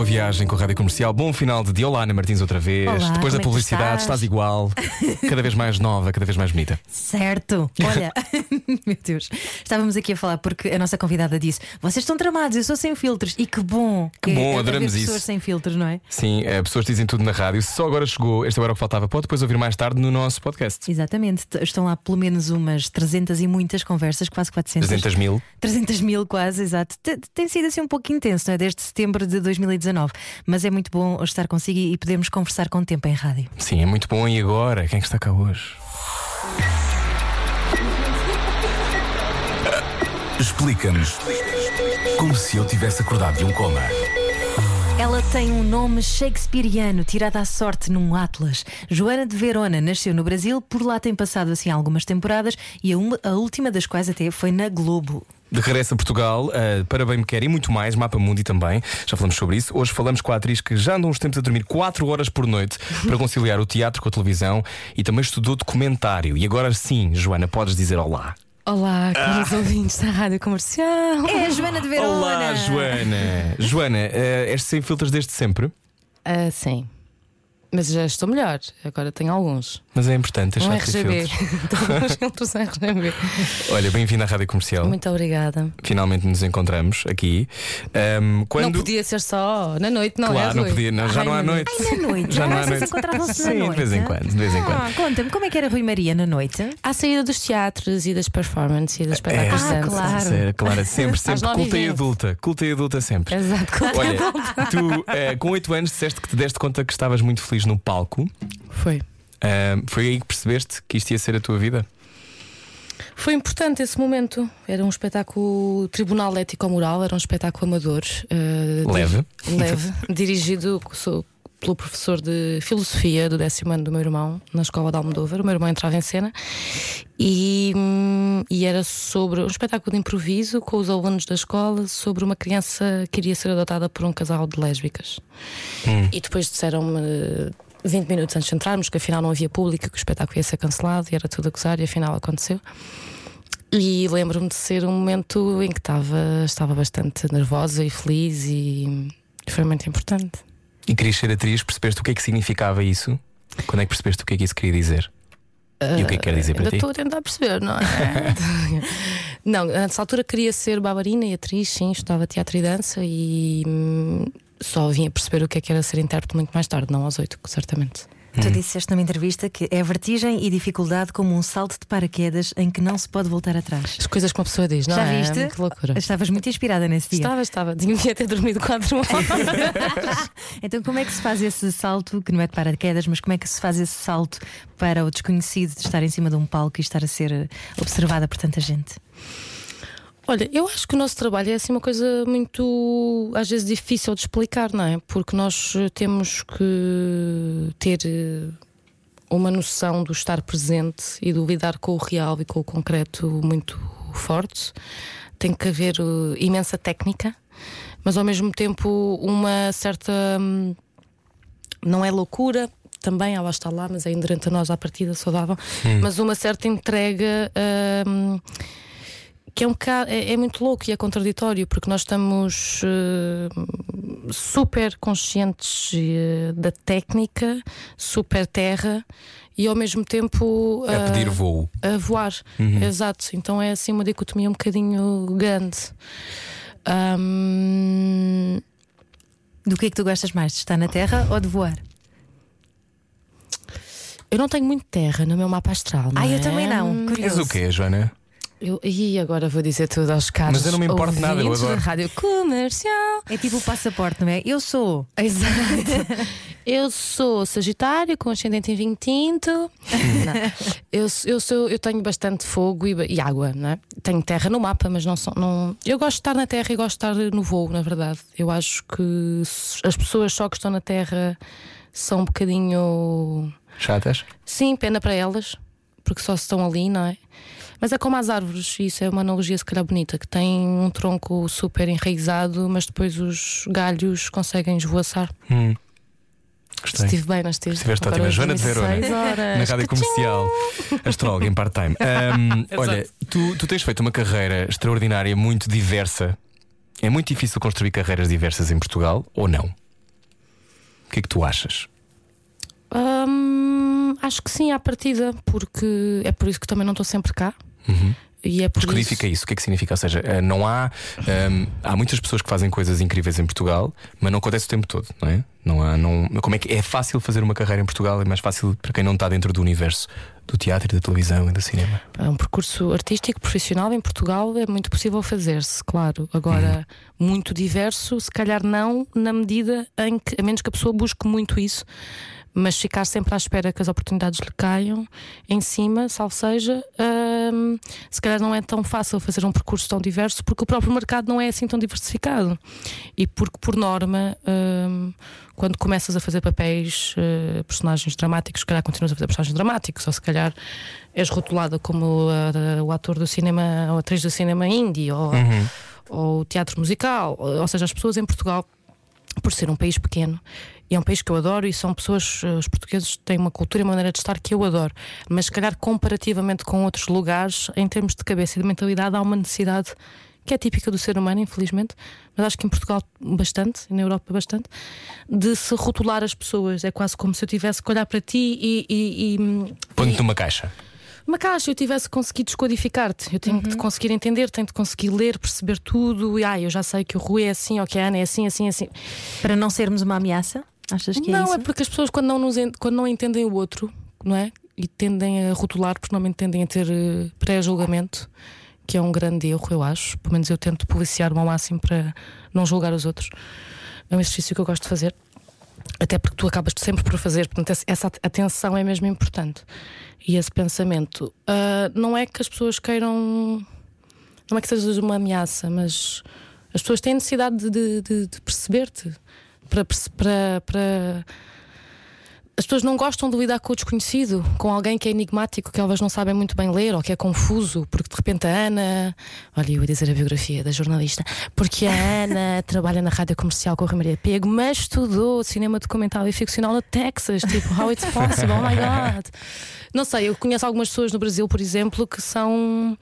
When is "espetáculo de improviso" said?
129.46-130.60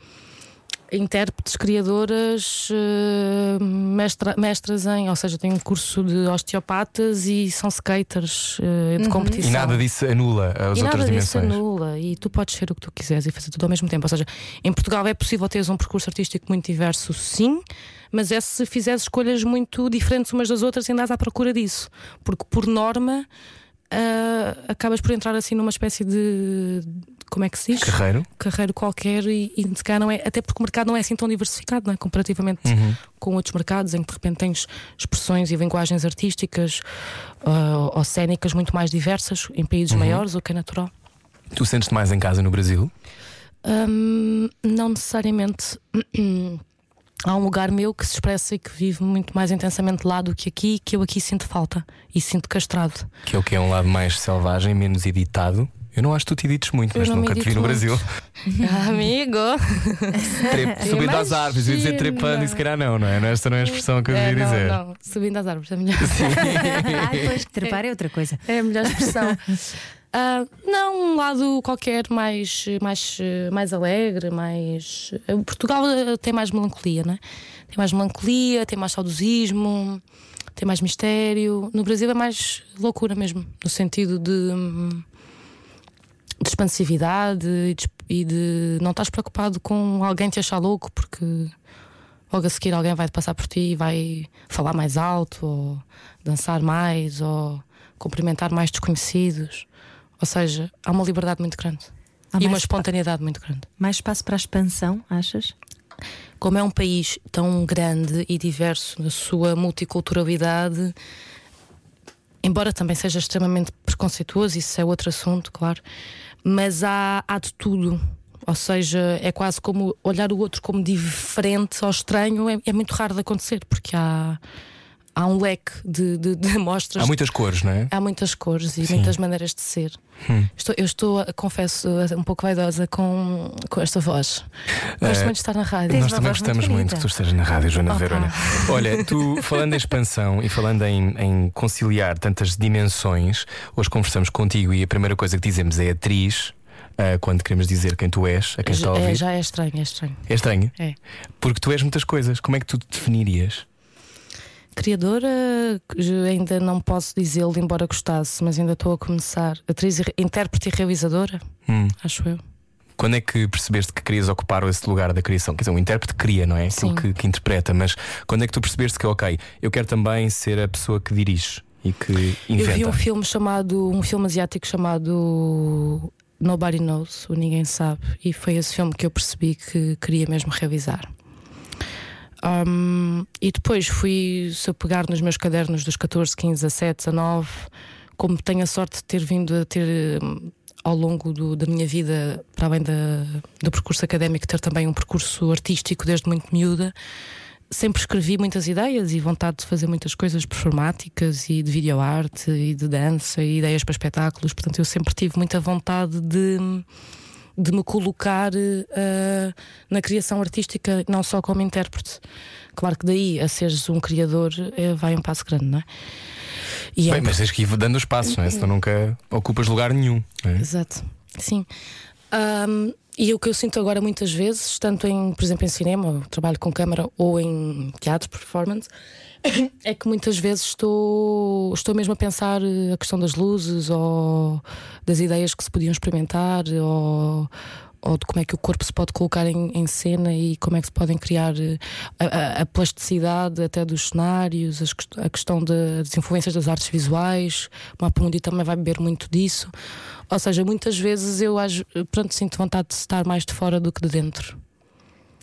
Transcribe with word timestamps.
intérpretes, 0.93 1.57
criadoras, 1.57 2.69
eh, 2.71 3.59
mestra- 3.63 4.35
mestras 4.39 4.87
em, 4.87 5.09
ou 5.11 5.17
seja, 5.17 5.37
têm 5.37 5.53
um 5.53 5.59
curso 5.59 6.03
de 6.03 6.15
osteopatas 6.29 7.27
e 7.27 7.51
são 7.51 7.69
skaters 7.69 8.59
eh, 8.63 8.99
de 9.03 9.09
competição. 9.09 9.51
E 9.51 9.53
nada 9.53 9.77
disso 9.77 10.07
anula 10.07 10.49
as 10.57 10.79
E 10.79 10.83
outras 10.83 11.01
nada 11.01 11.11
disso 11.13 11.39
dimensões. 11.39 11.45
anula 11.45 11.99
e 11.99 12.17
tu 12.17 12.31
podes 12.31 12.55
ser 12.55 12.71
o 12.71 12.75
que 12.75 12.81
tu 12.81 12.93
quiseres 12.93 13.27
e 13.27 13.31
fazer 13.31 13.51
tudo 13.51 13.63
ao 13.65 13.69
mesmo 13.69 13.89
tempo. 13.89 14.05
Ou 14.05 14.09
seja, 14.09 14.25
em 14.65 14.73
Portugal 14.73 15.07
é 15.07 15.15
possível 15.15 15.49
teres 15.49 15.69
um 15.69 15.77
percurso 15.77 16.09
artístico 16.09 16.47
muito 16.49 16.67
diverso, 16.67 17.13
sim, 17.13 17.61
mas 18.11 18.33
é 18.33 18.41
se 18.41 18.65
fizeres 18.65 19.03
escolhas 19.03 19.45
muito 19.45 19.91
diferentes 19.91 20.33
umas 20.33 20.49
das 20.49 20.63
outras 20.63 20.89
e 20.89 20.93
andas 20.93 21.11
à 21.11 21.19
procura 21.19 21.53
disso. 21.53 21.91
Porque, 22.25 22.45
por 22.49 22.67
norma, 22.67 23.27
ah, 23.91 24.57
acabas 24.69 25.01
por 25.01 25.11
entrar 25.13 25.35
assim 25.35 25.55
numa 25.55 25.71
espécie 25.71 26.05
de. 26.05 26.81
Como 27.31 27.45
é 27.45 27.49
que 27.49 27.59
se 27.59 27.73
diz? 27.73 27.85
Carreiro. 27.85 28.23
carreiro 28.39 28.73
qualquer 28.75 29.25
e, 29.27 29.53
e 29.57 29.63
se 29.77 29.85
calhar 29.85 30.01
não 30.01 30.11
é, 30.11 30.17
até 30.25 30.41
porque 30.43 30.61
o 30.61 30.65
mercado 30.65 30.89
não 30.89 30.97
é 30.97 31.01
assim 31.01 31.15
tão 31.17 31.29
diversificado, 31.29 31.87
não 31.87 31.95
é? 31.95 31.97
comparativamente 31.97 32.61
Uhum. 32.67 32.95
com 33.19 33.35
outros 33.35 33.53
mercados 33.53 33.95
em 33.95 34.03
que 34.03 34.09
de 34.09 34.13
repente 34.15 34.37
tens 34.39 34.67
expressões 34.99 35.51
e 35.51 35.57
linguagens 35.57 36.05
artísticas 36.05 36.81
ah, 37.45 37.91
ou 37.95 38.05
cénicas 38.05 38.53
muito 38.55 38.75
mais 38.75 38.91
diversas 38.91 39.49
em 39.55 39.65
países 39.65 39.93
Uhum. 39.93 39.99
maiores, 40.01 40.35
o 40.35 40.41
que 40.41 40.53
é 40.53 40.55
natural. 40.55 40.91
Tu 41.55 41.65
sentes-te 41.65 41.95
mais 41.95 42.13
em 42.13 42.19
casa 42.19 42.43
no 42.43 42.51
Brasil? 42.51 42.91
Hum, 43.67 44.49
não 44.63 44.91
necessariamente. 44.91 45.79
Há 47.25 47.35
um 47.35 47.43
lugar 47.43 47.73
meu 47.73 47.93
que 47.93 48.07
se 48.07 48.15
expressa 48.15 48.55
e 48.55 48.59
que 48.61 48.71
vive 48.71 49.03
muito 49.03 49.35
mais 49.35 49.51
intensamente 49.51 50.07
lá 50.07 50.23
do 50.23 50.37
que 50.37 50.49
aqui, 50.49 50.79
que 50.85 50.95
eu 50.95 51.03
aqui 51.03 51.21
sinto 51.21 51.45
falta 51.49 51.85
e 52.15 52.21
sinto 52.21 52.49
castrado. 52.49 53.11
Que 53.25 53.35
é 53.35 53.39
o 53.39 53.43
que 53.43 53.57
é 53.57 53.61
um 53.61 53.71
lado 53.71 53.89
mais 53.89 54.21
selvagem, 54.21 54.73
menos 54.73 55.05
editado. 55.05 55.69
Eu 55.99 56.03
não 56.03 56.15
acho 56.15 56.25
que 56.25 56.35
tu 56.35 56.37
te 56.37 56.47
edites 56.47 56.71
muito, 56.71 56.97
Eu 56.97 57.01
mas 57.01 57.09
nunca 57.09 57.35
te 57.35 57.41
vi 57.41 57.55
no 57.55 57.61
muito. 57.61 57.67
Brasil. 57.67 57.99
Amigo! 58.89 59.37
Tre- 60.51 60.89
Subindo 60.89 61.11
às 61.17 61.33
árvores, 61.33 61.67
eu 61.67 61.75
ia 61.75 61.79
dizer 61.79 61.97
trepando 61.97 62.45
e 62.45 62.49
se 62.49 62.55
calhar 62.55 62.77
não, 62.79 62.99
não 62.99 63.07
é? 63.09 63.33
Esta 63.33 63.51
não 63.51 63.57
é 63.57 63.61
a 63.61 63.65
expressão 63.65 64.01
que 64.03 64.11
eu 64.13 64.17
É, 64.17 64.29
devia 64.29 64.45
não, 64.45 64.53
dizer. 64.53 64.69
não, 64.69 64.95
subindo 65.01 65.37
às 65.39 65.47
árvores 65.47 65.73
é 65.73 65.77
melhor. 65.77 65.99
Ah, 67.03 67.11
depois 67.11 67.45
que 67.45 67.51
trepar 67.51 67.85
é 67.85 67.91
outra 67.91 68.09
coisa. 68.09 68.39
É 68.47 68.61
a 68.61 68.63
melhor 68.63 68.85
expressão. 68.87 69.37
Ah, 70.11 70.47
não, 70.67 71.13
um 71.13 71.17
lado 71.17 71.61
qualquer 71.63 72.05
mais, 72.09 72.65
mais, 72.81 73.19
mais 73.53 73.75
alegre, 73.75 74.31
mais. 74.31 75.13
Portugal 75.45 75.85
eh, 75.87 76.17
tem 76.17 76.33
mais 76.33 76.51
melancolia, 76.51 77.03
né? 77.05 77.19
Tem 77.69 77.77
mais 77.77 77.93
melancolia, 77.93 78.65
tem 78.65 78.79
mais 78.79 78.93
saudosismo, 78.93 80.01
tem 80.55 80.67
mais 80.67 80.81
mistério. 80.81 81.71
No 81.75 81.85
Brasil 81.85 82.11
é 82.11 82.15
mais 82.15 82.63
loucura 82.81 83.15
mesmo, 83.15 83.45
no 83.63 83.69
sentido 83.69 84.19
de, 84.19 84.31
hum, 84.31 85.03
de 86.41 86.49
expansividade 86.49 87.47
e 87.49 87.75
de, 87.75 87.89
e 88.09 88.25
de 88.25 88.79
não 88.81 88.93
estás 88.93 89.11
preocupado 89.11 89.59
com 89.61 90.05
alguém 90.05 90.31
te 90.31 90.39
achar 90.39 90.59
louco, 90.59 90.91
porque 90.93 91.25
logo 92.33 92.47
a 92.47 92.51
seguir 92.51 92.73
alguém 92.73 92.95
vai 92.95 93.09
passar 93.09 93.35
por 93.35 93.47
ti 93.47 93.73
e 93.73 93.77
vai 93.77 94.27
falar 94.49 94.75
mais 94.75 94.97
alto, 94.97 95.45
ou 95.45 95.83
dançar 96.25 96.61
mais, 96.63 97.21
ou 97.21 97.63
cumprimentar 97.99 98.53
mais 98.53 98.71
desconhecidos. 98.71 99.67
Ou 100.21 100.27
seja, 100.27 100.71
há 100.85 100.91
uma 100.91 101.05
liberdade 101.05 101.41
muito 101.41 101.57
grande 101.57 101.87
Há 102.33 102.39
e 102.41 102.47
uma 102.47 102.59
espontaneidade 102.59 103.23
muito 103.23 103.41
grande. 103.41 103.63
Mais 103.79 103.97
espaço 103.97 104.25
para 104.25 104.35
a 104.35 104.37
expansão, 104.37 105.03
achas? 105.09 105.55
Como 106.39 106.59
é 106.59 106.63
um 106.63 106.71
país 106.71 107.19
tão 107.33 107.65
grande 107.65 108.25
e 108.29 108.39
diverso 108.39 109.03
na 109.03 109.11
sua 109.11 109.57
multiculturalidade, 109.57 110.95
embora 112.43 112.73
também 112.73 112.95
seja 112.95 113.19
extremamente 113.19 113.73
preconceituoso, 113.85 114.59
isso 114.59 114.81
é 114.81 114.85
outro 114.85 115.09
assunto, 115.09 115.51
claro, 115.51 115.83
mas 116.49 116.83
há, 116.83 117.23
há 117.29 117.39
de 117.39 117.53
tudo. 117.55 118.01
Ou 118.47 118.55
seja, 118.55 119.19
é 119.23 119.31
quase 119.31 119.61
como 119.61 119.95
olhar 120.03 120.33
o 120.33 120.39
outro 120.39 120.63
como 120.63 120.83
diferente 120.83 121.85
ou 121.85 121.91
estranho, 121.91 122.49
é, 122.49 122.59
é 122.65 122.73
muito 122.73 122.93
raro 122.93 123.15
de 123.15 123.21
acontecer, 123.21 123.61
porque 123.69 123.95
há, 123.95 124.39
há 125.21 125.27
um 125.27 125.41
leque 125.41 125.73
de, 125.85 126.17
de, 126.17 126.37
de 126.37 126.49
amostras. 126.57 127.03
Há 127.03 127.07
muitas 127.07 127.29
cores, 127.31 127.63
não 127.63 127.73
é? 127.73 127.89
Há 127.91 128.01
muitas 128.01 128.35
cores 128.35 128.77
e 128.79 128.93
muitas 128.93 129.17
maneiras 129.17 129.53
de 129.55 129.61
ser. 129.61 129.91
Hum. 130.31 130.47
Estou, 130.57 130.75
eu 130.79 130.85
estou, 130.85 131.25
confesso, 131.35 131.89
um 132.17 132.23
pouco 132.23 132.43
vaidosa 132.43 132.87
com, 132.87 133.53
com 133.71 133.81
esta 133.81 134.01
voz. 134.01 134.45
Gosto 135.01 135.21
Eh, 135.21 135.25
muito 135.25 135.35
de 135.35 135.41
estar 135.41 135.55
na 135.55 135.63
rádio. 135.63 135.99
Nós 135.99 136.11
também 136.13 136.25
muito 136.31 136.39
gostamos 136.39 136.69
muito, 136.69 136.77
bonita. 136.79 136.95
que 136.97 137.01
tu 137.01 137.07
estejas 137.09 137.33
na 137.33 137.43
rádio, 137.43 137.71
Joana 137.71 137.91
Opa. 137.91 137.99
Verona. 137.99 138.33
Olha, 138.69 139.05
tu 139.05 139.37
falando 139.43 139.75
em 139.75 139.77
expansão 139.77 140.43
e 140.43 140.49
falando 140.49 140.83
em, 140.85 141.11
em 141.19 141.51
conciliar 141.51 142.19
tantas 142.19 142.57
dimensões, 142.57 143.45
hoje 143.77 143.91
conversamos 143.91 144.29
contigo 144.31 144.73
e 144.75 144.83
a 144.83 144.87
primeira 144.87 145.15
coisa 145.17 145.37
que 145.37 145.49
dizemos 145.49 145.79
é 145.79 145.91
atriz. 145.91 146.53
ah, 146.97 147.17
quando 147.21 147.43
queremos 147.45 147.67
dizer 147.69 147.95
quem 147.97 148.11
tu 148.11 148.27
és, 148.27 148.55
a 148.59 148.63
quem 148.63 148.75
está 148.75 148.91
a 148.93 148.97
É, 148.97 149.01
ouvir. 149.01 149.15
já 149.15 149.33
é 149.33 149.41
estranho, 149.41 149.73
é 149.75 149.83
estranho. 149.83 150.17
É 150.29 150.35
estranho? 150.35 150.73
É. 150.79 150.95
Porque 151.41 151.61
tu 151.61 151.71
és 151.73 151.81
muitas 151.83 152.03
coisas. 152.05 152.41
Como 152.41 152.57
é 152.57 152.61
que 152.61 152.67
tu 152.67 152.77
te 152.79 152.87
definirias? 152.91 153.67
Criadora, 154.79 155.29
ainda 156.29 156.61
não 156.61 156.81
posso 156.81 157.13
dizê-lo, 157.17 157.53
embora 157.59 157.87
gostasse, 157.87 158.43
mas 158.45 158.59
ainda 158.59 158.73
estou 158.75 158.93
a 158.93 158.99
começar. 158.99 159.59
Atriz, 159.67 159.99
re- 159.99 160.15
intérprete 160.17 160.69
e 160.69 160.73
realizadora, 160.75 161.41
Hum. 161.69 161.89
acho 162.05 162.29
eu. 162.29 162.39
Quando 162.97 163.15
é 163.17 163.21
que 163.21 163.47
percebeste 163.49 163.93
que 163.93 164.03
querias 164.03 164.29
ocupar 164.29 164.63
esse 164.69 164.89
lugar 164.89 165.13
da 165.13 165.21
criação? 165.23 165.55
Quer 165.55 165.63
dizer, 165.63 165.71
um 165.73 165.79
intérprete 165.79 166.15
cria, 166.15 166.47
não 166.47 166.57
é? 166.57 166.67
Aquilo 166.67 166.91
Sim. 166.91 166.95
que, 166.95 167.13
que 167.13 167.27
interpreta, 167.27 167.73
mas 167.75 167.95
quando 168.27 168.43
é 168.43 168.47
que 168.47 168.53
tu 168.53 168.61
percebeste 168.61 168.99
que, 168.99 169.07
ok, 169.07 169.37
eu 169.63 169.71
quero 169.71 169.87
também 169.87 170.29
ser 170.31 170.59
a 170.61 170.67
pessoa 170.69 171.01
que 171.01 171.13
dirige 171.15 171.61
e 171.85 171.93
que 171.93 172.37
inventa? 172.49 172.71
Eu 172.71 172.77
vi 172.77 172.87
um 172.87 172.93
filme 172.93 173.25
chamado, 173.25 173.89
um 173.91 174.03
filme 174.03 174.27
asiático 174.27 174.67
chamado 174.67 176.13
Nobody 176.41 176.79
Knows, 176.79 177.29
o 177.29 177.35
Ninguém 177.35 177.65
Sabe, 177.65 178.01
e 178.25 178.33
foi 178.33 178.55
esse 178.55 178.75
filme 178.75 178.93
que 178.93 179.07
eu 179.07 179.11
percebi 179.11 179.55
que 179.55 179.97
queria 180.01 180.27
mesmo 180.29 180.51
realizar. 180.51 181.09
Um, 182.45 183.25
e 183.43 183.51
depois 183.51 183.89
fui, 183.89 184.51
se 184.55 184.71
eu 184.71 184.75
pegar 184.75 185.07
nos 185.09 185.21
meus 185.21 185.37
cadernos 185.37 185.85
dos 185.85 185.97
14, 185.97 186.37
15, 186.37 186.63
17, 186.63 186.99
19, 187.07 187.49
como 188.17 188.41
tenho 188.41 188.63
a 188.63 188.67
sorte 188.67 188.97
de 188.99 189.05
ter 189.05 189.25
vindo 189.25 189.55
a 189.55 189.65
ter 189.65 190.23
hum, 190.23 190.51
ao 190.85 190.97
longo 190.97 191.33
do- 191.33 191.57
da 191.57 191.67
minha 191.67 191.87
vida, 191.87 192.45
para 192.55 192.67
além 192.67 192.83
da- 192.83 193.25
do 193.63 193.71
percurso 193.71 194.05
académico, 194.05 194.47
ter 194.47 194.61
também 194.61 194.87
um 194.87 194.93
percurso 194.93 195.51
artístico 195.51 196.07
desde 196.07 196.29
muito 196.29 196.47
miúda, 196.53 196.93
sempre 197.71 198.01
escrevi 198.01 198.39
muitas 198.39 198.67
ideias 198.69 199.13
e 199.13 199.21
vontade 199.21 199.59
de 199.59 199.67
fazer 199.67 199.87
muitas 199.89 200.15
coisas 200.15 200.47
performáticas 200.47 201.51
e 201.51 201.63
de 201.63 201.71
videoarte 201.71 202.51
e 202.51 202.75
de 202.75 202.87
dança 202.89 203.43
e 203.43 203.59
ideias 203.59 203.83
para 203.85 203.93
espetáculos. 203.93 204.53
Portanto, 204.55 204.79
eu 204.79 204.85
sempre 204.85 205.13
tive 205.15 205.37
muita 205.37 205.59
vontade 205.61 206.21
de, 206.21 206.57
de 207.59 207.73
me 207.73 207.83
colocar 207.83 208.53
eh, 208.55 209.53
na 209.91 210.01
criação 210.01 210.41
artística, 210.41 211.05
não 211.09 211.25
só 211.25 211.43
como 211.43 211.61
intérprete. 211.61 212.21
Claro 212.77 212.97
que 212.97 213.05
daí 213.05 213.41
a 213.41 213.49
seres 213.49 213.91
um 213.91 213.99
criador 213.99 214.53
eh, 214.77 214.95
vai 214.95 215.17
um 215.17 215.21
passo 215.21 215.45
grande, 215.45 215.65
não 215.65 215.79
é? 215.81 215.85
E 216.97 217.11
é 217.11 217.13
Bem, 217.15 217.23
mas 217.23 217.37
tens 217.37 217.51
que 217.51 217.63
ir 217.63 217.77
dando 217.77 217.97
os 217.97 218.05
passos, 218.05 218.37
não 218.37 218.45
é? 218.45 218.51
Senão 218.51 218.69
nunca 218.69 219.19
ocupas 219.31 219.67
lugar 219.67 219.93
nenhum. 219.93 220.23
é? 220.45 220.53
Exato, 220.53 221.05
sim. 221.39 221.67
Ahm, 222.31 222.93
e 223.19 223.35
o 223.35 223.39
que 223.39 223.49
eu 223.49 223.55
sinto 223.55 223.81
agora 223.81 224.01
muitas 224.01 224.33
vezes, 224.33 224.79
tanto 224.79 225.09
em, 225.09 225.33
por 225.35 225.43
exemplo, 225.43 225.65
em 225.65 225.69
cinema, 225.69 226.23
trabalho 226.31 226.57
com 226.57 226.73
câmara 226.73 227.11
ou 227.19 227.41
em 227.41 227.93
teatro, 228.01 228.31
performance, 228.31 228.89
é 229.85 229.93
que 229.93 230.07
muitas 230.07 230.39
vezes 230.39 230.67
estou, 230.67 231.75
estou 231.75 231.97
mesmo 231.97 232.13
a 232.13 232.17
pensar 232.17 232.63
eh, 232.63 232.93
a 232.93 232.97
questão 232.97 233.19
das 233.19 233.35
luzes 233.35 233.91
ou 233.91 234.63
das 235.05 235.19
ideias 235.19 235.53
que 235.53 235.65
se 235.65 235.71
podiam 235.71 235.91
experimentar 235.91 236.65
ou, 236.69 237.51
ou 238.03 238.17
de 238.17 238.27
como 238.27 238.41
é 238.41 238.45
que 238.45 238.55
o 238.55 238.59
corpo 238.59 238.85
se 238.85 238.93
pode 238.93 239.13
colocar 239.13 239.47
em, 239.47 239.71
em 239.75 239.87
cena 239.87 240.33
e 240.33 240.57
como 240.57 240.77
é 240.77 240.81
que 240.81 240.87
se 240.87 240.93
podem 240.93 241.17
criar 241.19 241.55
eh, 241.59 241.79
a, 242.19 242.25
a- 242.27 242.63
a 242.63 242.67
plasticidade 242.67 243.63
até 243.63 243.85
dos 243.85 244.09
cenários, 244.11 244.81
as 244.83 244.95
a 245.17 245.29
questão 245.29 245.59
de- 245.59 245.99
das 246.03 246.17
influências 246.17 246.55
das 246.55 246.69
artes 246.69 246.89
visuais. 246.89 247.69
O 247.99 248.05
Mapa 248.05 248.23
Mundi 248.23 248.41
também 248.41 248.65
vai 248.65 248.77
beber 248.77 249.01
muito 249.01 249.29
disso. 249.31 249.71
Ou 250.31 250.39
seja, 250.39 250.65
muitas 250.65 250.99
vezes 250.99 251.41
eu 251.41 251.57
pronto, 252.11 252.35
sinto 252.35 252.57
vontade 252.59 252.89
de 252.89 252.95
estar 252.95 253.27
mais 253.27 253.45
de 253.45 253.53
fora 253.53 253.81
do 253.81 253.91
que 253.93 254.01
de 254.03 254.09
dentro. 254.09 254.59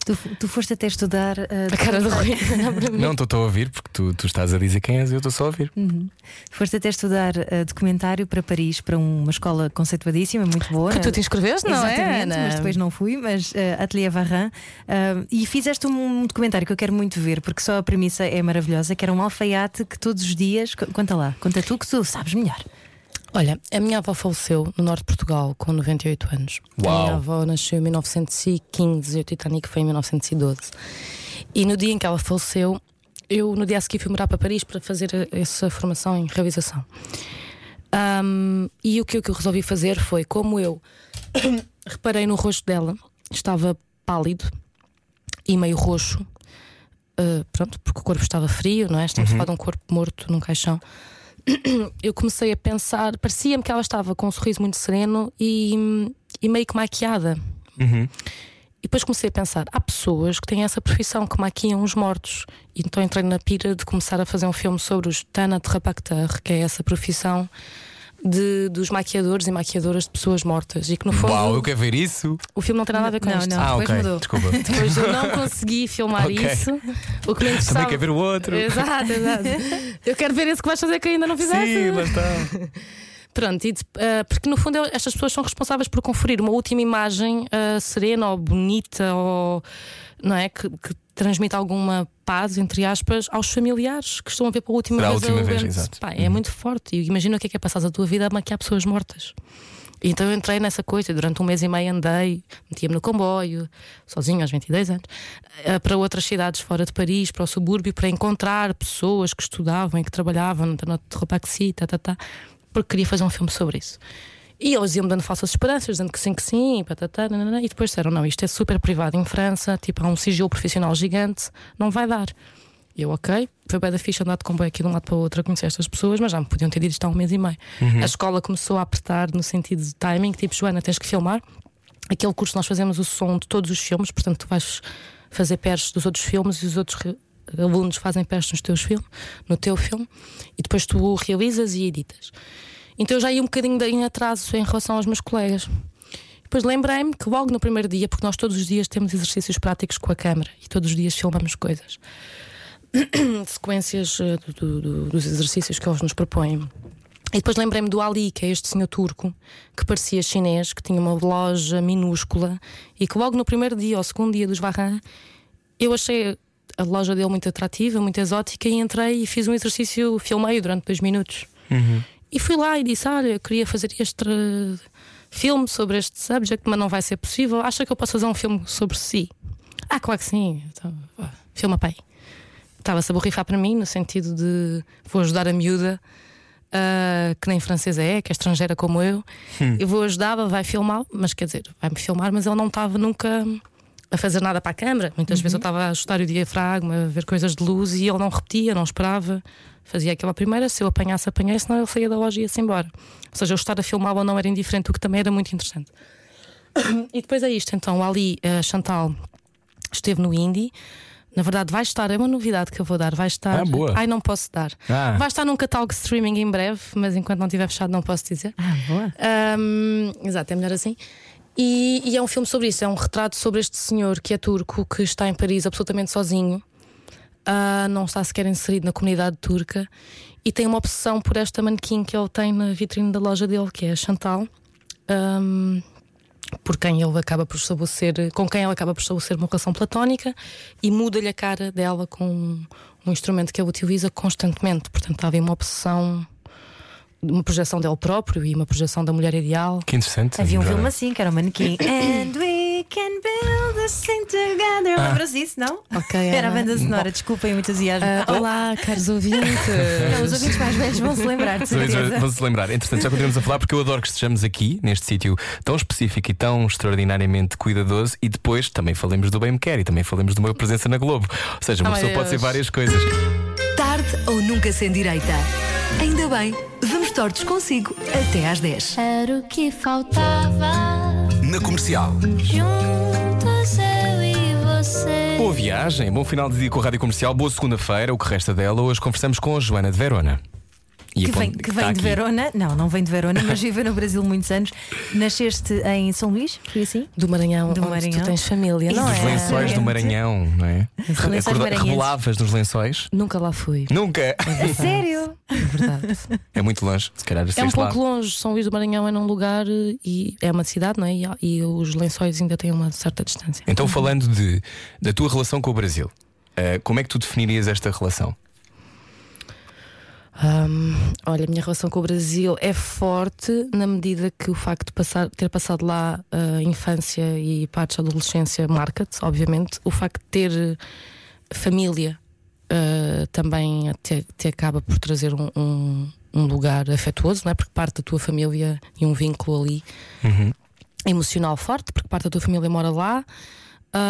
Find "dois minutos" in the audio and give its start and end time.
170.85-171.45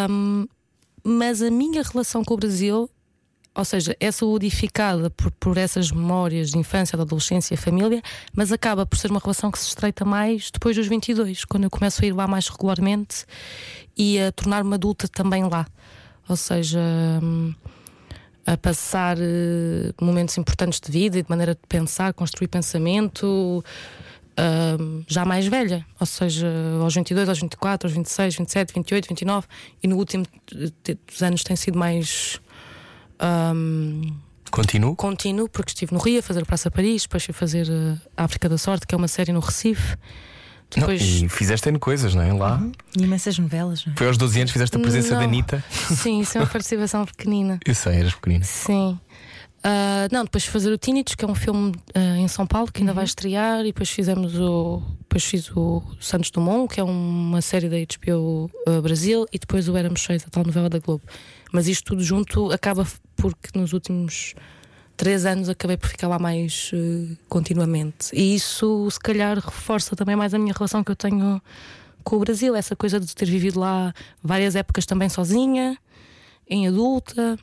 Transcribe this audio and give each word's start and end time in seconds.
Hum, 0.10 0.48
mas 1.04 1.44
a 1.44 1.52
minha 1.52 1.84
relação 1.84 2.24
com 2.24 2.34
o 2.34 2.38
Brasil 2.38 2.90
ou 3.56 3.64
seja, 3.64 3.96
é 4.00 4.12
solidificada 4.12 5.10
por, 5.10 5.32
por 5.32 5.58
essas 5.58 5.90
memórias 5.90 6.52
de 6.52 6.58
infância, 6.58 6.98
de 6.98 7.02
adolescência 7.02 7.58
família, 7.58 8.02
mas 8.34 8.52
acaba 8.52 8.86
por 8.86 8.98
ser 8.98 9.10
uma 9.10 9.20
relação 9.20 9.50
que 9.50 9.58
se 9.58 9.70
estreita 9.70 10.04
mais 10.04 10.52
depois 10.52 10.76
dos 10.76 10.88
22, 10.88 11.46
quando 11.46 11.64
eu 11.64 11.70
começo 11.70 12.04
a 12.04 12.08
ir 12.08 12.12
lá 12.12 12.28
mais 12.28 12.50
regularmente 12.50 13.26
e 13.98 14.20
a 14.20 14.32
tornar-me 14.32 14.74
adulta 14.74 15.08
também 15.08 15.48
lá. 15.48 15.66
Ou 16.28 16.36
seja, 16.36 16.80
hum, 17.24 17.54
a 18.46 18.58
passar 18.58 19.18
eh, 19.20 19.94
momentos 20.02 20.38
importantes 20.38 20.80
de 20.80 20.92
vida 20.92 21.20
e 21.20 21.24
de 21.24 21.30
maneira 21.30 21.56
de 21.56 21.62
pensar, 21.68 22.14
construir 22.14 22.50
pensamento. 22.50 23.64
hum, 24.38 25.04
já 25.08 25.24
mais 25.24 25.48
velha, 25.48 25.86
ou 25.98 26.06
seja, 26.06 26.48
aos 26.82 26.94
22, 26.94 27.30
aos 27.30 27.40
24, 27.40 27.88
aos 27.88 27.96
26, 27.96 28.36
27, 28.36 28.74
28, 28.74 29.08
29, 29.08 29.48
e 29.82 29.88
no 29.88 29.96
último 29.96 30.26
eh, 30.54 30.98
dos 31.08 31.24
anos 31.24 31.42
tem 31.42 31.56
sido 31.56 31.80
mais 31.80 32.42
hum, 33.22 34.14
Continuo? 34.52 34.96
contínuo, 34.96 35.50
porque 35.50 35.72
estive 35.72 35.94
no 35.94 36.00
Rio 36.00 36.20
a 36.20 36.22
fazer 36.22 36.44
o 36.44 36.46
Praça 36.46 36.72
Paris, 36.72 37.04
depois 37.04 37.24
fui 37.24 37.34
fazer 37.34 37.68
eh, 37.70 37.98
a 38.16 38.24
África 38.24 38.48
da 38.48 38.58
Sorte, 38.58 38.88
que 38.88 38.96
é 38.96 38.98
uma 38.98 39.08
série 39.08 39.32
no 39.32 39.40
Recife. 39.40 39.98
Não, 40.76 40.82
Depois. 40.88 41.02
e 41.02 41.30
fizeste 41.30 41.70
N 41.70 41.80
coisas, 41.80 42.16
não 42.16 42.22
é? 42.22 42.34
Lá. 42.34 42.62
E 42.98 43.04
imensas 43.04 43.38
novelas, 43.38 43.86
não 43.86 43.94
é? 43.94 43.96
Foi 43.98 44.08
aos 44.08 44.18
12 44.18 44.40
anos 44.42 44.52
fizeste 44.52 44.76
a 44.76 44.80
presença 44.80 45.12
Não. 45.12 45.20
da 45.20 45.24
Anitta. 45.24 45.64
Sim, 45.72 46.20
isso 46.20 46.38
é 46.38 46.42
uma 46.42 46.48
participação 46.48 47.06
pequenina. 47.06 47.60
Eu 47.66 47.76
sei, 47.76 48.00
eras 48.00 48.14
pequenina. 48.14 48.44
Sim. 48.44 49.00
Ah, 49.64 50.08
não, 50.12 50.24
depois 50.24 50.44
fui 50.44 50.54
fazer 50.54 50.72
o 50.72 50.78
Teenage, 50.78 51.18
que 51.18 51.26
é 51.26 51.28
um 51.28 51.34
filme 51.34 51.72
ah, 51.94 52.18
em 52.18 52.28
São 52.28 52.46
Paulo 52.46 52.72
que 52.72 52.82
ainda 52.82 52.94
vai 52.94 53.04
estrear, 53.04 53.62
e 53.62 53.68
depois 53.68 53.90
fizemos 53.90 54.38
o. 54.38 54.82
Depois 55.02 55.24
fiz 55.24 55.50
o 55.56 55.82
Santos 56.00 56.30
Dumont, 56.30 56.74
que 56.74 56.80
é 56.80 56.84
uma 56.84 57.42
série 57.42 57.70
da 57.70 57.78
HBO 57.78 58.52
ah, 58.68 58.82
Brasil, 58.82 59.26
e 59.32 59.40
depois 59.40 59.68
o 59.68 59.76
Éramos 59.76 60.02
Seis, 60.04 60.24
a 60.28 60.30
tal 60.30 60.44
novela 60.44 60.70
da 60.70 60.80
Globo. 60.80 61.04
Mas 61.52 61.68
isto 61.68 61.86
tudo 61.86 62.04
junto 62.04 62.52
acaba 62.52 62.86
porque 63.16 63.58
nos 63.58 63.74
últimos 63.74 64.36
três 64.96 65.26
anos 65.26 65.50
acabei 65.50 65.78
por 65.78 65.90
ficar 65.90 66.08
lá 66.08 66.20
mais 66.20 66.72
eh, 66.74 67.16
continuamente. 67.28 68.10
E 68.14 68.36
isso, 68.36 68.90
se 68.90 69.00
calhar, 69.00 69.38
reforça 69.38 69.96
também 69.96 70.16
mais 70.16 70.34
a 70.34 70.40
minha 70.40 70.54
relação 70.54 70.84
que 70.84 70.92
eu 70.92 70.96
tenho 70.96 71.42
com 72.04 72.18
o 72.18 72.20
Brasil, 72.20 72.56
essa 72.56 72.76
coisa 72.76 73.00
de 73.00 73.14
ter 73.16 73.26
vivido 73.26 73.60
lá 73.60 73.94
várias 74.24 74.56
épocas 74.56 74.86
também 74.86 75.10
sozinha, 75.10 75.78
em 76.48 76.68
adulta. 76.68 77.38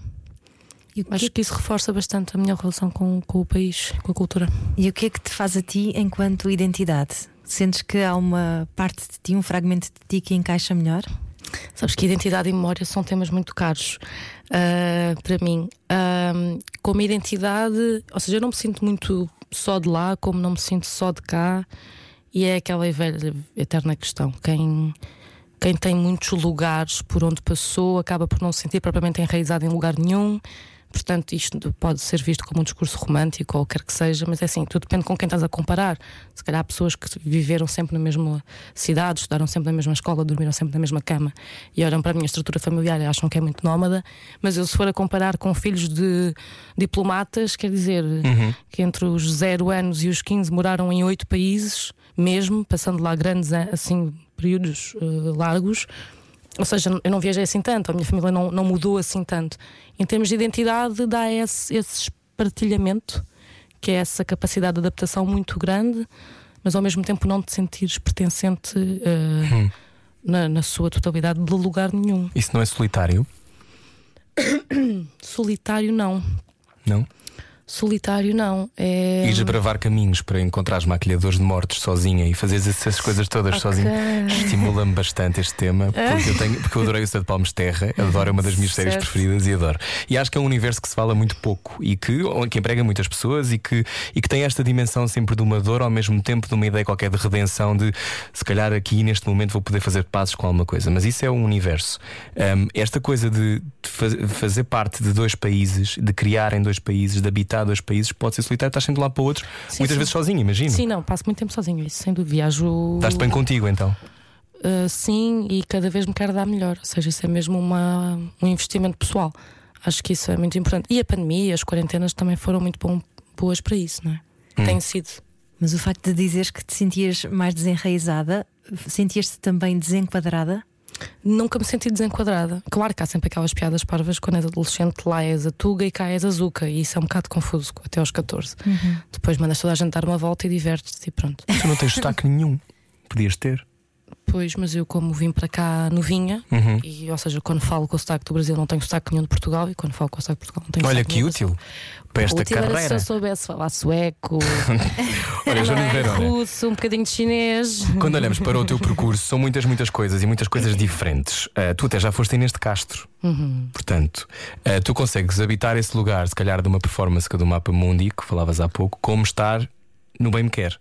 E 0.94 1.02
o, 1.02 1.06
Acho 1.10 1.24
que, 1.24 1.30
que 1.30 1.40
isso 1.40 1.54
reforça 1.54 1.92
bastante 1.92 2.36
a 2.36 2.38
minha 2.38 2.54
relação 2.54 2.90
com, 2.90 3.20
com 3.22 3.40
o 3.40 3.44
país, 3.44 3.92
com 4.02 4.12
a 4.12 4.14
cultura. 4.14 4.48
e 4.76 4.88
o 4.88 4.92
que 4.92 5.06
é 5.06 5.10
que 5.10 5.20
te 5.20 5.30
faz 5.30 5.56
a 5.56 5.62
ti 5.62 5.92
enquanto 5.96 6.48
identidade? 6.48 7.28
Sentes 7.44 7.82
que 7.82 7.98
há 7.98 8.14
uma 8.14 8.68
parte 8.76 9.00
de 9.00 9.18
ti, 9.22 9.34
um 9.34 9.42
fragmento 9.42 9.88
de 9.88 10.06
ti 10.08 10.20
que 10.20 10.34
encaixa 10.34 10.74
melhor? 10.74 11.02
Sabes 11.74 11.94
que 11.94 12.06
identidade 12.06 12.48
e 12.48 12.52
memória 12.52 12.84
são 12.84 13.02
temas 13.02 13.30
muito 13.30 13.54
caros 13.54 13.98
ah, 14.52 15.14
para 15.22 15.38
mim. 15.42 15.68
Ah, 15.88 16.32
como 16.82 17.00
identidade, 17.00 18.04
ou 18.12 18.20
seja, 18.20 18.36
eu 18.36 18.40
não 18.40 18.48
me 18.48 18.54
sinto 18.54 18.84
muito 18.84 19.28
só 19.50 19.78
de 19.78 19.88
lá, 19.88 20.16
como 20.16 20.38
não 20.38 20.50
me 20.50 20.58
sinto 20.60 20.86
só 20.86 21.10
de 21.10 21.22
cá, 21.22 21.66
e 22.34 22.44
é 22.44 22.56
aquela 22.56 22.90
velha, 22.92 23.34
eterna 23.56 23.96
questão. 23.96 24.32
Quem, 24.42 24.92
quem 25.60 25.74
tem 25.74 25.94
muitos 25.94 26.30
lugares 26.42 27.02
por 27.02 27.24
onde 27.24 27.40
passou 27.42 27.98
acaba 27.98 28.26
por 28.28 28.40
não 28.42 28.52
se 28.52 28.60
sentir 28.60 28.80
propriamente 28.80 29.20
enraizado 29.20 29.64
em 29.64 29.68
lugar 29.68 29.98
nenhum, 29.98 30.40
Portanto, 30.92 31.32
isto 31.32 31.72
pode 31.80 32.00
ser 32.00 32.22
visto 32.22 32.44
como 32.44 32.60
um 32.60 32.64
discurso 32.64 32.98
romântico 32.98 33.58
ou 33.58 33.66
quer 33.66 33.82
que 33.82 33.92
seja, 33.92 34.26
mas 34.28 34.42
é 34.42 34.44
assim, 34.44 34.64
tudo 34.64 34.82
depende 34.82 35.04
com 35.04 35.16
quem 35.16 35.26
estás 35.26 35.42
a 35.42 35.48
comparar. 35.48 35.98
Se 36.34 36.44
calhar 36.44 36.60
há 36.60 36.64
pessoas 36.64 36.94
que 36.94 37.08
viveram 37.18 37.66
sempre 37.66 37.94
na 37.94 37.98
mesma 37.98 38.44
cidade, 38.74 39.20
estudaram 39.20 39.46
sempre 39.46 39.70
na 39.70 39.76
mesma 39.76 39.92
escola, 39.92 40.24
dormiram 40.24 40.52
sempre 40.52 40.74
na 40.74 40.80
mesma 40.80 41.00
cama 41.00 41.32
e 41.76 41.84
olham 41.84 42.02
para 42.02 42.12
a 42.12 42.14
minha 42.14 42.26
estrutura 42.26 42.58
familiar 42.58 43.00
e 43.00 43.06
acham 43.06 43.28
que 43.28 43.38
é 43.38 43.40
muito 43.40 43.64
nómada, 43.64 44.04
mas 44.40 44.56
eu 44.56 44.66
se 44.66 44.76
for 44.76 44.86
a 44.86 44.92
comparar 44.92 45.38
com 45.38 45.52
filhos 45.54 45.88
de 45.88 46.34
diplomatas, 46.76 47.56
quer 47.56 47.70
dizer 47.70 48.04
que 48.70 48.82
entre 48.82 49.04
os 49.06 49.32
0 49.32 49.70
anos 49.70 50.04
e 50.04 50.08
os 50.08 50.20
15 50.20 50.52
moraram 50.52 50.92
em 50.92 51.02
oito 51.02 51.26
países, 51.26 51.92
mesmo, 52.16 52.64
passando 52.64 53.02
lá 53.02 53.14
grandes 53.16 53.52
assim 53.52 54.12
períodos 54.36 54.94
eh, 55.00 55.04
largos. 55.36 55.86
Ou 56.58 56.64
seja, 56.64 56.90
eu 57.02 57.10
não 57.10 57.18
viajei 57.18 57.42
assim 57.42 57.62
tanto, 57.62 57.90
a 57.90 57.94
minha 57.94 58.04
família 58.04 58.30
não, 58.30 58.50
não 58.50 58.64
mudou 58.64 58.98
assim 58.98 59.24
tanto. 59.24 59.56
Em 59.98 60.04
termos 60.04 60.28
de 60.28 60.34
identidade, 60.34 61.06
dá 61.06 61.30
esse, 61.30 61.74
esse 61.74 62.02
espartilhamento, 62.02 63.24
que 63.80 63.90
é 63.90 63.94
essa 63.94 64.24
capacidade 64.24 64.74
de 64.74 64.80
adaptação 64.80 65.24
muito 65.24 65.58
grande, 65.58 66.06
mas 66.62 66.76
ao 66.76 66.82
mesmo 66.82 67.02
tempo 67.02 67.26
não 67.26 67.42
te 67.42 67.52
sentires 67.52 67.98
pertencente 67.98 68.74
eh, 68.76 69.70
na, 70.22 70.48
na 70.48 70.62
sua 70.62 70.90
totalidade 70.90 71.42
de 71.42 71.52
lugar 71.52 71.92
nenhum. 71.92 72.30
Isso 72.34 72.50
não 72.52 72.60
é 72.60 72.66
solitário? 72.66 73.26
Solitário, 75.20 75.92
não. 75.92 76.22
Não? 76.86 77.06
Solitário, 77.72 78.34
não. 78.34 78.68
É... 78.76 79.24
Ires 79.26 79.40
bravar 79.40 79.78
caminhos 79.78 80.20
para 80.20 80.38
encontrar 80.38 80.84
maquilhadores 80.86 81.38
de 81.38 81.42
mortos 81.44 81.80
sozinha 81.80 82.28
e 82.28 82.34
fazeres 82.34 82.66
essas 82.66 83.00
coisas 83.00 83.26
todas 83.28 83.60
sozinha. 83.60 83.90
Estimula-me 84.28 84.92
bastante 84.92 85.40
este 85.40 85.54
tema, 85.54 85.86
porque 85.90 86.28
eu, 86.30 86.36
tenho, 86.36 86.60
porque 86.60 86.76
eu 86.76 86.82
adorei 86.82 87.02
o 87.02 87.06
Sete 87.06 87.24
de 87.24 87.54
Terra, 87.54 87.94
adoro, 87.96 88.28
é 88.28 88.32
uma 88.32 88.42
das 88.42 88.56
minhas 88.56 88.74
séries 88.74 88.92
Certo. 88.92 89.04
preferidas 89.06 89.46
e 89.46 89.54
adoro. 89.54 89.78
E 90.06 90.18
acho 90.18 90.30
que 90.30 90.36
é 90.36 90.40
um 90.40 90.44
universo 90.44 90.82
que 90.82 90.88
se 90.88 90.94
fala 90.94 91.14
muito 91.14 91.34
pouco 91.36 91.82
e 91.82 91.96
que, 91.96 92.18
que 92.50 92.58
emprega 92.58 92.84
muitas 92.84 93.08
pessoas 93.08 93.50
e 93.52 93.58
que, 93.58 93.82
e 94.14 94.20
que 94.20 94.28
tem 94.28 94.42
esta 94.42 94.62
dimensão 94.62 95.08
sempre 95.08 95.34
de 95.34 95.40
uma 95.42 95.58
dor, 95.58 95.80
ao 95.80 95.88
mesmo 95.88 96.20
tempo 96.22 96.46
de 96.46 96.52
uma 96.52 96.66
ideia 96.66 96.84
qualquer 96.84 97.08
de 97.08 97.16
redenção, 97.16 97.74
de 97.74 97.90
se 98.34 98.44
calhar 98.44 98.70
aqui 98.74 99.02
neste 99.02 99.26
momento 99.26 99.52
vou 99.52 99.62
poder 99.62 99.80
fazer 99.80 100.04
passos 100.04 100.34
com 100.34 100.46
alguma 100.46 100.66
coisa. 100.66 100.90
Mas 100.90 101.06
isso 101.06 101.24
é 101.24 101.30
um 101.30 101.42
universo. 101.42 101.98
Um, 102.36 102.68
esta 102.74 103.00
coisa 103.00 103.30
de, 103.30 103.60
de 103.60 103.88
faz- 103.88 104.14
fazer 104.32 104.64
parte 104.64 105.02
de 105.02 105.14
dois 105.14 105.34
países, 105.34 105.96
de 105.98 106.12
criar 106.12 106.52
em 106.52 106.60
dois 106.60 106.78
países, 106.78 107.22
de 107.22 107.28
habitar 107.28 107.61
dois 107.64 107.80
países, 107.80 108.12
pode 108.12 108.34
ser 108.34 108.42
solitário, 108.42 108.70
estás 108.70 108.84
sempre 108.84 109.00
lá 109.00 109.08
para 109.10 109.22
outros, 109.22 109.46
Sim, 109.68 109.78
muitas 109.80 109.94
sim. 109.94 109.98
vezes 109.98 110.10
sozinho, 110.12 110.40
imagino. 110.40 110.70
Sim, 110.70 110.86
não, 110.86 111.02
passo 111.02 111.22
muito 111.26 111.38
tempo 111.38 111.52
sozinho, 111.52 111.84
isso 111.86 112.02
sem 112.02 112.12
dúvida. 112.12 112.32
Viajo. 112.34 112.96
Estás 112.96 113.14
bem 113.16 113.28
contigo 113.28 113.68
então. 113.68 113.94
Uh, 114.56 114.88
sim, 114.88 115.48
e 115.50 115.62
cada 115.64 115.90
vez 115.90 116.06
me 116.06 116.14
quero 116.14 116.32
dar 116.32 116.46
melhor. 116.46 116.76
Ou 116.78 116.84
seja, 116.84 117.08
isso 117.08 117.26
é 117.26 117.28
mesmo 117.28 117.58
uma, 117.58 118.18
um 118.40 118.46
investimento 118.46 118.96
pessoal. 118.96 119.32
Acho 119.84 120.02
que 120.02 120.12
isso 120.12 120.30
é 120.30 120.36
muito 120.36 120.56
importante. 120.56 120.86
E 120.88 121.00
a 121.00 121.04
pandemia, 121.04 121.52
as 121.52 121.64
quarentenas 121.64 122.12
também 122.12 122.36
foram 122.36 122.60
muito 122.60 122.78
bom- 122.78 123.02
boas 123.36 123.60
para 123.60 123.76
isso, 123.76 124.00
não 124.04 124.12
é? 124.12 124.20
Hum. 124.58 124.64
Tem 124.64 124.78
sido. 124.80 125.08
Mas 125.60 125.74
o 125.74 125.78
facto 125.78 126.04
de 126.04 126.14
dizeres 126.14 126.50
que 126.50 126.64
te 126.64 126.74
sentias 126.74 127.24
mais 127.24 127.54
desenraizada, 127.54 128.46
sentias-te 128.86 129.38
também 129.40 129.78
desenquadrada? 129.78 130.62
Nunca 131.24 131.58
me 131.58 131.64
senti 131.64 131.90
desenquadrada. 131.90 132.62
Claro 132.70 132.94
que 132.94 133.02
há 133.02 133.06
sempre 133.06 133.28
aquelas 133.28 133.54
piadas 133.54 133.84
parvas 133.84 134.18
quando 134.18 134.36
és 134.36 134.44
adolescente, 134.46 135.06
lá 135.06 135.22
és 135.22 135.46
a 135.46 135.50
Tuga 135.50 135.84
e 135.84 135.90
cá 135.90 136.08
és 136.08 136.24
a 136.24 136.30
Zuca, 136.30 136.68
e 136.68 136.80
isso 136.80 136.98
é 136.98 137.00
um 137.00 137.04
bocado 137.04 137.28
confuso 137.28 137.72
até 137.84 138.00
aos 138.00 138.10
14. 138.10 138.56
Depois 139.10 139.38
mandas 139.38 139.60
toda 139.60 139.72
a 139.72 139.76
gente 139.76 139.92
dar 139.92 140.04
uma 140.04 140.18
volta 140.18 140.46
e 140.46 140.50
divertes-te 140.50 141.08
e 141.08 141.10
pronto. 141.10 141.44
Tu 141.46 141.68
não 141.68 141.76
tens 141.76 141.94
sotaque 141.94 142.26
nenhum. 142.26 142.58
Podias 143.08 143.36
ter. 143.36 143.66
Pois, 144.26 144.54
mas 144.56 144.74
eu, 144.74 144.86
como 144.86 145.12
vim 145.12 145.30
para 145.30 145.46
cá 145.48 145.88
novinha, 145.92 146.42
Uhum. 146.50 146.78
e, 146.82 147.10
ou 147.10 147.18
seja, 147.18 147.40
quando 147.40 147.60
falo 147.60 147.86
com 147.86 147.96
o 147.96 147.98
sotaque 147.98 148.24
do 148.24 148.32
Brasil, 148.34 148.56
não 148.56 148.66
tenho 148.66 148.80
sotaque 148.80 149.10
nenhum 149.12 149.22
de 149.22 149.28
Portugal, 149.28 149.68
e 149.68 149.74
quando 149.74 149.92
falo 149.92 150.08
com 150.08 150.18
o 150.18 150.22
sotaque 150.22 150.40
de 150.40 150.46
Portugal, 150.52 150.64
não 150.66 150.72
tenho 150.72 150.86
Olha 150.86 151.04
que 151.04 151.22
útil 151.22 151.54
para 152.14 152.22
esta 152.24 152.40
Útil 152.42 152.56
era 152.56 152.66
se 152.66 152.72
carreira. 152.72 152.94
eu 152.94 153.00
soubesse 153.00 153.46
falar 153.46 153.68
sueco, 153.70 154.38
Olha, 155.46 155.64
Verona. 155.64 156.14
russo, 156.18 156.66
um 156.68 156.70
bocadinho 156.70 157.04
de 157.04 157.08
chinês. 157.10 157.84
Quando 157.98 158.14
olhamos 158.14 158.38
para 158.38 158.58
o 158.58 158.64
teu 158.64 158.78
percurso, 158.80 159.24
são 159.26 159.38
muitas, 159.38 159.64
muitas 159.64 159.90
coisas 159.90 160.22
e 160.22 160.26
muitas 160.26 160.48
coisas 160.48 160.76
diferentes. 160.76 161.48
Ah, 161.54 161.74
tu 161.74 161.86
até 161.86 161.98
já 162.00 162.12
foste 162.12 162.36
neste 162.38 162.58
castro. 162.58 163.08
Uhum. 163.22 163.68
Portanto, 163.72 164.26
ah, 164.64 164.80
tu 164.82 164.94
consegues 164.94 165.40
habitar 165.40 165.76
esse 165.76 165.96
lugar, 165.96 166.26
se 166.28 166.34
calhar 166.34 166.60
de 166.62 166.68
uma 166.68 166.78
performance 166.78 167.28
que 167.28 167.36
é 167.36 167.38
do 167.38 167.46
Mapa 167.46 167.72
Mundi, 167.72 168.10
que 168.10 168.24
falavas 168.24 168.60
há 168.60 168.68
pouco, 168.68 168.98
como 169.00 169.22
estar 169.22 169.68
no 170.18 170.30
Bem 170.30 170.44
Me 170.44 170.50
Quer. 170.50 170.78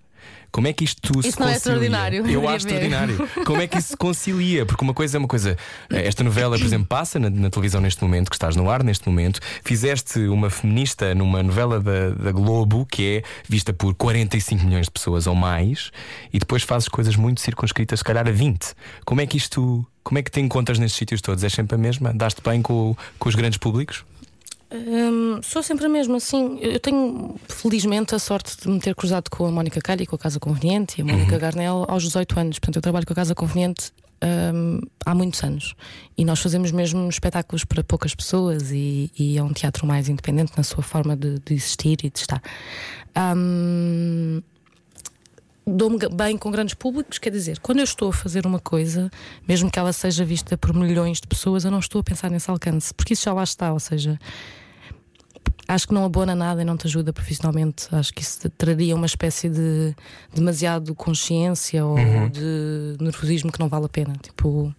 Como 0.52 0.68
é 0.68 0.74
que 0.74 0.84
isto 0.84 1.22
se 1.22 1.30
Isso 1.30 1.40
não 1.40 1.48
concilia? 1.48 1.54
é 1.54 1.56
extraordinário, 1.58 2.28
Eu 2.28 2.42
acho 2.50 2.68
ver. 2.68 2.74
extraordinário. 2.76 3.30
Como 3.46 3.62
é 3.62 3.68
que 3.68 3.78
isso 3.78 3.90
se 3.90 3.98
concilia? 3.98 4.66
Porque 4.66 4.84
uma 4.84 4.94
coisa 4.94 5.18
é 5.18 5.20
uma 5.20 5.28
coisa. 5.28 5.58
eh, 5.90 6.08
Esta 6.08 6.24
novela, 6.24 6.58
por 6.58 6.66
exemplo, 6.66 6.88
passa 6.88 7.18
na, 7.20 7.30
na 7.30 7.50
televisão 7.50 7.80
neste 7.80 8.02
momento, 8.04 8.30
que 8.30 8.36
estás 8.36 8.56
no 8.56 8.70
ar 8.70 8.84
neste 8.84 9.08
momento. 9.08 9.40
Fizeste 9.64 10.20
uma 10.28 10.50
feminista 10.50 11.16
numa 11.16 11.42
novela 11.42 11.80
da, 11.80 12.10
da 12.10 12.32
Globo, 12.32 12.86
que 12.86 13.18
é 13.18 13.24
vista 13.48 13.72
por 13.72 13.94
45 13.96 14.66
milhões 14.66 14.86
de 14.88 14.92
pessoas 14.92 15.26
ou 15.28 15.36
mais, 15.36 15.92
e 16.34 16.40
depois 16.40 16.64
fazes 16.64 16.88
coisas 16.90 17.16
muito 17.16 17.40
circunscritas, 17.42 18.00
se 18.00 18.04
calhar 18.04 18.28
a 18.28 18.32
20. 18.32 18.74
Como 19.06 19.22
é 19.22 19.26
que 19.26 19.38
isto. 19.38 19.86
Como 20.04 20.18
é 20.18 20.24
que 20.24 20.32
te 20.32 20.40
encontras 20.42 20.80
nestes 20.80 20.98
sítios 20.98 21.22
todos? 21.22 21.44
É 21.44 21.50
sempre 21.50 21.76
a 21.76 21.78
mesma? 21.78 22.12
Dás-te 22.12 22.42
bem 22.42 22.60
com, 22.62 22.96
com 23.20 23.30
os 23.30 23.36
grandes 23.36 23.60
públicos? 23.60 24.04
Hum, 24.74 25.42
sou 25.44 25.62
sempre 25.62 25.86
a 25.86 25.90
mesma, 25.90 26.18
assim. 26.18 26.58
Eu 26.62 26.80
tenho, 26.80 27.36
felizmente, 27.48 28.16
a 28.16 28.20
sorte 28.20 28.56
de 28.62 28.70
me 28.70 28.80
ter 28.80 28.96
cruzado 28.96 29.30
com 29.30 29.46
a 29.46 29.52
Mónica 29.52 29.82
Calha 29.82 30.04
e 30.04 30.06
com 30.06 30.16
a 30.16 30.20
Casa 30.20 30.40
Conveniente 30.40 31.00
e 31.00 31.02
a 31.02 31.06
Mónica 31.06 31.38
Garnel 31.38 31.86
aos 31.88 32.04
18 32.04 32.40
anos. 32.40 32.60
Portanto, 32.60 32.78
eu 32.78 32.82
trabalho 32.82 33.06
com 33.06 33.12
a 33.12 33.16
Casa 33.16 33.36
Conveniente 33.36 33.92
hum, 34.24 34.80
há 35.06 35.14
muitos 35.14 35.44
anos. 35.44 35.76
E 36.18 36.24
nós 36.24 36.40
fazemos 36.40 36.72
mesmo 36.72 37.10
espetáculos 37.10 37.66
para 37.66 37.84
poucas 37.84 38.16
pessoas 38.16 38.72
e, 38.72 39.12
e 39.20 39.38
é 39.38 39.44
um 39.44 39.52
teatro 39.52 39.86
mais 39.86 40.08
independente 40.08 40.54
na 40.56 40.64
sua 40.64 40.84
forma 40.84 41.18
de, 41.18 41.40
de 41.40 41.54
existir 41.54 41.98
e 42.06 42.10
de 42.10 42.20
estar. 42.20 42.42
Hum, 43.36 44.42
Dou-me 45.66 46.00
bem 46.12 46.38
com 46.38 46.50
grandes 46.50 46.74
públicos, 46.74 47.20
quer 47.20 47.30
dizer, 47.30 47.60
quando 47.60 47.78
eu 47.78 47.84
estou 47.84 48.10
a 48.10 48.14
fazer 48.14 48.48
uma 48.48 48.60
coisa, 48.60 49.12
mesmo 49.48 49.70
que 49.70 49.78
ela 49.78 49.94
seja 49.94 50.26
vista 50.26 50.58
por 50.58 50.74
milhões 50.74 51.22
de 51.22 51.28
pessoas, 51.28 51.64
eu 51.64 51.70
não 51.70 51.78
estou 51.78 52.02
a 52.02 52.04
pensar 52.04 52.32
nesse 52.32 52.50
alcance, 52.50 52.92
porque 52.92 53.14
isso 53.14 53.26
já 53.26 53.32
lá 53.32 53.44
está, 53.44 53.72
ou 53.72 53.80
seja, 53.80 54.20
acho 55.74 55.88
que 55.88 55.94
não 55.94 56.04
abona 56.04 56.36
nada 56.36 56.62
e 56.62 56.66
não 56.66 56.76
te 56.76 56.88
ajuda 56.88 57.14
profissionalmente. 57.14 57.88
Acho 57.92 58.14
que 58.14 58.22
isso 58.22 58.50
traria 58.52 58.96
uma 58.96 59.06
espécie 59.06 59.50
de 59.50 59.96
demasiado 60.34 60.94
consciência 60.94 61.86
ou 61.86 61.98
de 62.30 62.98
nervosismo 63.00 63.52
que 63.52 63.60
não 63.60 63.70
vale 63.70 63.86
a 63.86 63.90
pena. 63.90 64.14
Tipo, 64.22 64.74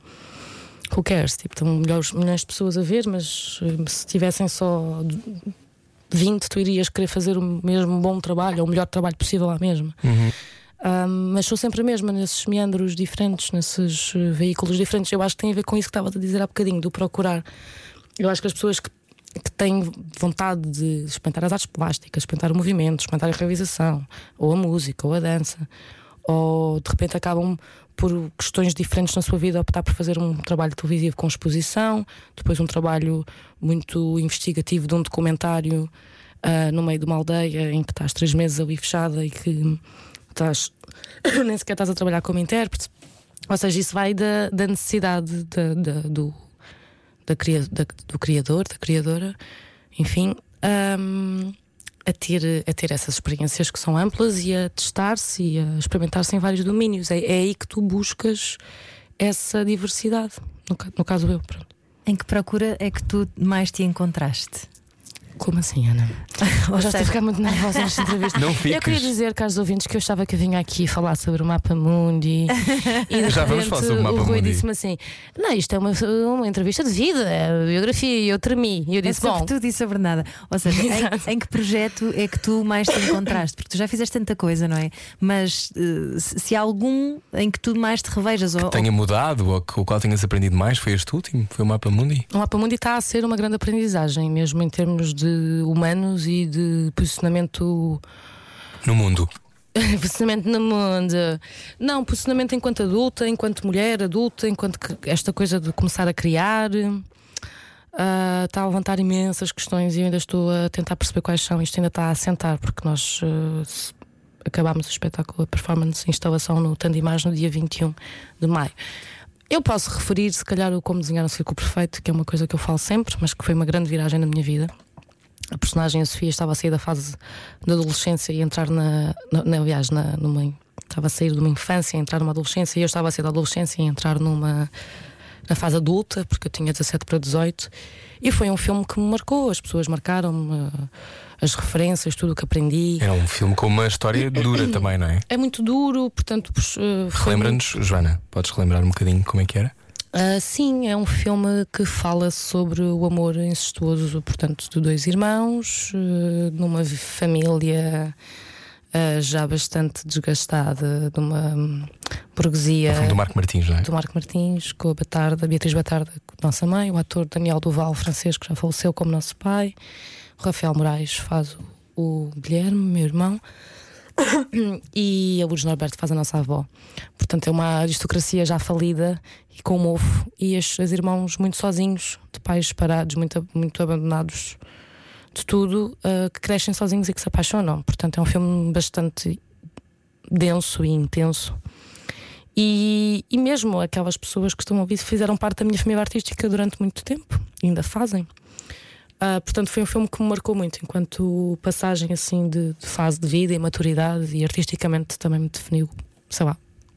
who 0.95 1.03
cares? 1.03 1.37
Tipo, 1.37 1.55
estão 1.55 1.69
milhões, 1.69 2.13
milhões 2.13 2.41
de 2.41 2.47
pessoas 2.47 2.77
a 2.77 2.83
ver, 2.83 3.07
mas 3.07 3.59
eh, 3.63 3.89
se 3.89 4.07
tivessem 4.07 4.47
só 4.49 5.03
20, 6.11 6.49
tu 6.49 6.61
irias 6.61 6.89
querer 6.89 7.07
fazer 7.07 7.39
o 7.39 7.61
mesmo 7.65 8.01
bom 8.01 8.21
trabalho 8.21 8.61
ou 8.61 8.67
o 8.67 8.69
melhor 8.69 8.87
trabalho 8.87 9.17
possível 9.17 9.47
lá 9.47 9.59
mesmo. 9.59 9.95
Um, 10.85 11.33
mas 11.33 11.47
sou 11.47 11.57
sempre 11.57 11.81
a 11.81 11.85
mesma 11.85 12.13
nesses 12.13 12.45
meandros 12.47 12.97
diferentes, 12.97 13.53
nesses 13.53 14.13
eh, 14.17 14.31
veículos 14.33 14.77
diferentes. 14.77 15.13
Eu 15.13 15.23
acho 15.23 15.37
que 15.37 15.43
tem 15.43 15.53
a 15.53 15.55
ver 15.55 15.65
com 15.65 15.77
isso 15.77 15.87
que 15.89 15.91
estava 15.91 16.09
a 16.09 16.21
dizer 16.21 16.43
há 16.43 16.47
bocadinho, 16.47 16.81
do 16.81 16.91
procurar. 16.91 17.45
Eu 18.19 18.29
acho 18.29 18.41
que 18.41 18.49
as 18.49 18.53
pessoas 18.53 18.81
que, 18.81 18.91
que 19.43 19.51
têm 19.51 19.91
vontade 20.19 20.69
de 20.69 21.05
experimentar 21.05 21.45
as 21.45 21.53
artes 21.53 21.67
plásticas, 21.67 22.23
experimentar 22.23 22.53
o 22.53 22.57
movimento, 22.57 23.01
experimentar 23.01 23.31
a 23.31 23.37
realização, 23.37 24.07
ou 24.37 24.53
a 24.53 24.57
música, 24.57 25.07
ou 25.07 25.15
a 25.15 25.21
dança, 25.21 25.69
ou 26.25 26.81
de 26.81 26.91
repente 26.91 27.17
acabam 27.17 27.57
por 27.97 28.31
questões 28.39 28.75
diferentes 28.75 29.15
na 29.15 29.23
sua 29.23 29.39
vida 29.39 29.61
optar 29.61 29.83
por 29.83 29.95
fazer 29.95 30.19
um 30.19 30.35
trabalho 30.37 30.75
televisivo 30.75 31.15
com 31.17 31.27
exposição, 31.27 32.07
depois 32.37 32.59
um 32.61 32.67
trabalho 32.67 33.25
muito 33.61 34.19
investigativo 34.19 34.87
de 34.87 34.95
um 34.95 35.03
documentário 35.03 35.89
ah, 36.43 36.73
no 36.73 36.83
meio 36.83 36.99
de 36.99 37.05
uma 37.05 37.17
aldeia 37.17 37.71
em 37.73 37.83
que 37.83 37.93
estás 37.93 38.13
três 38.13 38.35
meses 38.35 38.59
ali 38.61 38.77
fechada 38.77 39.25
e 39.25 39.31
que 39.31 39.79
estás 40.31 40.73
nem 41.45 41.57
sequer 41.57 41.75
estás 41.75 41.91
a 41.91 41.95
trabalhar 41.95 42.23
como 42.23 42.39
intérprete. 42.39 42.89
Ou 43.49 43.57
seja, 43.57 43.79
isso 43.81 43.93
vai 43.93 44.15
da, 44.15 44.49
da 44.51 44.67
necessidade 44.67 45.45
da, 45.45 45.75
da- 45.75 46.09
do, 46.09 46.33
da, 47.27 47.35
da- 47.71 47.87
do 48.09 48.19
criador, 48.19 48.65
da 48.69 48.77
criadora, 48.77 49.35
enfim, 49.99 50.35
hum, 50.99 51.53
a, 52.05 52.13
ter, 52.13 52.65
a 52.67 52.73
ter 52.73 52.91
essas 52.93 53.15
experiências 53.15 53.71
que 53.71 53.79
são 53.79 53.97
amplas 53.97 54.45
e 54.45 54.55
a 54.55 54.69
testar-se 54.71 55.43
e 55.43 55.59
a 55.59 55.79
experimentar-se 55.79 56.35
em 56.35 56.39
vários 56.39 56.65
domínios. 56.65 57.11
É, 57.11 57.19
é 57.25 57.39
aí 57.39 57.55
que 57.55 57.67
tu 57.67 57.81
buscas 57.81 58.57
essa 59.19 59.65
diversidade. 59.65 60.35
No, 60.69 60.77
no 60.99 61.05
caso, 61.05 61.29
eu, 61.29 61.41
pronto. 61.41 61.67
Em 62.05 62.17
que 62.17 62.25
procura 62.25 62.77
é 62.81 62.91
que 62.91 63.03
tu 63.05 63.29
mais 63.39 63.71
te 63.71 63.83
encontraste? 63.85 64.69
Como 65.39 65.59
assim, 65.59 65.89
Ana? 65.89 66.09
Eu 66.71 66.81
já 66.81 66.89
estou 66.89 67.01
a 67.03 67.05
ficar 67.05 67.21
muito 67.21 67.41
nervosa 67.41 67.81
nesta 67.81 68.03
entrevista. 68.03 68.39
Não 68.39 68.49
Eu 68.49 68.55
queria 68.55 68.81
fiques. 68.81 69.01
dizer, 69.01 69.35
caros 69.35 69.59
ouvintes, 69.59 69.87
que 69.87 69.97
eu 69.97 69.99
estava 69.99 70.25
que 70.25 70.35
eu 70.35 70.39
vinha 70.39 70.59
aqui 70.59 70.87
falar 70.87 71.17
sobre 71.17 71.43
o 71.43 71.47
mapa 71.47 71.75
mundi. 71.75 72.47
E 73.11 73.23
de 73.23 73.31
Já 73.31 73.45
vamos 73.45 73.67
falar 73.67 73.83
sobre 73.83 74.01
o 74.01 74.03
Mapa 74.03 74.15
o 74.21 74.23
Rui 74.25 74.41
disse-me 74.41 74.71
assim: 74.71 74.97
Não, 75.37 75.53
isto 75.53 75.75
é 75.75 75.79
uma, 75.79 75.91
uma 76.35 76.47
entrevista 76.47 76.85
de 76.85 76.91
vida, 76.91 77.29
é 77.29 77.67
biografia. 77.67 78.21
E 78.21 78.29
eu 78.29 78.39
tremi. 78.39 78.85
E 78.89 78.95
eu 78.95 78.99
É 78.99 79.03
disse: 79.03 79.21
sobre 79.21 79.41
Bom, 79.41 79.47
tudo 79.47 79.67
e 79.67 79.73
sobre 79.73 79.99
nada. 79.99 80.25
Ou 80.51 80.59
seja, 80.59 80.81
em, 80.83 81.33
em 81.33 81.39
que 81.39 81.49
projeto 81.49 82.13
é 82.17 82.27
que 82.29 82.39
tu 82.39 82.65
mais 82.65 82.87
te 82.89 82.99
encontraste? 83.01 83.57
Porque 83.57 83.71
tu 83.71 83.77
já 83.77 83.89
fizeste 83.89 84.19
tanta 84.19 84.35
coisa, 84.37 84.67
não 84.69 84.77
é? 84.77 84.91
Mas 85.21 85.73
eh, 85.77 86.19
se 86.19 86.55
há 86.55 86.61
algum 86.61 87.19
em 87.35 87.51
que 87.51 87.59
tu 87.59 87.79
mais 87.79 88.01
te 88.03 88.09
revejas, 88.11 88.55
ou, 88.55 88.69
Tenha 88.71 88.93
mudado 88.93 89.49
ou 89.49 89.61
que 89.61 89.79
o 89.81 89.85
qual 89.85 90.01
tenhas 90.01 90.23
aprendido 90.25 90.57
mais 90.57 90.79
foi 90.79 90.93
este 90.93 91.15
último? 91.15 91.47
Foi 91.51 91.65
o 91.65 91.69
Mapa 91.69 91.91
Mundi? 91.91 92.27
o 92.33 92.39
mapa 92.39 92.57
mundi 92.59 92.75
está 92.77 92.97
a 92.97 93.01
ser 93.01 93.25
uma 93.25 93.37
grande 93.37 93.57
aprendizagem, 93.57 94.31
mesmo 94.31 94.63
em 94.63 94.69
termos 94.71 95.13
de 95.13 95.22
humanos 95.67 96.27
e 96.27 96.47
de 96.47 96.93
posicionamento 96.95 98.01
No 98.87 98.95
mundo. 98.95 99.29
posicionamento 100.01 100.47
no 100.47 100.61
mundo. 100.61 101.15
Não, 101.79 102.05
posicionamento 102.05 102.55
enquanto 102.55 102.83
adulta, 102.83 103.29
enquanto 103.29 103.67
mulher 103.67 104.03
adulta, 104.03 104.49
enquanto 104.49 104.79
esta 105.07 105.33
coisa 105.33 105.59
de 105.61 105.73
começar 105.73 106.07
a 106.09 106.13
criar. 106.13 106.71
ah, 107.93 108.43
está 108.47 108.63
a 108.63 108.67
levantar 108.67 108.99
imensas 109.01 109.53
questões 109.53 109.97
e 109.97 110.01
eu 110.01 110.05
ainda 110.07 110.17
estou 110.17 110.51
a 110.51 110.69
tentar 110.69 110.97
perceber 110.97 111.21
quais 111.21 111.41
são. 111.43 111.61
Isto 111.63 111.79
ainda 111.79 111.89
está 111.89 112.05
a 112.05 112.11
assentar, 112.11 112.59
porque 112.59 112.87
nós 112.87 113.21
se- 113.65 113.95
acabámos 114.45 114.87
o 114.87 114.91
espetáculo, 114.91 115.45
a 115.45 115.47
performance, 115.47 116.05
a 116.07 116.11
instalação 116.11 116.61
no 116.61 116.75
Tandimais 116.77 117.25
no 117.25 117.33
dia 117.35 117.49
21 117.51 117.95
de 118.41 118.47
maio. 118.47 118.73
Eu 119.49 119.61
posso 119.61 119.91
referir, 119.91 120.33
se 120.33 120.45
calhar, 120.45 120.73
o 120.73 120.81
Como 120.81 120.99
Desenhar 121.01 121.25
um 121.25 121.29
Círculo 121.29 121.55
Perfeito, 121.57 122.03
que 122.03 122.11
é 122.11 122.15
uma 122.15 122.25
coisa 122.25 122.47
que 122.47 122.55
eu 122.55 122.59
falo 122.59 122.79
sempre, 122.79 123.15
mas 123.21 123.35
que 123.35 123.45
foi 123.45 123.55
uma 123.55 123.67
grande 123.67 123.89
viragem 123.89 124.19
na 124.19 124.27
minha 124.27 124.43
vida. 124.43 124.67
A 125.53 125.59
personagem, 125.59 126.01
a 126.03 126.07
Sofia, 126.07 126.29
estava 126.31 126.53
a 126.53 126.55
sair 126.55 126.71
da 126.71 126.79
fase 126.79 127.15
da 127.67 127.75
adolescência 127.75 128.33
e 128.33 128.41
entrar 128.41 128.69
na. 128.71 129.15
na, 129.33 129.45
na 129.45 129.57
aliás, 129.59 129.91
na, 129.91 130.17
numa, 130.17 130.53
estava 130.89 131.07
a 131.07 131.11
sair 131.11 131.33
de 131.33 131.39
uma 131.39 131.49
infância 131.49 131.97
e 131.97 132.01
entrar 132.01 132.19
numa 132.21 132.31
adolescência, 132.33 132.79
e 132.79 132.83
eu 132.83 132.87
estava 132.87 133.09
a 133.09 133.11
sair 133.11 133.23
da 133.23 133.29
adolescência 133.29 133.83
e 133.83 133.85
entrar 133.85 134.19
numa. 134.19 134.71
na 135.49 135.57
fase 135.57 135.77
adulta, 135.77 136.25
porque 136.25 136.47
eu 136.47 136.51
tinha 136.51 136.73
17 136.73 137.05
para 137.05 137.19
18. 137.19 137.69
E 138.25 138.31
foi 138.31 138.49
um 138.51 138.57
filme 138.57 138.85
que 138.87 139.01
me 139.01 139.11
marcou, 139.11 139.51
as 139.51 139.61
pessoas 139.61 139.89
marcaram-me, 139.89 140.69
eh, 140.69 140.89
as 141.41 141.55
referências, 141.57 142.15
tudo 142.15 142.33
o 142.33 142.37
que 142.37 142.45
aprendi. 142.45 142.99
Era 143.01 143.13
um 143.13 143.27
filme 143.27 143.53
com 143.57 143.67
uma 143.67 143.85
história 143.89 144.31
dura 144.31 144.69
também, 144.69 144.97
não 144.97 145.09
é? 145.09 145.19
É 145.29 145.37
muito 145.37 145.61
duro, 145.61 146.09
portanto. 146.09 146.53
eh, 146.79 147.09
Relembra-nos, 147.11 147.75
Joana, 147.81 148.23
podes 148.31 148.53
relembrar 148.53 148.83
um 148.85 148.89
bocadinho 148.89 149.25
como 149.25 149.43
é 149.43 149.45
que 149.45 149.59
era? 149.59 149.73
Ah, 150.15 150.39
sim, 150.39 150.89
é 150.89 150.97
um 150.97 151.07
filme 151.07 151.67
que 151.73 151.87
fala 151.87 152.31
sobre 152.31 152.83
o 152.83 153.07
amor 153.07 153.35
incestuoso, 153.35 154.21
portanto, 154.21 154.69
de 154.71 154.79
dois 154.79 155.07
irmãos, 155.07 155.91
eh, 155.95 156.51
numa 156.53 156.85
família 156.85 158.15
ah, 158.93 159.21
já 159.23 159.47
bastante 159.47 160.07
desgastada, 160.07 161.11
de 161.11 161.19
uma 161.19 161.55
hum, 161.55 161.87
burguesia. 162.37 163.09
Do 163.09 163.17
Marco 163.17 163.33
Martins, 163.35 163.67
não 163.67 163.79
é? 163.79 163.81
do 163.81 163.91
Marco 163.91 164.13
Martins, 164.15 164.73
com 164.73 164.91
a 164.91 164.95
Batarda, 164.95 165.49
Beatriz 165.49 165.73
Batarda, 165.73 166.13
nossa 166.43 166.67
mãe, 166.67 166.91
o 166.91 166.99
ator 166.99 167.27
Daniel 167.27 167.59
Duval 167.59 167.95
Francês, 167.95 168.37
que 168.37 168.47
já 168.47 168.55
faleceu 168.55 168.93
como 168.93 169.11
nosso 169.11 169.35
pai, 169.37 169.75
o 170.39 170.43
Rafael 170.43 170.75
Moraes 170.75 171.15
faz 171.15 171.57
o, 171.97 172.29
o 172.29 172.31
Guilherme, 172.37 172.77
meu 172.77 173.05
irmão, 173.07 173.41
e 174.95 175.41
a 175.43 175.47
Lourdes 175.47 175.65
Norberto 175.65 175.97
faz 175.99 176.13
a 176.13 176.15
nossa 176.15 176.39
avó. 176.39 176.65
Portanto, 177.17 177.49
é 177.49 177.51
uma 177.51 177.79
aristocracia 177.79 178.45
já 178.45 178.59
falida 178.59 179.21
e 179.57 179.63
com 179.63 179.79
mofo, 179.79 180.31
e 180.39 180.55
estes 180.55 180.77
dois 180.77 180.93
irmãos 180.93 181.37
muito 181.39 181.57
sozinhos, 181.57 182.19
de 182.33 182.41
pais 182.41 182.69
separados, 182.69 183.17
muito, 183.17 183.47
muito 183.55 183.83
abandonados 183.83 184.57
de 185.35 185.47
tudo, 185.47 185.97
ah, 186.05 186.29
que 186.33 186.41
crescem 186.41 186.75
sozinhos 186.75 187.09
e 187.09 187.15
que 187.15 187.21
se 187.21 187.29
apaixonam. 187.29 187.83
Portanto, 187.83 188.19
é 188.19 188.23
um 188.23 188.27
filme 188.27 188.73
bastante 188.73 189.41
denso 190.31 190.85
e 190.85 190.89
intenso. 190.89 191.55
E, 192.57 193.25
e 193.31 193.39
mesmo 193.39 193.81
aquelas 193.81 194.17
pessoas 194.17 194.55
que 194.55 194.63
estão 194.63 194.77
a 194.77 194.81
ouvir 194.81 194.99
fizeram 194.99 195.37
parte 195.37 195.59
da 195.59 195.65
minha 195.65 195.79
família 195.79 196.01
artística 196.01 196.49
durante 196.49 196.81
muito 196.81 197.03
tempo, 197.03 197.41
ainda 197.63 197.83
fazem. 197.83 198.27
Ah, 199.25 199.41
portanto, 199.41 199.69
foi 199.71 199.85
um 199.85 199.87
filme 199.87 200.09
que 200.09 200.21
me 200.21 200.29
marcou 200.29 200.53
muito 200.53 200.81
enquanto 200.83 201.57
passagem 201.63 202.13
assim 202.13 202.49
de, 202.49 202.75
de 202.75 202.87
fase 202.89 203.21
de 203.21 203.29
vida 203.29 203.55
e 203.55 203.59
maturidade, 203.59 204.37
e 204.37 204.43
artisticamente 204.43 205.17
também 205.17 205.39
me 205.39 205.49
definiu, 205.49 205.89
sei 206.29 206.45
lá. 206.45 206.57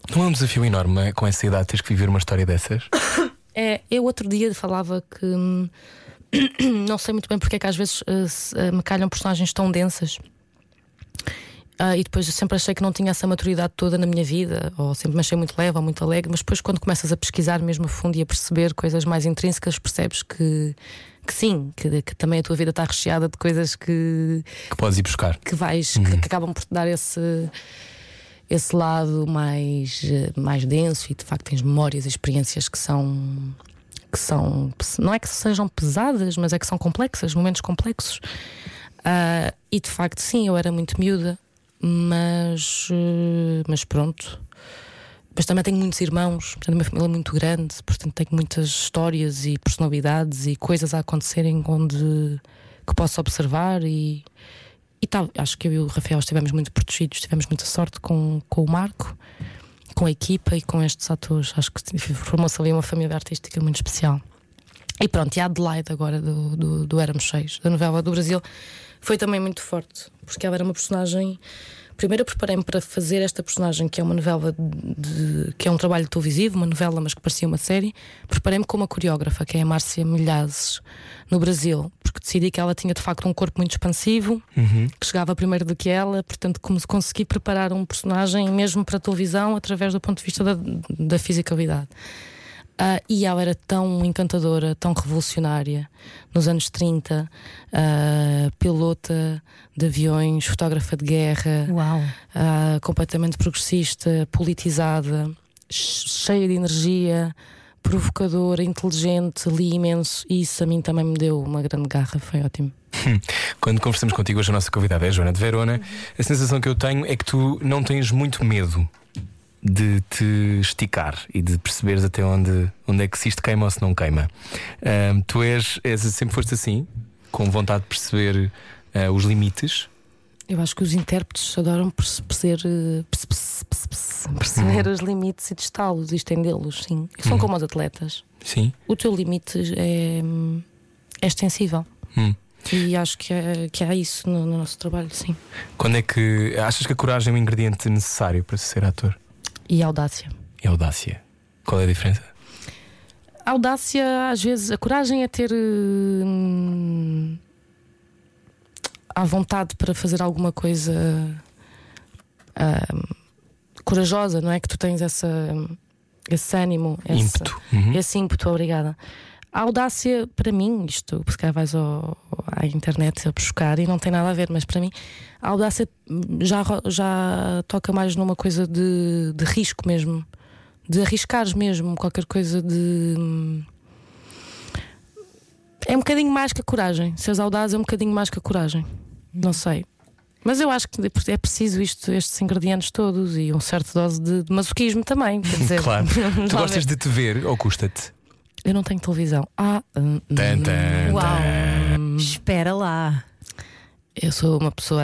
Não 0.09 0.23
é 0.23 0.25
um 0.25 0.31
desafio 0.31 0.65
enorme 0.65 1.09
é, 1.09 1.11
com 1.11 1.27
essa 1.27 1.45
idade 1.45 1.67
teres 1.67 1.81
que 1.81 1.89
viver 1.89 2.09
uma 2.09 2.17
história 2.17 2.43
dessas? 2.43 2.83
É, 3.57 3.79
eu 3.89 4.03
outro 4.03 4.27
dia 4.27 4.53
falava 4.53 5.01
que 5.09 5.25
hum, 5.25 5.69
não 6.85 6.97
sei 6.97 7.13
muito 7.13 7.29
bem 7.29 7.39
porque 7.39 7.55
é 7.55 7.59
que 7.59 7.65
às 7.65 7.77
vezes 7.77 8.03
ah, 8.05 8.27
se- 8.27 8.53
ah, 8.59 8.69
me 8.69 8.83
calham 8.83 9.07
personagens 9.07 9.53
tão 9.53 9.71
densas. 9.71 10.19
Ah, 11.79 11.95
e 11.95 12.03
depois 12.03 12.25
eu 12.27 12.33
sempre 12.33 12.57
achei 12.57 12.75
que 12.75 12.81
não 12.81 12.91
tinha 12.91 13.11
essa 13.11 13.25
maturidade 13.25 13.71
toda 13.77 13.97
na 13.97 14.05
minha 14.05 14.25
vida, 14.25 14.73
ou 14.77 14.93
sempre 14.93 15.15
me 15.15 15.21
achei 15.21 15.37
muito 15.37 15.55
leve 15.57 15.77
ou 15.77 15.81
muito 15.81 16.03
alegre, 16.03 16.29
mas 16.29 16.41
depois 16.41 16.59
quando 16.59 16.81
começas 16.81 17.13
a 17.13 17.17
pesquisar 17.17 17.59
mesmo 17.61 17.85
a 17.85 17.87
fundo 17.87 18.17
e 18.17 18.21
a 18.21 18.25
perceber 18.25 18.73
coisas 18.73 19.05
mais 19.05 19.25
intrínsecas, 19.25 19.79
percebes 19.79 20.21
que, 20.21 20.75
que 21.25 21.33
sim, 21.33 21.71
que, 21.75 22.01
que 22.01 22.15
também 22.15 22.39
a 22.39 22.43
tua 22.43 22.55
vida 22.55 22.69
está 22.69 22.83
recheada 22.83 23.27
de 23.27 23.37
coisas 23.37 23.75
que, 23.75 24.43
Que 24.69 24.75
podes 24.77 24.97
ir 24.97 25.01
buscar. 25.03 25.37
que 25.39 25.55
vais, 25.55 25.93
que, 25.93 26.17
que 26.17 26.25
acabam 26.27 26.53
por 26.53 26.63
te 26.63 26.73
dar 26.73 26.87
esse, 26.87 27.49
esse 28.49 28.75
lado 28.75 29.25
mais, 29.27 30.01
eh, 30.03 30.31
mais 30.39 30.65
denso 30.65 31.07
e 31.11 31.15
de 31.15 31.25
facto 31.25 31.45
tens 31.49 31.61
memórias 31.61 32.05
e 32.05 32.07
experiências 32.07 32.69
que 32.69 32.77
são. 32.77 33.53
Que 34.11 34.19
são, 34.19 34.73
não 34.99 35.13
é 35.13 35.19
que 35.19 35.27
sejam 35.27 35.67
pesadas, 35.67 36.37
mas 36.37 36.53
é 36.53 36.59
que 36.59 36.65
são 36.65 36.77
complexas, 36.77 37.35
momentos 37.35 37.59
complexos. 37.59 38.21
Ah, 39.03 39.53
e 39.71 39.79
de 39.79 39.89
facto, 39.89 40.19
sim, 40.19 40.47
eu 40.47 40.55
era 40.55 40.71
muito 40.71 40.97
miúda, 40.99 41.37
mas, 41.81 42.87
eh, 42.91 43.63
mas 43.67 43.83
pronto. 43.83 44.39
Mas 45.35 45.45
também 45.45 45.63
tenho 45.63 45.77
muitos 45.77 45.99
irmãos, 45.99 46.55
portanto, 46.55 46.75
minha 46.75 46.85
família 46.85 47.07
é 47.07 47.09
muito 47.09 47.33
grande, 47.33 47.75
portanto, 47.85 48.13
tenho 48.13 48.29
muitas 48.31 48.67
histórias 48.67 49.45
e 49.45 49.57
personalidades 49.57 50.47
e 50.47 50.55
coisas 50.55 50.93
a 50.93 50.99
acontecerem 50.99 51.61
onde 51.67 52.39
que 52.87 52.95
posso 52.95 53.19
observar 53.19 53.83
e, 53.83 54.23
e 55.01 55.07
tal. 55.07 55.29
Acho 55.37 55.57
que 55.57 55.67
eu 55.67 55.73
e 55.73 55.79
o 55.79 55.87
Rafael 55.87 56.19
estivemos 56.19 56.51
muito 56.51 56.71
protegidos, 56.71 57.19
tivemos 57.19 57.47
muita 57.47 57.65
sorte 57.65 57.99
com, 57.99 58.41
com 58.47 58.63
o 58.63 58.69
Marco, 58.69 59.17
com 59.93 60.05
a 60.05 60.11
equipa 60.11 60.55
e 60.55 60.61
com 60.61 60.81
estes 60.81 61.09
atores. 61.11 61.53
Acho 61.57 61.71
que 61.71 61.97
formou-se 62.13 62.61
ali 62.61 62.71
uma 62.71 62.81
família 62.81 63.15
artística 63.15 63.59
muito 63.59 63.75
especial. 63.75 64.21
E 65.01 65.07
pronto, 65.09 65.35
e 65.35 65.41
a 65.41 65.45
Adelaide 65.45 65.91
agora 65.91 66.21
do, 66.21 66.55
do, 66.55 66.87
do 66.87 66.99
Éramos 66.99 67.27
Seis, 67.27 67.59
da 67.61 67.69
novela 67.69 68.01
do 68.01 68.11
Brasil, 68.11 68.41
foi 69.01 69.17
também 69.17 69.41
muito 69.41 69.61
forte, 69.61 70.05
porque 70.25 70.45
ela 70.45 70.55
era 70.55 70.63
uma 70.63 70.73
personagem. 70.73 71.37
Primeiro 71.97 72.21
eu 72.21 72.25
preparei-me 72.25 72.63
para 72.63 72.81
fazer 72.81 73.21
esta 73.21 73.41
personagem, 73.41 73.87
que 73.87 74.01
é 74.01 74.03
uma 74.03 74.13
novela 74.13 74.53
de, 74.57 75.53
que 75.57 75.67
é 75.67 75.71
um 75.71 75.77
trabalho 75.77 76.07
televisivo, 76.07 76.57
uma 76.57 76.65
novela, 76.65 76.99
mas 76.99 77.13
que 77.13 77.21
parecia 77.21 77.47
uma 77.47 77.57
série. 77.57 77.93
Preparei-me 78.27 78.65
com 78.65 78.75
uma 78.77 78.87
coreógrafa, 78.87 79.45
que 79.45 79.57
é 79.57 79.61
a 79.61 79.65
Márcia 79.65 80.03
Milhazes, 80.03 80.81
no 81.31 81.39
Brasil, 81.39 81.91
porque 82.03 82.19
decidi 82.19 82.51
que 82.51 82.59
ela 82.59 82.75
tinha 82.75 82.93
de 82.93 83.01
facto 83.01 83.27
um 83.27 83.33
corpo 83.33 83.59
muito 83.59 83.71
expansivo, 83.71 84.41
que 84.99 85.05
chegava 85.05 85.35
primeiro 85.35 85.63
do 85.63 85.75
que 85.75 85.89
ela, 85.89 86.21
portanto, 86.23 86.59
como 86.59 86.79
se 86.79 86.85
consegui 86.87 87.23
preparar 87.25 87.71
um 87.71 87.85
personagem 87.85 88.49
mesmo 88.51 88.83
para 88.83 88.97
a 88.97 88.99
televisão 88.99 89.55
através 89.55 89.93
do 89.93 89.99
ponto 89.99 90.17
de 90.17 90.23
vista 90.25 90.43
da, 90.43 90.57
da 90.99 91.17
fisicalidade. 91.17 91.87
Ah, 92.77 92.99
e 93.07 93.25
ela 93.25 93.41
era 93.41 93.55
tão 93.55 94.03
encantadora, 94.03 94.75
tão 94.75 94.91
revolucionária 94.93 95.89
nos 96.33 96.47
anos 96.47 96.69
30, 96.69 97.29
ah, 97.71 98.51
pilota 98.59 99.41
de 99.77 99.85
aviões, 99.85 100.45
fotógrafa 100.45 100.97
de 100.97 101.05
guerra, 101.05 101.67
Uau! 101.69 102.01
ah, 102.35 102.77
completamente 102.81 103.37
progressista, 103.37 104.27
politizada, 104.31 105.29
che- 105.69 106.07
cheia 106.07 106.47
de 106.47 106.53
energia, 106.55 107.33
provocadora, 107.81 108.61
inteligente, 108.63 109.47
li 109.49 109.73
imenso, 109.75 110.25
e 110.29 110.41
isso 110.41 110.61
a 110.63 110.67
mim 110.67 110.81
também 110.81 111.05
me 111.05 111.13
deu 111.17 111.41
uma 111.41 111.61
grande 111.61 111.87
garra, 111.87 112.19
foi 112.19 112.41
ótimo. 112.41 112.71
Quando 113.61 113.79
conversamos 113.79 114.13
contigo 114.13 114.39
hoje, 114.39 114.49
a 114.49 114.53
nossa 114.53 114.71
convidada 114.71 115.05
é 115.05 115.09
a 115.09 115.11
Joana 115.11 115.31
de 115.31 115.39
Verona. 115.39 115.79
A 116.17 116.23
sensação 116.23 116.59
que 116.59 116.67
eu 116.67 116.75
tenho 116.75 117.05
é 117.05 117.15
que 117.15 117.23
tu 117.25 117.59
não 117.61 117.83
tens 117.83 118.09
muito 118.11 118.43
medo 118.43 118.87
de 119.67 119.99
te 120.11 120.59
esticar 120.61 121.19
e 121.33 121.41
de 121.41 121.57
perceberes 121.57 122.03
até 122.03 122.23
onde, 122.23 122.71
onde 122.87 123.03
é 123.03 123.07
que 123.07 123.17
se 123.17 123.29
isto 123.29 123.41
queima 123.41 123.65
ou 123.65 123.71
se 123.71 123.81
não 123.81 123.95
queima. 123.95 124.29
Ahm, 124.85 125.21
tu 125.25 125.41
és, 125.41 125.79
és, 125.83 126.01
sempre 126.01 126.35
foste 126.35 126.53
assim, 126.53 126.87
com 127.31 127.49
vontade 127.49 127.81
de 127.81 127.89
perceber 127.89 128.51
ah, 128.93 129.11
os 129.11 129.23
limites. 129.23 129.89
Eu 130.47 130.61
acho 130.61 130.75
que 130.75 130.83
os 130.83 130.93
intérpretes 130.93 131.57
adoram 131.57 131.89
perce- 131.89 132.21
perceber, 132.21 132.59
eh, 132.63 133.03
perce- 133.09 133.25
perce- 133.25 133.65
perce- 133.65 133.87
perce- 133.87 134.29
perceber 134.29 134.87
os 134.87 134.99
limites 134.99 135.49
e 135.49 135.55
testá-los 135.55 136.11
e 136.11 136.15
estendê-los, 136.15 136.83
sim. 136.83 137.09
São 137.19 137.39
como 137.39 137.55
os 137.57 137.63
atletas. 137.63 138.23
Sim. 138.43 138.71
O 138.87 138.95
teu 138.95 139.15
limite 139.15 139.73
é, 139.75 140.21
é 141.23 141.25
extensível. 141.27 141.83
Hum. 142.15 142.35
E 142.71 142.95
acho 142.95 143.17
que, 143.17 143.33
é, 143.33 143.67
que 143.71 143.83
há 143.83 143.95
isso 143.95 144.29
no, 144.29 144.45
no 144.45 144.59
nosso 144.59 144.77
trabalho, 144.77 145.09
sim. 145.11 145.35
Quando 145.75 145.97
é 145.97 146.03
que 146.03 146.55
achas 146.59 146.85
que 146.85 146.93
a 146.93 146.95
coragem 146.95 147.31
é 147.31 147.35
um 147.35 147.37
ingrediente 147.39 147.89
necessário 147.89 148.43
para 148.43 148.57
se 148.57 148.65
ser 148.67 148.85
ator? 148.85 149.17
E 149.69 149.81
audácia. 149.83 150.29
E 150.63 150.67
audácia? 150.67 151.21
Qual 151.65 151.81
é 151.81 151.83
a 151.83 151.87
diferença? 151.87 152.23
A 153.45 153.51
audácia, 153.51 154.29
às 154.29 154.43
vezes, 154.43 154.71
a 154.71 154.77
coragem 154.77 155.23
é 155.23 155.27
ter. 155.27 155.51
hum, 155.53 157.37
à 159.15 159.23
vontade 159.23 159.75
para 159.77 159.93
fazer 159.93 160.21
alguma 160.21 160.51
coisa 160.51 160.93
ah, 162.55 162.85
corajosa, 163.85 164.41
não 164.41 164.51
é? 164.51 164.59
Que 164.59 164.67
tu 164.67 164.77
tens 164.77 165.01
essa, 165.01 165.27
esse 166.29 166.57
ânimo, 166.57 166.99
esse 167.07 167.21
Ímpeto. 167.21 167.61
Uhum. 167.71 167.93
esse 167.93 168.17
ímpeto, 168.19 168.49
obrigada. 168.49 168.97
A 169.55 169.61
audácia, 169.61 170.27
para 170.35 170.51
mim, 170.51 170.85
isto, 170.85 171.23
se 171.29 171.37
calhar 171.37 171.53
vais 171.53 171.73
ao, 171.73 172.17
à 172.45 172.65
internet 172.65 173.25
a 173.25 173.31
buscar 173.31 173.79
e 173.79 173.87
não 173.87 173.97
tem 173.97 174.11
nada 174.11 174.29
a 174.29 174.33
ver, 174.33 174.49
mas 174.51 174.65
para 174.65 174.81
mim, 174.81 174.91
a 175.41 175.47
audácia 175.47 175.87
já, 176.41 176.61
já 176.87 177.63
toca 177.65 177.93
mais 177.93 178.17
numa 178.17 178.35
coisa 178.35 178.67
de, 178.67 179.31
de 179.33 179.45
risco 179.45 179.87
mesmo, 179.87 180.25
de 180.89 181.01
arriscares 181.01 181.53
mesmo, 181.53 181.95
qualquer 181.95 182.25
coisa 182.25 182.61
de. 182.61 183.15
hum, 183.17 183.63
É 185.87 185.95
um 185.95 185.99
bocadinho 185.99 186.31
mais 186.31 186.51
que 186.51 186.59
a 186.59 186.63
coragem. 186.63 187.15
Seres 187.15 187.39
audaz 187.39 187.73
é 187.73 187.77
um 187.77 187.81
bocadinho 187.81 188.11
mais 188.11 188.29
que 188.29 188.37
a 188.37 188.41
coragem. 188.41 188.85
Não 189.33 189.53
sei. 189.53 189.85
Mas 190.43 190.59
eu 190.59 190.69
acho 190.69 190.87
que 190.89 191.01
é 191.31 191.37
preciso 191.37 191.81
isto, 191.81 192.11
estes 192.11 192.41
ingredientes 192.41 192.91
todos 192.91 193.37
e 193.37 193.53
um 193.53 193.59
certo 193.61 193.93
dose 193.93 194.21
de, 194.21 194.43
de 194.43 194.53
masoquismo 194.53 195.01
também. 195.03 195.39
Quer 195.41 195.57
dizer, 195.57 195.79
Claro. 195.83 196.05
Tu 196.49 196.55
gostas 196.57 196.85
de 196.85 196.97
te 196.97 197.07
ver 197.07 197.45
ou 197.45 197.55
custa-te? 197.55 198.13
Eu 198.65 198.73
não 198.73 198.81
tenho 198.83 198.99
televisão. 198.99 199.47
Ah, 199.55 199.81
hum, 199.95 200.19
Tan, 200.27 200.59
tan, 200.59 201.13
Uau! 201.13 201.23
hum, 201.99 202.17
Espera 202.17 202.73
lá. 202.73 203.23
Eu 204.21 204.31
sou 204.31 204.59
uma 204.59 204.71
pessoa. 204.71 205.03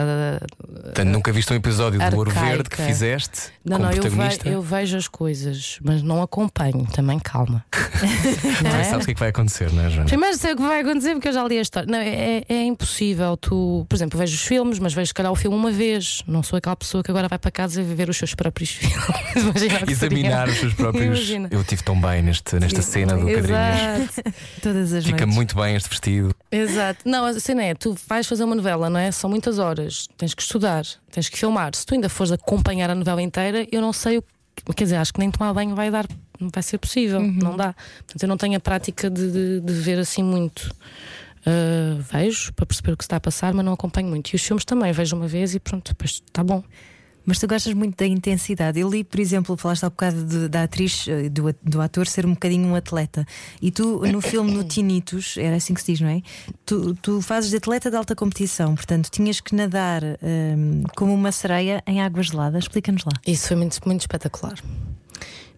Portanto, 0.84 1.08
nunca 1.08 1.32
viste 1.32 1.52
um 1.52 1.56
episódio 1.56 1.98
do 2.10 2.16
Ouro 2.16 2.30
Arcaica. 2.30 2.48
Verde 2.56 2.70
que 2.70 2.76
fizeste 2.82 3.50
Não, 3.64 3.78
não, 3.78 3.90
eu, 3.92 4.02
ve- 4.02 4.40
eu 4.44 4.62
vejo 4.62 4.96
as 4.96 5.06
coisas, 5.08 5.78
mas 5.82 6.02
não 6.02 6.22
acompanho. 6.22 6.86
Também 6.92 7.18
calma. 7.18 7.64
não 8.62 8.70
é? 8.76 8.84
sabes 8.84 9.04
o 9.04 9.06
que 9.06 9.10
é 9.12 9.14
que 9.14 9.20
vai 9.20 9.28
acontecer, 9.28 9.72
não 9.72 9.84
é, 9.84 9.90
Joana? 9.90 10.06
Primeiro 10.06 10.36
sei 10.36 10.52
o 10.52 10.56
que 10.56 10.62
vai 10.62 10.80
acontecer 10.80 11.12
porque 11.14 11.28
eu 11.28 11.32
já 11.32 11.44
li 11.46 11.58
a 11.58 11.62
história. 11.62 11.86
Não, 11.90 11.98
é, 11.98 12.42
é 12.48 12.62
impossível. 12.64 13.36
Tu, 13.36 13.86
por 13.88 13.94
exemplo, 13.94 14.18
vejo 14.18 14.34
os 14.34 14.42
filmes, 14.42 14.78
mas 14.78 14.94
vejo 14.94 15.08
se 15.08 15.14
calhar 15.14 15.30
o 15.30 15.36
filme 15.36 15.56
uma 15.56 15.70
vez. 15.70 16.22
Não 16.26 16.42
sou 16.42 16.56
aquela 16.56 16.76
pessoa 16.76 17.02
que 17.02 17.10
agora 17.10 17.28
vai 17.28 17.38
para 17.38 17.50
casa 17.50 17.80
e 17.80 17.84
vai 17.84 17.94
ver 17.94 18.08
os 18.08 18.16
seus 18.16 18.34
próprios 18.34 18.70
filmes. 18.76 19.62
Examinar 19.88 20.48
os 20.48 20.58
seus 20.58 20.74
próprios. 20.74 21.04
Imagina. 21.06 21.48
Eu 21.50 21.62
tive 21.64 21.82
tão 21.82 22.00
bem 22.00 22.22
neste, 22.22 22.58
nesta 22.58 22.82
cena 22.82 23.16
do 23.16 23.26
Cadrinhas. 23.26 24.00
Exato. 24.18 24.34
Todas 24.62 24.92
as 24.92 25.04
Fica 25.04 25.18
noites. 25.18 25.34
muito 25.34 25.56
bem 25.56 25.76
este 25.76 25.88
vestido. 25.88 26.34
Exato. 26.52 27.08
Não, 27.08 27.24
a 27.24 27.40
cena 27.40 27.62
é, 27.64 27.74
tu 27.74 27.96
vais 28.06 28.26
fazer 28.26 28.44
uma 28.44 28.54
novela, 28.54 28.90
não 28.90 29.00
é? 29.00 29.10
São 29.10 29.30
muitas 29.30 29.58
horas, 29.58 30.06
tens 30.18 30.34
que 30.34 30.42
estudar, 30.42 30.84
tens 31.10 31.28
que 31.28 31.38
filmar. 31.38 31.74
Se 31.74 31.86
tu 31.86 31.94
ainda 31.94 32.08
fores 32.10 32.30
acompanhar 32.30 32.90
a 32.90 32.94
novela 32.94 33.22
inteira, 33.22 33.66
eu 33.72 33.80
não 33.80 33.92
sei 33.92 34.18
o 34.18 34.22
que. 34.22 34.28
Quer 34.76 34.84
dizer, 34.84 34.96
acho 34.96 35.14
que 35.14 35.18
nem 35.18 35.30
tomar 35.30 35.52
banho 35.54 35.74
vai 35.74 35.90
dar, 35.90 36.06
não 36.38 36.50
vai 36.52 36.62
ser 36.62 36.76
possível, 36.76 37.20
não 37.20 37.56
dá. 37.56 37.72
Portanto, 37.96 38.22
eu 38.22 38.28
não 38.28 38.36
tenho 38.36 38.56
a 38.56 38.60
prática 38.60 39.08
de, 39.08 39.30
de- 39.32 39.60
de 39.60 39.72
ver 39.72 39.98
assim 39.98 40.22
muito. 40.22 40.70
Uh, 41.44 42.00
vejo 42.12 42.52
para 42.52 42.66
perceber 42.66 42.92
o 42.92 42.96
que 42.96 43.02
se 43.02 43.06
está 43.06 43.16
a 43.16 43.20
passar, 43.20 43.52
mas 43.54 43.64
não 43.64 43.72
acompanho 43.72 44.06
muito. 44.08 44.30
E 44.30 44.36
os 44.36 44.42
filmes 44.42 44.64
também, 44.64 44.92
vejo 44.92 45.16
uma 45.16 45.26
vez 45.26 45.54
e 45.54 45.58
pronto, 45.58 45.88
depois 45.88 46.12
está 46.24 46.44
bom. 46.44 46.62
Mas 47.24 47.38
tu 47.38 47.46
gostas 47.46 47.72
muito 47.74 47.96
da 47.96 48.06
intensidade. 48.06 48.80
Eu 48.80 48.90
li, 48.90 49.04
por 49.04 49.20
exemplo, 49.20 49.56
falaste 49.56 49.84
há 49.84 49.90
bocado 49.90 50.24
de- 50.24 50.48
da 50.48 50.64
atriz, 50.64 51.06
eh, 51.08 51.28
do, 51.28 51.54
do 51.62 51.80
ator 51.80 52.06
ser 52.06 52.26
um 52.26 52.30
bocadinho 52.30 52.66
um 52.68 52.74
atleta. 52.74 53.24
E 53.60 53.70
tu, 53.70 54.00
no 54.06 54.20
filme 54.20 54.52
no 54.52 54.64
Tinitos, 54.64 55.36
era 55.36 55.56
assim 55.56 55.72
que 55.74 55.80
se 55.80 55.92
diz, 55.92 56.00
não 56.00 56.08
é? 56.08 56.20
Tu, 56.66 56.94
tu 56.96 57.22
fazes 57.22 57.50
de 57.50 57.56
atleta 57.56 57.90
de 57.90 57.96
alta 57.96 58.14
competição, 58.16 58.74
portanto, 58.74 59.08
tinhas 59.10 59.40
que 59.40 59.54
nadar 59.54 60.02
hum, 60.04 60.82
como 60.96 61.14
uma 61.14 61.30
sereia 61.30 61.82
em 61.86 62.00
água 62.02 62.22
gelada. 62.22 62.58
Explica-nos 62.58 63.04
lá. 63.04 63.12
Isso 63.26 63.46
foi 63.48 63.56
muito, 63.56 63.78
muito 63.86 64.00
espetacular. 64.00 64.54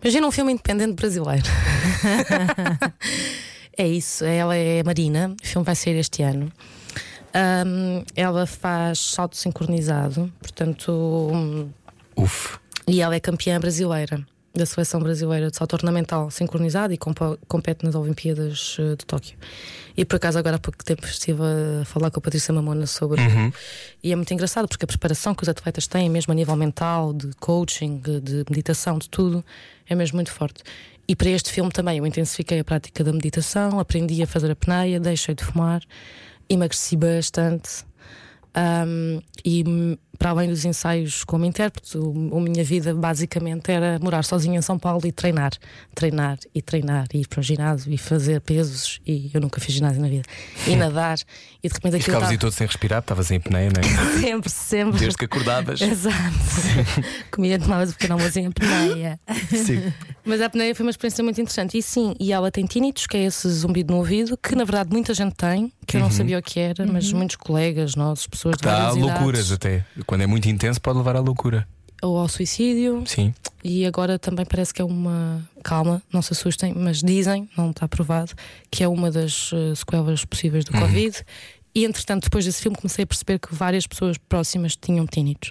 Imagina 0.03 0.27
um 0.27 0.31
filme 0.31 0.53
independente 0.53 0.93
brasileiro. 0.95 1.45
é 3.77 3.89
isso, 3.89 4.25
ela 4.25 4.55
é 4.55 4.81
a 4.81 4.85
Marina, 4.85 5.35
o 5.43 5.47
filme 5.47 5.65
vai 5.65 5.75
sair 5.75 5.97
este 5.97 6.23
ano. 6.23 6.53
Ahm, 7.35 8.05
ela 8.15 8.47
faz 8.47 9.01
salto 9.01 9.37
sincronizado, 9.37 10.33
portanto, 10.41 11.69
Uf. 12.17 12.59
e 12.87 13.01
ela 13.01 13.17
é 13.17 13.21
campeã 13.21 13.59
brasileira 13.59 14.25
da 14.55 14.65
seleção 14.65 15.01
brasileira 15.01 15.51
de 15.51 15.57
salto 15.57 15.73
ornamental 15.73 16.31
sincronizado 16.31 16.95
e 16.95 16.99
compete 17.49 17.85
nas 17.85 17.97
Olimpíadas 17.97 18.77
eh, 18.79 18.95
de 18.95 19.05
Tóquio. 19.05 19.37
E 19.97 20.05
por 20.05 20.15
acaso, 20.17 20.39
agora 20.39 20.57
há 20.57 20.59
pouco 20.61 20.85
tempo 20.85 21.05
estive 21.07 21.41
a 21.43 21.85
falar 21.85 22.09
com 22.13 22.21
a 22.21 22.23
Patrícia 22.23 22.55
Mamona 22.55 22.87
sobre. 22.87 23.21
E 24.03 24.13
é 24.13 24.17
muito 24.17 24.33
engraçado 24.33 24.69
porque 24.69 24.85
a 24.85 24.87
preparação 24.87 25.35
que 25.35 25.43
os 25.43 25.49
atletas 25.49 25.89
têm, 25.89 26.09
mesmo 26.09 26.33
a 26.33 26.37
nível 26.37 26.55
mental, 26.55 27.13
de 27.13 27.33
coaching, 27.41 27.99
de 27.99 28.45
meditação, 28.49 28.97
de 28.99 29.09
tudo, 29.09 29.45
é 29.89 29.95
mesmo 29.97 30.17
muito 30.17 30.31
forte. 30.31 30.63
E 31.07 31.17
para 31.17 31.31
este 31.31 31.51
filme 31.53 31.71
também 31.71 31.99
eu 31.99 32.07
intensifiquei 32.07 32.61
a 32.61 32.65
prática 32.65 33.03
da 33.03 33.13
meditação, 33.13 33.81
aprendi 33.81 34.23
a 34.23 34.27
fazer 34.27 34.49
a 34.51 34.53
apneia, 34.53 35.01
deixei 35.01 35.35
de 35.35 35.45
fumar, 35.45 35.83
emagreci 36.49 36.97
bastante. 36.97 37.85
Um, 38.57 39.21
e 39.45 39.99
para 40.19 40.31
além 40.31 40.49
dos 40.49 40.65
ensaios 40.65 41.25
como 41.25 41.45
intérprete, 41.45 41.97
o- 41.99 42.37
a 42.37 42.41
minha 42.41 42.65
vida 42.65 42.95
basicamente 42.95 43.71
era 43.71 43.99
morar 44.03 44.25
sozinha 44.25 44.59
em 44.59 44.63
São 44.63 44.79
Paulo 44.79 45.07
e 45.07 45.13
treinar, 45.13 45.53
treinar 45.95 46.39
e 46.55 46.63
treinar, 46.63 47.07
e 47.13 47.21
ir 47.21 47.29
para 47.29 47.41
o 47.41 47.43
ginásio 47.43 47.93
e 47.93 47.99
fazer 47.99 48.41
pesos. 48.41 49.01
E 49.07 49.31
eu 49.35 49.41
nunca 49.41 49.61
fiz 49.61 49.75
ginásio 49.75 50.01
na 50.01 50.09
vida, 50.09 50.23
e 50.67 50.75
nadar, 50.77 51.19
e 51.63 51.69
de 51.69 51.75
repente 51.75 51.95
E 51.95 51.97
aquilo 51.97 52.03
ficavas 52.03 52.29
aí 52.29 52.35
estava 52.35 52.41
todo 52.51 52.53
sem 52.53 52.67
respirar, 52.67 53.01
estavas 53.01 53.31
em 53.31 53.41
pneia, 53.41 53.71
não 53.75 53.81
é? 53.81 54.21
sempre, 54.21 54.51
sempre. 54.51 54.99
Desde 55.01 55.19
que 55.19 55.25
acordavas. 55.25 55.81
Exato. 55.83 56.15
Comia 57.31 57.59
tomava 57.59 57.87
de 57.87 57.93
pequeno 57.93 58.15
almoço 58.15 58.39
em 58.39 58.47
apneia. 58.47 59.19
Sim. 59.51 59.93
Mas 60.25 60.41
a 60.41 60.47
apneia 60.47 60.75
foi 60.75 60.85
uma 60.87 60.91
experiência 60.91 61.23
muito 61.23 61.41
interessante. 61.41 61.77
E 61.77 61.83
sim, 61.83 62.15
e 62.19 62.33
ela 62.33 62.51
tem 62.51 62.65
tinnitus, 62.65 63.07
que 63.07 63.17
é 63.17 63.25
esse 63.25 63.49
zumbido 63.49 63.93
no 63.93 63.99
ouvido, 63.99 64.37
que 64.37 64.55
na 64.55 64.65
verdade 64.65 64.91
muita 64.93 65.13
gente 65.15 65.35
tem, 65.35 65.73
que 65.87 65.97
eu 65.97 66.01
não 66.01 66.11
sabia 66.11 66.39
o 66.39 66.43
que 66.43 66.59
era, 66.61 66.87
mas 66.87 67.13
muitos 67.13 67.37
colegas 67.37 67.95
nossos, 67.95 68.27
pessoas 68.27 68.57
de 68.57 68.63
Dá 68.63 68.71
várias 68.73 68.97
idades, 68.97 69.15
loucuras 69.15 69.53
até. 69.53 69.85
Quando 70.07 70.23
é 70.23 70.27
muito 70.27 70.49
intenso, 70.49 70.81
pode 70.81 70.99
levar 70.99 71.17
à 71.17 71.21
loucura. 71.21 71.67
ou 72.03 72.19
ao 72.19 72.29
suicídio. 72.29 73.03
Sim. 73.07 73.33
E 73.63 73.87
agora 73.87 74.19
também 74.19 74.45
parece 74.45 74.75
que 74.75 74.83
é 74.83 74.85
uma. 74.85 75.41
Calma, 75.63 76.03
não 76.13 76.21
se 76.21 76.33
assustem, 76.35 76.75
mas 76.75 77.03
dizem, 77.03 77.49
não 77.57 77.71
está 77.71 77.89
provado, 77.89 78.33
que 78.71 78.85
é 78.85 78.89
uma 78.89 79.11
das 79.11 79.51
eh, 79.55 79.75
sequelas 79.75 80.25
possíveis 80.25 80.65
do 80.65 80.73
Covid. 80.73 81.25
E 81.75 81.85
entretanto, 81.85 82.25
depois 82.25 82.45
desse 82.45 82.61
filme, 82.63 82.77
comecei 82.77 83.05
a 83.05 83.07
perceber 83.07 83.39
que 83.39 83.55
várias 83.55 83.87
pessoas 83.87 84.17
próximas 84.19 84.77
tinham 84.77 85.07
tinnitus. 85.07 85.51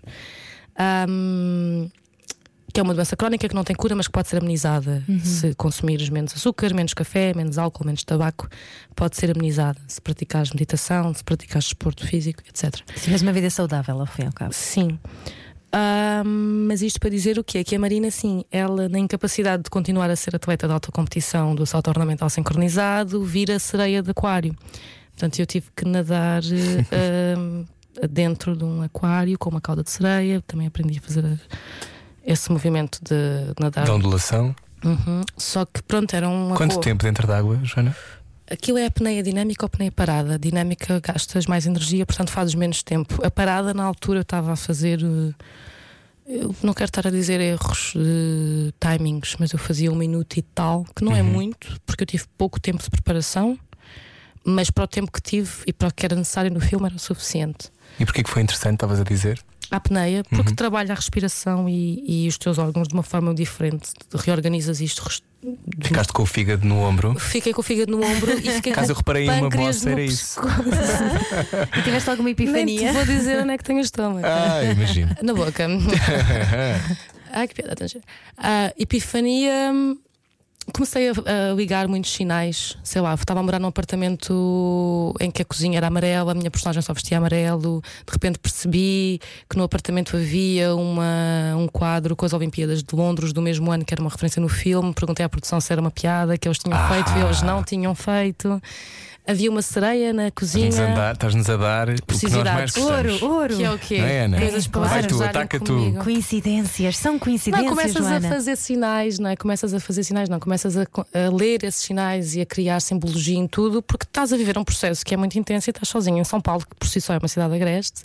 Ahm, 0.78 1.08
que 2.74 2.80
é 2.80 2.84
uma 2.84 2.96
doença 2.96 3.16
crónica 3.16 3.48
que 3.48 3.54
não 3.54 3.64
tem 3.64 3.76
cura, 3.76 3.96
mas 3.96 4.08
que 4.08 4.12
pode 4.12 4.28
ser 4.28 4.38
amenizada 4.38 5.04
se 5.24 5.54
consumires 5.54 6.10
menos 6.10 6.34
açúcar, 6.34 6.74
menos 6.74 6.96
café, 6.96 7.32
menos 7.36 7.60
álcool, 7.60 7.86
menos 7.86 8.04
tabaco. 8.04 8.50
Pode 8.96 9.16
ser 9.16 9.30
amenizada 9.30 9.80
se 9.88 10.02
praticares 10.02 10.52
meditação, 10.52 11.14
se 11.14 11.24
praticares 11.24 11.66
desporto 11.66 12.06
físico, 12.08 12.42
etc. 12.50 12.82
Se 12.96 13.04
tivesse 13.04 13.24
uma 13.24 13.32
vida 13.32 13.50
saudável, 13.52 14.00
ao 14.00 14.08
fim 14.08 14.24
e 14.24 14.26
ao 14.26 14.34
cabo. 14.34 14.54
Sim. 14.54 14.98
Mas 16.68 16.82
isto 16.82 17.00
para 17.00 17.12
dizer 17.12 17.38
o 17.38 17.44
quê? 17.44 17.64
Que 17.64 17.76
a 17.76 17.80
Marina, 17.80 18.10
sim, 18.10 18.44
ela, 18.52 18.90
na 18.90 18.98
incapacidade 18.98 19.64
de 19.64 19.70
continuar 19.70 20.10
a 20.10 20.16
ser 20.16 20.36
atleta 20.36 20.68
de 20.68 20.74
alta 20.74 20.92
competição 20.92 21.54
do 21.54 21.68
salto 21.68 21.90
ornamental 21.90 22.30
sincronizado, 22.30 23.24
vira 23.24 23.60
sereia 23.60 24.02
de 24.02 24.10
aquário. 24.10 24.56
Portanto, 25.12 25.40
eu 25.40 25.46
tive 25.46 25.68
que 25.76 25.86
nadar 25.86 26.42
dentro 28.10 28.56
de 28.56 28.64
um 28.64 28.82
aquário 28.82 29.38
com 29.38 29.52
uma 29.52 29.62
cauda 29.62 29.84
de 29.84 29.92
sereia. 29.92 30.42
Também 30.48 30.68
aprendi 30.68 30.98
a 30.98 31.02
fazer 31.02 31.40
esse 32.26 32.52
movimento 32.52 33.00
de 33.04 33.54
nadar. 33.60 33.86
Da 33.86 33.94
ondulação. 33.94 34.56
Uhum. 34.84 35.22
Só 35.38 35.66
que, 35.66 35.82
pronto, 35.84 36.14
era 36.16 36.28
um. 36.28 36.54
Quanto 36.56 36.80
tempo 36.80 37.04
dentro 37.04 37.26
da 37.28 37.38
água, 37.38 37.60
Joana? 37.64 37.96
Aquilo 38.52 38.78
é 38.78 38.84
a 38.84 38.88
apneia 38.88 39.24
dinâmica 39.24 39.64
ou 39.64 39.68
apneia 39.68 39.92
parada. 39.92 40.38
Dinâmica 40.38 41.00
gastas 41.00 41.46
mais 41.46 41.66
energia, 41.66 42.06
portanto 42.06 42.30
fazes 42.30 42.54
menos 42.56 42.84
tempo. 42.84 43.26
A 43.26 43.32
parada, 43.32 43.74
na 43.74 43.84
altura, 43.84 44.20
eu 44.20 44.24
estava 44.24 44.52
a 44.52 44.56
fazer. 44.56 45.00
eh, 45.02 45.34
Eu 46.26 46.56
não 46.62 46.74
quero 46.74 46.90
estar 46.90 47.08
a 47.08 47.10
dizer 47.10 47.40
erros 47.42 47.94
de 47.96 48.74
timings, 48.80 49.36
mas 49.40 49.52
eu 49.54 49.60
fazia 49.60 49.92
um 49.92 49.96
minuto 49.96 50.38
e 50.38 50.42
tal, 50.42 50.86
que 50.96 51.04
não 51.04 51.16
é 51.16 51.22
muito, 51.22 51.80
porque 51.86 52.04
eu 52.04 52.08
tive 52.08 52.26
pouco 52.38 52.60
tempo 52.60 52.82
de 52.84 52.90
preparação, 52.90 53.58
mas 54.46 54.70
para 54.70 54.84
o 54.84 54.88
tempo 54.88 55.12
que 55.12 55.22
tive 55.22 55.52
e 55.68 55.74
para 55.74 55.88
o 55.88 55.94
que 55.94 56.06
era 56.06 56.16
necessário 56.16 56.52
no 56.52 56.60
filme 56.62 56.86
era 56.86 56.96
o 56.96 57.00
suficiente. 57.00 57.70
E 58.00 58.06
porquê 58.06 58.24
que 58.24 58.30
foi 58.30 58.42
interessante, 58.42 58.76
estavas 58.76 59.00
a 59.00 59.04
dizer? 59.04 59.40
A 59.74 59.78
apneia, 59.78 60.24
porque 60.26 60.54
trabalha 60.54 60.92
a 60.92 60.96
respiração 60.96 61.68
e, 61.68 62.04
e 62.08 62.28
os 62.28 62.38
teus 62.38 62.60
órgãos 62.60 62.88
de 62.88 62.94
uma 62.94 63.02
forma 63.02 63.34
diferente. 63.34 63.90
Reorganizas 64.14 64.80
isto. 64.80 65.04
Ficaste 65.82 66.14
com 66.14 66.22
o 66.22 66.26
fígado 66.28 66.64
no 66.64 66.80
ombro. 66.80 67.18
Fiquei 67.18 67.52
com 67.54 67.62
o 67.62 67.64
fígado 67.64 67.92
no 67.92 68.06
ombro 68.06 68.32
e 68.34 68.52
fiquei 68.52 68.72
Caso 68.72 68.88
com 68.88 68.92
eu 68.92 68.98
reparei 68.98 69.26
em 69.26 69.32
uma 69.32 69.50
no 69.50 69.90
era 69.90 70.02
isso. 70.02 70.40
E 71.76 71.82
tiveste 71.82 72.08
alguma 72.08 72.28
Nem 72.28 72.36
te 72.36 72.44
epifania? 72.44 72.94
vou 72.94 73.06
dizer 73.06 73.42
onde 73.42 73.54
é 73.54 73.58
que 73.58 73.64
tenho 73.64 73.80
o 73.80 73.82
estômago. 73.82 74.24
Ah, 74.24 74.64
imagino. 74.64 75.16
Na 75.24 75.34
boca. 75.34 75.68
Ai, 77.34 77.48
que 77.48 77.56
piada. 77.56 77.76
A 78.38 78.74
epifania. 78.78 79.74
Comecei 80.72 81.10
a, 81.10 81.12
a 81.12 81.54
ligar 81.54 81.88
muitos 81.90 82.12
sinais. 82.14 82.78
Sei 82.84 83.02
lá, 83.02 83.14
estava 83.14 83.40
a 83.42 83.44
morar 83.44 83.60
num 83.60 83.68
apartamento 83.68 85.14
em 85.20 85.30
que 85.30 85.42
a 85.42 85.46
cozinha 85.46 85.78
era 85.78 85.88
amarela, 85.88 86.32
a 86.32 86.36
minha 86.36 86.50
personagem 86.50 86.82
só 86.82 86.94
vestia 86.94 87.18
amarelo. 87.18 87.82
De 88.06 88.14
repente 88.14 88.40
percebi 88.40 89.20
que 89.50 89.58
no 89.58 89.64
apartamento 89.64 90.16
havia 90.16 90.74
uma, 90.74 91.56
um 91.58 91.68
quadro 91.68 92.16
com 92.16 92.26
as 92.26 92.32
Olimpíadas 92.34 92.82
de 92.82 92.96
Londres 92.96 93.34
do 93.34 93.42
mesmo 93.42 93.72
ano, 93.72 93.84
que 93.84 93.94
era 93.94 94.02
uma 94.02 94.10
referência 94.10 94.42
no 94.42 94.48
filme. 94.48 94.94
Perguntei 94.94 95.26
à 95.26 95.30
produção 95.30 95.60
se 95.60 95.72
era 95.72 95.82
uma 95.82 95.92
piada 95.92 96.38
que 96.38 96.48
eles 96.48 96.58
tinham 96.60 96.78
Ah. 96.78 96.88
feito 96.90 97.12
e 97.18 97.22
eles 97.22 97.42
não 97.42 97.62
tinham 97.64 97.94
feito. 97.94 98.62
Havia 99.26 99.50
uma 99.50 99.62
sereia 99.62 100.12
na 100.12 100.30
cozinha. 100.32 100.68
Estás-nos 100.68 100.92
a 100.92 101.02
dar, 101.02 101.14
estás-nos 101.14 101.50
a 101.50 101.56
dar 101.58 101.90
o 101.90 101.94
que 101.96 102.02
nós 102.02 102.02
mais 102.02 102.20
Precisidades. 102.22 102.76
gostamos. 102.76 103.22
Ouro, 103.22 103.34
ouro. 103.34 103.58
Que 103.58 103.64
é 103.64 103.72
o 103.72 103.80
quê? 103.80 103.98
Não 104.00 104.06
é, 104.06 104.20
Ana? 104.26 104.38
Coisas 104.40 104.68
para 104.68 104.82
Vai 104.82 105.04
tu, 105.08 105.24
ataca 105.24 105.60
tu. 105.60 105.66
comigo. 105.66 106.04
Coincidências, 106.04 106.98
são 106.98 107.14
Não, 107.14 107.20
coincidências. 107.20 107.70
começas 107.70 107.94
Joana. 108.06 108.28
a 108.28 108.30
fazer 108.30 108.58
sinais, 108.58 109.20
não 109.20 109.30
é? 109.30 109.36
Começas 109.38 109.74
a 109.74 109.80
fazer 109.80 110.04
sinais, 110.04 110.28
não, 110.28 110.40
começas 110.42 110.76
a, 110.76 110.82
a 110.82 111.30
ler 111.34 111.64
esses 111.64 111.82
sinais 111.82 112.36
e 112.36 112.42
a 112.42 112.46
criar 112.46 112.82
simbologia 112.82 113.38
em 113.38 113.48
tudo, 113.48 113.82
porque 113.82 114.04
estás 114.04 114.34
a 114.34 114.38
viver 114.38 114.58
um 114.58 114.64
processo 114.64 115.06
que 115.06 115.14
é 115.14 115.18
muito 115.18 115.40
intenso 115.40 115.70
e 115.70 115.72
estás 115.72 115.88
sozinho 115.88 116.18
em 116.18 116.24
São 116.26 116.42
Paulo, 116.42 116.66
que 116.70 116.76
por 116.76 116.88
si 116.90 117.00
só 117.00 117.14
é 117.14 117.18
uma 117.18 117.28
cidade 117.30 117.54
agreste, 117.56 118.04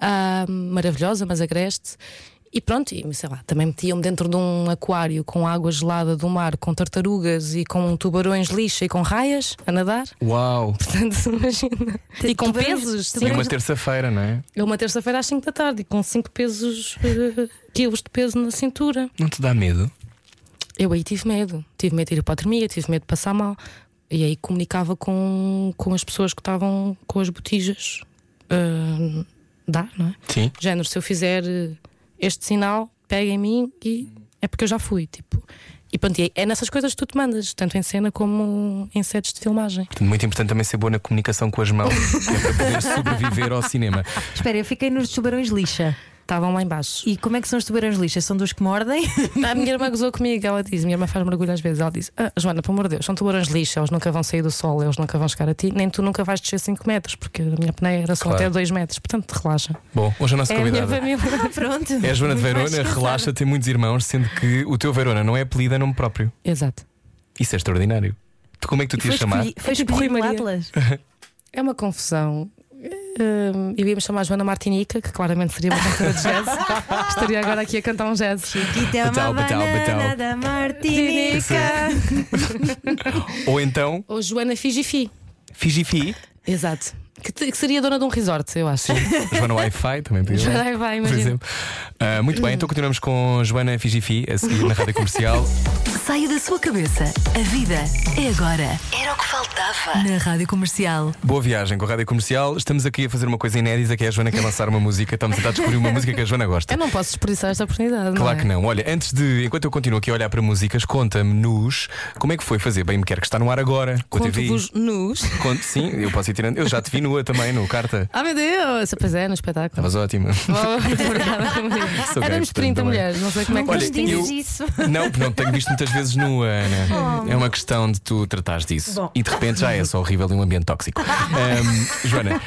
ah, 0.00 0.46
maravilhosa, 0.48 1.26
mas 1.26 1.40
agreste. 1.40 1.96
E 2.54 2.60
pronto, 2.60 2.92
e, 2.92 3.14
sei 3.14 3.30
lá, 3.30 3.40
também 3.46 3.66
metiam-me 3.68 4.02
dentro 4.02 4.28
de 4.28 4.36
um 4.36 4.68
aquário 4.68 5.24
com 5.24 5.46
água 5.46 5.72
gelada 5.72 6.14
do 6.16 6.28
mar, 6.28 6.54
com 6.58 6.74
tartarugas 6.74 7.54
e 7.54 7.64
com 7.64 7.96
tubarões 7.96 8.48
lixa 8.50 8.84
e 8.84 8.88
com 8.90 9.00
raias 9.00 9.56
a 9.66 9.72
nadar. 9.72 10.04
Uau! 10.22 10.74
Portanto, 10.78 11.30
imagina. 11.30 11.98
E 12.22 12.34
com 12.34 12.46
tubarões- 12.52 12.80
pesos. 12.80 13.14
E 13.14 13.18
sim. 13.20 13.30
uma 13.30 13.44
terça-feira, 13.44 14.10
não 14.10 14.20
é? 14.20 14.44
É 14.54 14.62
uma 14.62 14.76
terça-feira 14.76 15.18
às 15.20 15.26
5 15.26 15.46
da 15.46 15.52
tarde 15.52 15.80
e 15.80 15.84
com 15.84 16.02
5 16.02 16.30
pesos, 16.30 16.98
eh, 17.02 17.48
quilos 17.72 18.00
de 18.02 18.10
peso 18.10 18.38
na 18.38 18.50
cintura. 18.50 19.08
Não 19.18 19.30
te 19.30 19.40
dá 19.40 19.54
medo? 19.54 19.90
Eu 20.78 20.92
aí 20.92 21.02
tive 21.02 21.26
medo. 21.26 21.64
Tive 21.78 21.94
medo 21.96 22.08
de 22.08 22.14
ir 22.14 22.18
à 22.18 22.20
hipotermia, 22.20 22.68
tive 22.68 22.90
medo 22.90 23.02
de 23.02 23.06
passar 23.06 23.32
mal. 23.32 23.56
E 24.10 24.24
aí 24.24 24.36
comunicava 24.36 24.94
com, 24.94 25.72
com 25.76 25.94
as 25.94 26.04
pessoas 26.04 26.34
que 26.34 26.40
estavam 26.42 26.94
com 27.06 27.18
as 27.18 27.30
botijas. 27.30 28.02
ah, 28.50 29.24
dá, 29.66 29.88
não 29.96 30.08
é? 30.08 30.14
Sim. 30.28 30.52
Género, 30.60 30.86
se 30.86 30.98
eu 30.98 31.02
fizer 31.02 31.44
eh, 31.46 31.70
este 32.22 32.46
sinal, 32.46 32.88
pega 33.08 33.30
em 33.30 33.36
mim 33.36 33.72
e 33.84 34.08
é 34.40 34.48
porque 34.48 34.64
eu 34.64 34.68
já 34.68 34.78
fui. 34.78 35.06
Tipo. 35.06 35.42
E 35.92 35.98
pronto, 35.98 36.16
é 36.34 36.46
nessas 36.46 36.70
coisas 36.70 36.92
que 36.92 36.96
tu 36.96 37.04
te 37.04 37.16
mandas, 37.18 37.52
tanto 37.52 37.76
em 37.76 37.82
cena 37.82 38.10
como 38.10 38.88
em 38.94 39.02
sets 39.02 39.34
de 39.34 39.40
filmagem. 39.40 39.86
Muito 40.00 40.24
importante 40.24 40.48
também 40.48 40.64
ser 40.64 40.78
boa 40.78 40.90
na 40.90 40.98
comunicação 40.98 41.50
com 41.50 41.60
as 41.60 41.70
mãos, 41.70 41.92
que 42.24 42.34
é 42.34 42.40
para 42.40 42.54
poder 42.54 42.82
sobreviver 42.82 43.52
ao 43.52 43.62
cinema. 43.62 44.02
Espera, 44.34 44.56
eu 44.56 44.64
fiquei 44.64 44.88
nos 44.88 45.10
tubarões 45.10 45.50
lixa. 45.50 45.94
Estavam 46.22 46.54
lá 46.54 46.62
embaixo. 46.62 47.06
E 47.06 47.16
como 47.16 47.36
é 47.36 47.40
que 47.42 47.48
são 47.48 47.58
os 47.58 47.64
tubarões 47.64 47.96
lixa? 47.98 48.20
São 48.20 48.36
dos 48.36 48.52
que 48.52 48.62
mordem? 48.62 49.04
A 49.44 49.54
minha 49.54 49.72
irmã 49.72 49.90
gozou 49.90 50.10
comigo, 50.10 50.46
ela 50.46 50.62
diz: 50.62 50.84
minha 50.84 50.94
irmã 50.94 51.06
faz 51.06 51.24
mergulho 51.26 51.52
às 51.52 51.60
vezes. 51.60 51.80
Ela 51.80 51.90
diz: 51.90 52.10
ah, 52.16 52.32
Joana, 52.38 52.62
pelo 52.62 52.74
amor 52.74 52.84
de 52.88 52.96
Deus, 52.96 53.04
são 53.04 53.14
tubarões 53.14 53.48
lixo, 53.48 53.78
eles 53.78 53.90
nunca 53.90 54.10
vão 54.10 54.22
sair 54.22 54.40
do 54.40 54.50
sol, 54.50 54.82
eles 54.82 54.96
nunca 54.96 55.18
vão 55.18 55.28
chegar 55.28 55.48
a 55.48 55.54
ti, 55.54 55.70
nem 55.74 55.90
tu 55.90 56.00
nunca 56.00 56.24
vais 56.24 56.40
descer 56.40 56.58
5 56.60 56.86
metros, 56.86 57.16
porque 57.16 57.42
a 57.42 57.44
minha 57.44 57.72
pneia 57.72 58.02
era 58.04 58.14
só 58.16 58.24
Claro. 58.24 58.36
até 58.36 58.50
2 58.50 58.70
metros, 58.70 58.98
portanto 58.98 59.32
relaxa. 59.32 59.76
Bom, 59.94 60.14
hoje 60.18 60.34
a 60.34 60.36
nossa 60.38 60.54
É 60.54 60.56
a 60.56 60.60
minha 60.64 60.86
convidada 60.86 61.00
família. 61.00 61.48
Pronto. 61.52 62.06
é 62.06 62.10
a 62.10 62.14
Joana 62.14 62.34
de 62.36 62.40
Verona, 62.40 62.82
relaxa, 62.82 63.32
tem 63.32 63.46
muitos 63.46 63.68
irmãos, 63.68 64.04
sendo 64.06 64.28
que 64.40 64.64
o 64.66 64.78
teu 64.78 64.92
Verona 64.92 65.22
não 65.24 65.36
é 65.36 65.42
apelido, 65.42 65.74
é 65.74 65.78
nome 65.78 65.92
próprio. 65.92 66.32
Exato. 66.44 66.84
Isso 67.38 67.54
é 67.54 67.58
extraordinário. 67.58 68.14
Tu 68.60 68.68
como 68.68 68.82
é 68.82 68.86
que 68.86 68.96
tu 68.96 69.00
te 69.00 69.08
ias 69.08 69.16
chamar? 69.16 69.44
Foi 69.58 69.72
escolhido. 69.72 70.22
Atlas. 70.22 70.70
É 71.54 71.60
uma 71.60 71.74
confusão. 71.74 72.50
Hum, 73.20 73.74
eu 73.76 73.86
ia 73.88 73.94
me 73.94 74.00
chamar 74.00 74.24
Joana 74.24 74.42
Martinica, 74.44 75.00
que 75.00 75.12
claramente 75.12 75.52
seria 75.52 75.70
uma 75.72 75.82
cantora 75.82 76.12
de 76.12 76.22
jazz. 76.22 76.46
Estaria 77.10 77.40
agora 77.40 77.60
aqui 77.60 77.76
a 77.76 77.82
cantar 77.82 78.06
um 78.08 78.14
jazz. 78.14 78.46
Chiquita 78.46 78.96
é 78.98 79.04
uma 79.04 79.32
banana 79.34 80.16
da 80.16 80.36
Martinica. 80.36 81.54
Ou 83.46 83.60
então, 83.60 84.04
Ou 84.08 84.22
Joana 84.22 84.56
Figifi. 84.56 85.10
Figifi, 85.52 86.14
Exato. 86.46 86.94
Que, 87.22 87.30
que 87.52 87.56
seria 87.56 87.80
dona 87.80 87.98
de 88.00 88.04
um 88.04 88.08
resort, 88.08 88.58
eu 88.58 88.66
acho. 88.66 88.92
Joana 89.32 89.54
Wi-Fi, 89.54 90.02
também 90.02 90.24
podia. 90.24 90.38
Joana 90.38 90.76
vai, 90.76 90.96
Por 90.96 91.06
imagina. 91.06 91.20
exemplo. 91.20 91.48
Ah, 92.00 92.20
muito 92.22 92.42
bem, 92.42 92.54
então 92.54 92.66
continuamos 92.66 92.98
com 92.98 93.42
Joana 93.44 93.78
Figifi 93.78 94.26
a 94.28 94.36
seguir 94.36 94.64
na 94.64 94.74
rádio 94.74 94.94
comercial. 94.94 95.46
Saia 96.06 96.28
da 96.28 96.38
sua 96.38 96.58
cabeça. 96.58 97.04
A 97.34 97.38
vida 97.50 97.74
é 98.16 98.28
agora. 98.30 98.78
Era 98.92 99.12
o 99.12 99.16
que 99.16 99.24
faltava. 99.24 100.02
Na 100.08 100.18
Rádio 100.18 100.46
Comercial. 100.48 101.14
Boa 101.22 101.40
viagem 101.40 101.78
com 101.78 101.84
a 101.84 101.88
rádio 101.88 102.04
comercial. 102.06 102.56
Estamos 102.56 102.84
aqui 102.84 103.06
a 103.06 103.10
fazer 103.10 103.26
uma 103.26 103.38
coisa 103.38 103.58
inédita 103.58 103.96
que 103.96 104.04
é 104.04 104.08
a 104.08 104.10
Joana 104.10 104.30
quer 104.32 104.40
lançar 104.42 104.68
uma 104.68 104.80
música. 104.80 105.14
Estamos 105.14 105.36
a 105.36 105.40
tentar 105.40 105.52
descobrir 105.52 105.76
uma 105.76 105.90
música 105.92 106.12
que 106.12 106.20
a 106.20 106.24
Joana 106.24 106.46
gosta. 106.46 106.74
Eu 106.74 106.78
não 106.78 106.90
posso 106.90 107.10
desperdiçar 107.10 107.50
esta 107.50 107.64
oportunidade. 107.64 108.16
Claro 108.16 108.18
não 108.24 108.30
é? 108.30 108.36
que 108.36 108.44
não. 108.44 108.64
Olha, 108.64 108.84
antes 108.88 109.12
de. 109.12 109.44
Enquanto 109.44 109.64
eu 109.64 109.70
continuo 109.70 109.98
aqui 109.98 110.10
a 110.10 110.14
olhar 110.14 110.28
para 110.28 110.42
músicas, 110.42 110.84
conta-me 110.84 111.32
nos 111.34 111.88
como 112.18 112.32
é 112.32 112.36
que 112.36 112.42
foi 112.44 112.58
fazer 112.58 112.82
Bem 112.84 112.98
Me 112.98 113.04
Quer 113.04 113.20
que 113.20 113.26
está 113.26 113.38
no 113.38 113.50
ar 113.50 113.58
agora. 113.60 113.98
Conto-vos 114.10 114.70
nus. 114.72 115.22
Conto- 115.40 115.62
sim, 115.62 115.88
eu 115.90 116.10
posso 116.10 116.30
ir 116.30 116.34
tirando. 116.34 116.58
Eu 116.58 116.68
já 116.68 116.82
te 116.82 116.90
vi 116.90 117.00
nua 117.00 117.22
também 117.22 117.52
no 117.52 117.66
carta. 117.68 118.08
Ah, 118.12 118.22
meu 118.24 118.34
Deus! 118.34 118.92
Pois 118.98 119.14
é, 119.14 119.28
no 119.28 119.34
espetáculo. 119.34 119.70
Estavas 119.86 119.94
ótima. 119.94 120.30
Oh, 120.48 120.80
muito 120.82 121.02
obrigada. 121.04 121.44
Éramos 122.22 122.48
portanto, 122.48 122.52
30 122.54 122.74
também. 122.74 122.84
mulheres, 122.84 123.20
não 123.20 123.30
sei 123.30 123.44
como 123.44 123.58
é 123.58 123.62
que 123.62 123.70
Olha, 123.70 124.10
eu- 124.10 124.20
isso. 124.32 124.64
Não, 124.88 125.04
não 125.04 125.30
te 125.30 125.34
tenho 125.36 125.52
visto 125.52 125.68
muitas 125.68 125.91
vezes 125.92 126.16
nua, 126.16 126.46
Ana. 126.46 127.30
É 127.30 127.36
uma 127.36 127.50
questão 127.50 127.90
de 127.90 128.00
tu 128.00 128.26
tratares 128.26 128.66
disso. 128.66 128.94
Bom. 128.94 129.10
E 129.14 129.22
de 129.22 129.30
repente 129.30 129.60
já 129.60 129.72
é 129.72 129.84
só 129.84 129.98
horrível 130.00 130.28
em 130.30 130.34
um 130.34 130.42
ambiente 130.42 130.64
tóxico. 130.64 131.00
Ahm, 131.00 132.08
Joana, 132.08 132.40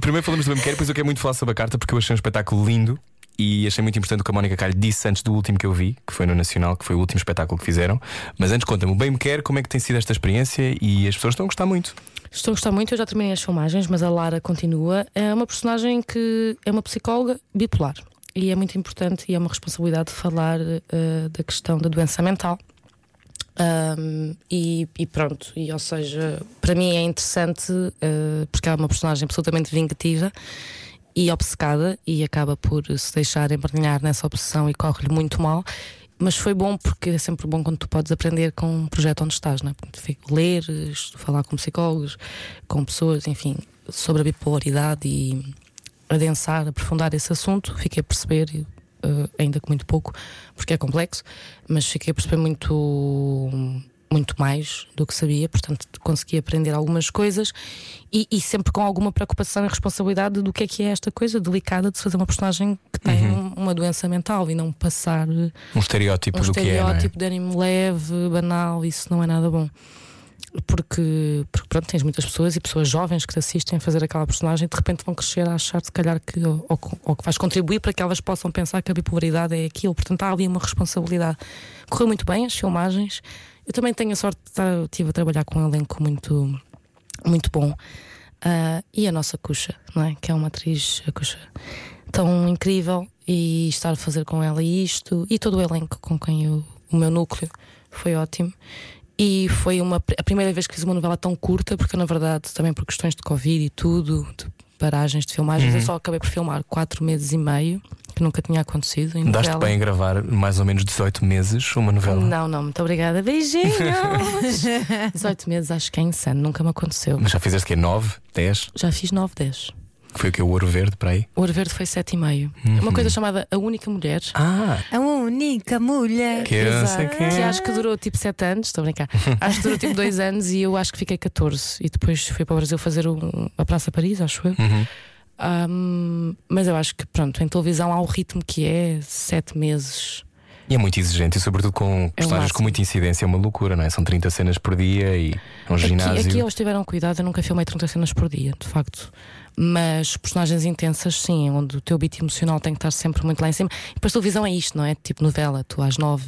primeiro 0.00 0.22
falamos 0.22 0.46
do 0.46 0.54
Quer, 0.56 0.70
depois 0.70 0.88
eu 0.88 0.94
quero 0.94 1.04
muito 1.04 1.20
falar 1.20 1.34
sobre 1.34 1.52
a 1.52 1.54
carta 1.54 1.78
porque 1.78 1.94
eu 1.94 1.98
achei 1.98 2.14
um 2.14 2.16
espetáculo 2.16 2.64
lindo. 2.64 2.98
E 3.38 3.66
achei 3.66 3.82
muito 3.82 3.98
importante 3.98 4.22
o 4.22 4.24
que 4.24 4.30
a 4.30 4.34
Mónica 4.34 4.56
Calho 4.56 4.74
disse 4.74 5.06
antes 5.06 5.22
do 5.22 5.32
último 5.34 5.58
que 5.58 5.66
eu 5.66 5.72
vi, 5.72 5.94
que 6.06 6.12
foi 6.14 6.24
no 6.24 6.34
Nacional, 6.34 6.74
que 6.74 6.86
foi 6.86 6.96
o 6.96 6.98
último 6.98 7.18
espetáculo 7.18 7.58
que 7.58 7.64
fizeram. 7.66 8.00
Mas 8.38 8.50
antes, 8.50 8.64
conta-me, 8.64 8.92
o 8.92 8.94
Bem 8.94 9.10
Me 9.10 9.18
Quer, 9.18 9.42
como 9.42 9.58
é 9.58 9.62
que 9.62 9.68
tem 9.68 9.78
sido 9.78 9.96
esta 9.96 10.10
experiência 10.10 10.74
e 10.80 11.06
as 11.06 11.14
pessoas 11.14 11.32
estão 11.32 11.44
a 11.44 11.46
gostar 11.46 11.66
muito. 11.66 11.94
Estou 12.32 12.52
a 12.52 12.54
gostar 12.54 12.72
muito, 12.72 12.94
eu 12.94 12.98
já 12.98 13.04
terminei 13.04 13.32
as 13.32 13.42
filmagens, 13.42 13.86
mas 13.88 14.02
a 14.02 14.08
Lara 14.08 14.40
continua. 14.40 15.06
É 15.14 15.34
uma 15.34 15.46
personagem 15.46 16.00
que 16.00 16.56
é 16.64 16.70
uma 16.70 16.82
psicóloga 16.82 17.38
bipolar. 17.54 17.94
E 18.38 18.50
é 18.50 18.54
muito 18.54 18.76
importante 18.76 19.24
e 19.30 19.34
é 19.34 19.38
uma 19.38 19.48
responsabilidade 19.48 20.12
falar 20.12 20.60
eh, 20.60 21.28
da 21.30 21.42
questão 21.42 21.78
da 21.78 21.88
doença 21.88 22.20
mental. 22.20 22.58
Ahm, 23.58 24.34
e, 24.50 24.86
e 24.98 25.06
pronto, 25.06 25.50
e 25.56 25.72
ou 25.72 25.78
seja, 25.78 26.42
para 26.60 26.74
mim 26.74 26.94
é 26.94 27.00
interessante 27.00 27.72
eh, 28.02 28.46
porque 28.52 28.68
é 28.68 28.74
uma 28.74 28.86
personagem 28.86 29.24
absolutamente 29.24 29.74
vingativa 29.74 30.30
e 31.14 31.30
obcecada 31.30 31.98
e 32.06 32.22
acaba 32.22 32.54
por 32.58 32.82
se 32.98 33.14
deixar 33.14 33.50
embranhar 33.50 34.02
nessa 34.02 34.26
obsessão 34.26 34.68
e 34.68 34.74
corre-lhe 34.74 35.08
muito 35.10 35.40
mal. 35.40 35.64
Mas 36.18 36.36
foi 36.36 36.52
bom 36.52 36.76
porque 36.76 37.10
é 37.10 37.18
sempre 37.18 37.46
bom 37.46 37.64
quando 37.64 37.78
tu 37.78 37.88
podes 37.88 38.12
aprender 38.12 38.52
com 38.52 38.66
um 38.66 38.86
projeto 38.86 39.24
onde 39.24 39.32
estás, 39.32 39.62
é? 39.62 39.72
Fico- 39.98 40.34
ler, 40.34 40.62
estu- 40.90 41.16
falar 41.18 41.42
com 41.44 41.56
psicólogos, 41.56 42.18
com 42.68 42.84
pessoas, 42.84 43.26
enfim, 43.26 43.56
sobre 43.88 44.20
a 44.20 44.24
bipolaridade 44.24 45.08
e 45.08 45.54
adensar, 46.08 46.68
aprofundar 46.68 47.12
esse 47.14 47.32
assunto. 47.32 47.74
Fiquei 47.78 48.00
a 48.00 48.04
perceber, 48.04 48.64
eh, 49.02 49.28
ainda 49.38 49.60
que 49.60 49.68
muito 49.68 49.84
pouco, 49.86 50.12
porque 50.54 50.72
é 50.74 50.76
complexo, 50.78 51.22
mas 51.68 51.86
fiquei 51.86 52.10
a 52.10 52.14
perceber 52.14 52.36
muito, 52.36 53.50
muito 54.12 54.34
mais 54.38 54.86
do 54.94 55.04
que 55.04 55.12
sabia, 55.14 55.48
portanto, 55.48 55.86
consegui 56.00 56.38
aprender 56.38 56.70
algumas 56.70 57.10
coisas 57.10 57.52
e, 58.12 58.26
e 58.30 58.40
sempre 58.40 58.72
com 58.72 58.80
alguma 58.82 59.10
preocupação 59.10 59.64
e 59.64 59.68
responsabilidade 59.68 60.40
do 60.42 60.52
que 60.52 60.62
é 60.62 60.66
que 60.68 60.82
é 60.84 60.86
esta 60.86 61.10
coisa 61.10 61.40
delicada 61.40 61.90
de 61.90 61.98
fazer 61.98 62.16
uma 62.16 62.26
personagem 62.26 62.78
que 62.92 63.00
tem 63.00 63.26
um- 63.28 63.52
uma 63.56 63.74
doença 63.74 64.08
mental 64.08 64.48
e 64.50 64.54
não 64.54 64.70
passar 64.72 65.26
Um 65.28 65.50
estereótipo 65.78 66.38
um 66.38 66.42
do 66.42 66.52
que 66.52 66.60
é. 66.60 66.62
Não 66.62 66.70
é? 66.70 66.74
estereótipo 66.76 67.18
de 67.18 67.24
ânimo 67.24 67.58
leve, 67.58 68.14
banal, 68.30 68.84
isso 68.84 69.08
não 69.10 69.22
é 69.22 69.26
nada 69.26 69.50
bom. 69.50 69.68
Porque, 70.66 71.44
porque 71.52 71.68
pronto, 71.68 71.86
tens 71.86 72.02
muitas 72.02 72.24
pessoas 72.24 72.56
e 72.56 72.60
pessoas 72.60 72.88
jovens 72.88 73.26
que 73.26 73.32
te 73.32 73.38
assistem 73.38 73.76
a 73.76 73.80
fazer 73.80 74.02
aquela 74.02 74.26
personagem 74.26 74.68
de 74.68 74.76
repente 74.76 75.04
vão 75.04 75.14
crescer 75.14 75.46
a 75.48 75.54
achar 75.54 75.84
se 75.84 75.92
calhar 75.92 76.20
que 76.20 76.44
ou, 76.46 76.64
ou, 77.04 77.16
que 77.16 77.24
vais 77.24 77.36
contribuir 77.36 77.80
para 77.80 77.92
que 77.92 78.02
elas 78.02 78.20
possam 78.20 78.50
pensar 78.50 78.80
que 78.82 78.90
a 78.90 78.94
bipolaridade 78.94 79.54
é 79.54 79.66
aquilo. 79.66 79.94
Portanto, 79.94 80.22
há 80.22 80.32
ali 80.32 80.46
uma 80.46 80.60
responsabilidade. 80.60 81.36
Correu 81.90 82.06
muito 82.06 82.24
bem 82.24 82.46
as 82.46 82.54
filmagens. 82.54 83.20
Eu 83.66 83.72
também 83.72 83.92
tenho 83.92 84.12
a 84.12 84.16
sorte 84.16 84.38
de 84.44 84.50
estar, 84.50 84.82
estive 84.84 85.10
a 85.10 85.12
trabalhar 85.12 85.44
com 85.44 85.58
um 85.58 85.68
elenco 85.68 86.02
muito, 86.02 86.60
muito 87.24 87.50
bom. 87.50 87.74
Ah, 88.40 88.82
e 88.94 89.08
a 89.08 89.12
nossa 89.12 89.36
Cuxa, 89.36 89.74
não 89.94 90.04
é? 90.04 90.14
Que 90.20 90.30
é 90.30 90.34
uma 90.34 90.46
atriz, 90.46 91.02
a 91.06 91.12
Cuxa, 91.12 91.38
tão 92.12 92.48
incrível. 92.48 93.06
E 93.28 93.68
estar 93.68 93.90
a 93.90 93.96
fazer 93.96 94.24
com 94.24 94.40
ela 94.40 94.62
isto 94.62 95.26
e 95.28 95.36
todo 95.36 95.56
o 95.56 95.60
elenco 95.60 95.98
com 96.00 96.16
quem 96.16 96.44
eu, 96.44 96.64
o 96.92 96.96
meu 96.96 97.10
núcleo 97.10 97.50
foi 97.90 98.14
ótimo. 98.14 98.52
E 99.18 99.48
foi 99.48 99.80
uma, 99.80 99.96
a 100.18 100.22
primeira 100.22 100.52
vez 100.52 100.66
que 100.66 100.74
fiz 100.74 100.84
uma 100.84 100.92
novela 100.94 101.16
tão 101.16 101.34
curta, 101.34 101.76
porque 101.76 101.96
na 101.96 102.04
verdade, 102.04 102.52
também 102.52 102.72
por 102.72 102.84
questões 102.84 103.14
de 103.14 103.22
Covid 103.22 103.64
e 103.64 103.70
tudo, 103.70 104.26
de 104.36 104.46
paragens 104.78 105.24
de 105.24 105.32
filmagens, 105.32 105.72
Uhum. 105.72 105.80
eu 105.80 105.84
só 105.86 105.94
acabei 105.96 106.20
por 106.20 106.28
filmar 106.28 106.62
quatro 106.64 107.02
meses 107.02 107.32
e 107.32 107.38
meio, 107.38 107.80
que 108.14 108.22
nunca 108.22 108.42
tinha 108.42 108.60
acontecido. 108.60 109.16
Em 109.16 109.24
Daste 109.30 109.48
novela. 109.52 109.66
bem 109.66 109.76
em 109.76 109.78
gravar 109.78 110.22
mais 110.22 110.58
ou 110.58 110.66
menos 110.66 110.84
18 110.84 111.24
meses 111.24 111.76
uma 111.76 111.92
novela. 111.92 112.20
Não, 112.20 112.46
não, 112.46 112.62
muito 112.64 112.80
obrigada. 112.82 113.22
Beijinhos! 113.22 113.74
18 115.14 115.48
meses 115.48 115.70
acho 115.70 115.90
que 115.90 115.98
é 116.00 116.02
insano, 116.02 116.42
nunca 116.42 116.62
me 116.62 116.70
aconteceu. 116.70 117.18
Mas 117.18 117.32
já 117.32 117.40
fizeste 117.40 117.66
que 117.66 117.72
é 117.72 117.76
9, 117.76 118.14
10? 118.34 118.70
Já 118.74 118.92
fiz 118.92 119.10
9, 119.12 119.32
10. 119.36 119.70
Que 120.16 120.20
foi 120.22 120.30
o 120.30 120.32
que? 120.32 120.42
O 120.42 120.48
ouro 120.48 120.66
verde 120.66 120.96
para 120.96 121.10
aí? 121.10 121.26
O 121.36 121.40
Ouro 121.42 121.52
Verde 121.52 121.72
foi 121.72 121.84
7,5. 121.86 122.50
Uhum. 122.64 122.80
Uma 122.80 122.92
coisa 122.92 123.10
chamada 123.10 123.46
A 123.50 123.56
Única 123.58 123.90
Mulher. 123.90 124.20
Ah, 124.34 124.78
A 124.90 124.98
única 124.98 125.78
mulher. 125.78 126.42
que 126.44 126.54
eu 126.54 126.72
não 126.72 126.86
sei 126.86 127.04
Exato. 127.04 127.16
Que 127.16 127.22
é. 127.24 127.44
acho 127.44 127.62
que 127.62 127.70
durou 127.72 127.96
tipo 127.96 128.16
7 128.16 128.44
anos, 128.44 128.68
estou 128.68 128.82
a 128.82 128.84
brincar. 128.84 129.08
Acho 129.40 129.56
que 129.58 129.62
durou 129.62 129.78
tipo 129.78 129.94
2 129.94 130.18
anos 130.18 130.50
e 130.50 130.60
eu 130.60 130.76
acho 130.76 130.92
que 130.92 130.98
fiquei 130.98 131.18
14. 131.18 131.76
E 131.80 131.90
depois 131.90 132.26
fui 132.28 132.44
para 132.44 132.54
o 132.54 132.56
Brasil 132.56 132.78
fazer 132.78 133.06
um, 133.06 133.48
a 133.56 133.64
Praça 133.64 133.92
Paris, 133.92 134.20
acho 134.20 134.48
eu. 134.48 134.54
Uhum. 134.58 134.86
Ahm, 135.38 136.34
mas 136.48 136.66
eu 136.66 136.74
acho 136.76 136.94
que 136.96 137.06
pronto, 137.06 137.42
em 137.42 137.48
televisão 137.48 137.92
há 137.92 138.00
o 138.00 138.04
ritmo 138.06 138.42
que 138.44 138.64
é 138.64 138.98
7 139.02 139.56
meses. 139.56 140.24
E 140.68 140.74
é 140.74 140.78
muito 140.78 140.98
exigente, 140.98 141.38
e 141.38 141.40
sobretudo 141.40 141.72
com 141.72 142.10
personagens 142.16 142.50
com 142.50 142.58
máximo. 142.58 142.62
muita 142.64 142.80
incidência, 142.80 143.24
é 143.24 143.26
uma 143.26 143.38
loucura, 143.38 143.76
não 143.76 143.84
é? 143.84 143.90
São 143.90 144.02
30 144.02 144.30
cenas 144.30 144.58
por 144.58 144.74
dia 144.74 145.16
e 145.16 145.32
é 145.68 145.72
um 145.72 145.78
ginásio. 145.78 146.12
Aqui, 146.18 146.28
aqui 146.28 146.40
eles 146.40 146.54
tiveram 146.54 146.82
cuidado, 146.84 147.20
eu 147.20 147.24
nunca 147.24 147.40
filmei 147.40 147.64
30 147.64 147.86
cenas 147.86 148.12
por 148.12 148.28
dia, 148.28 148.52
de 148.58 148.66
facto. 148.66 149.12
Mas 149.58 150.16
personagens 150.18 150.64
intensas, 150.66 151.18
sim, 151.20 151.48
onde 151.50 151.78
o 151.78 151.80
teu 151.80 151.96
beat 151.96 152.18
emocional 152.18 152.60
tem 152.60 152.74
que 152.74 152.78
estar 152.78 152.90
sempre 152.90 153.24
muito 153.24 153.40
lá 153.40 153.48
em 153.48 153.52
cima. 153.52 153.70
E 153.90 153.94
depois 153.94 154.12
televisão 154.12 154.44
é 154.44 154.50
isto, 154.52 154.76
não 154.76 154.84
é? 154.84 154.94
Tipo 154.94 155.22
novela, 155.22 155.64
tu 155.64 155.80
às 155.80 155.96
9 155.96 156.24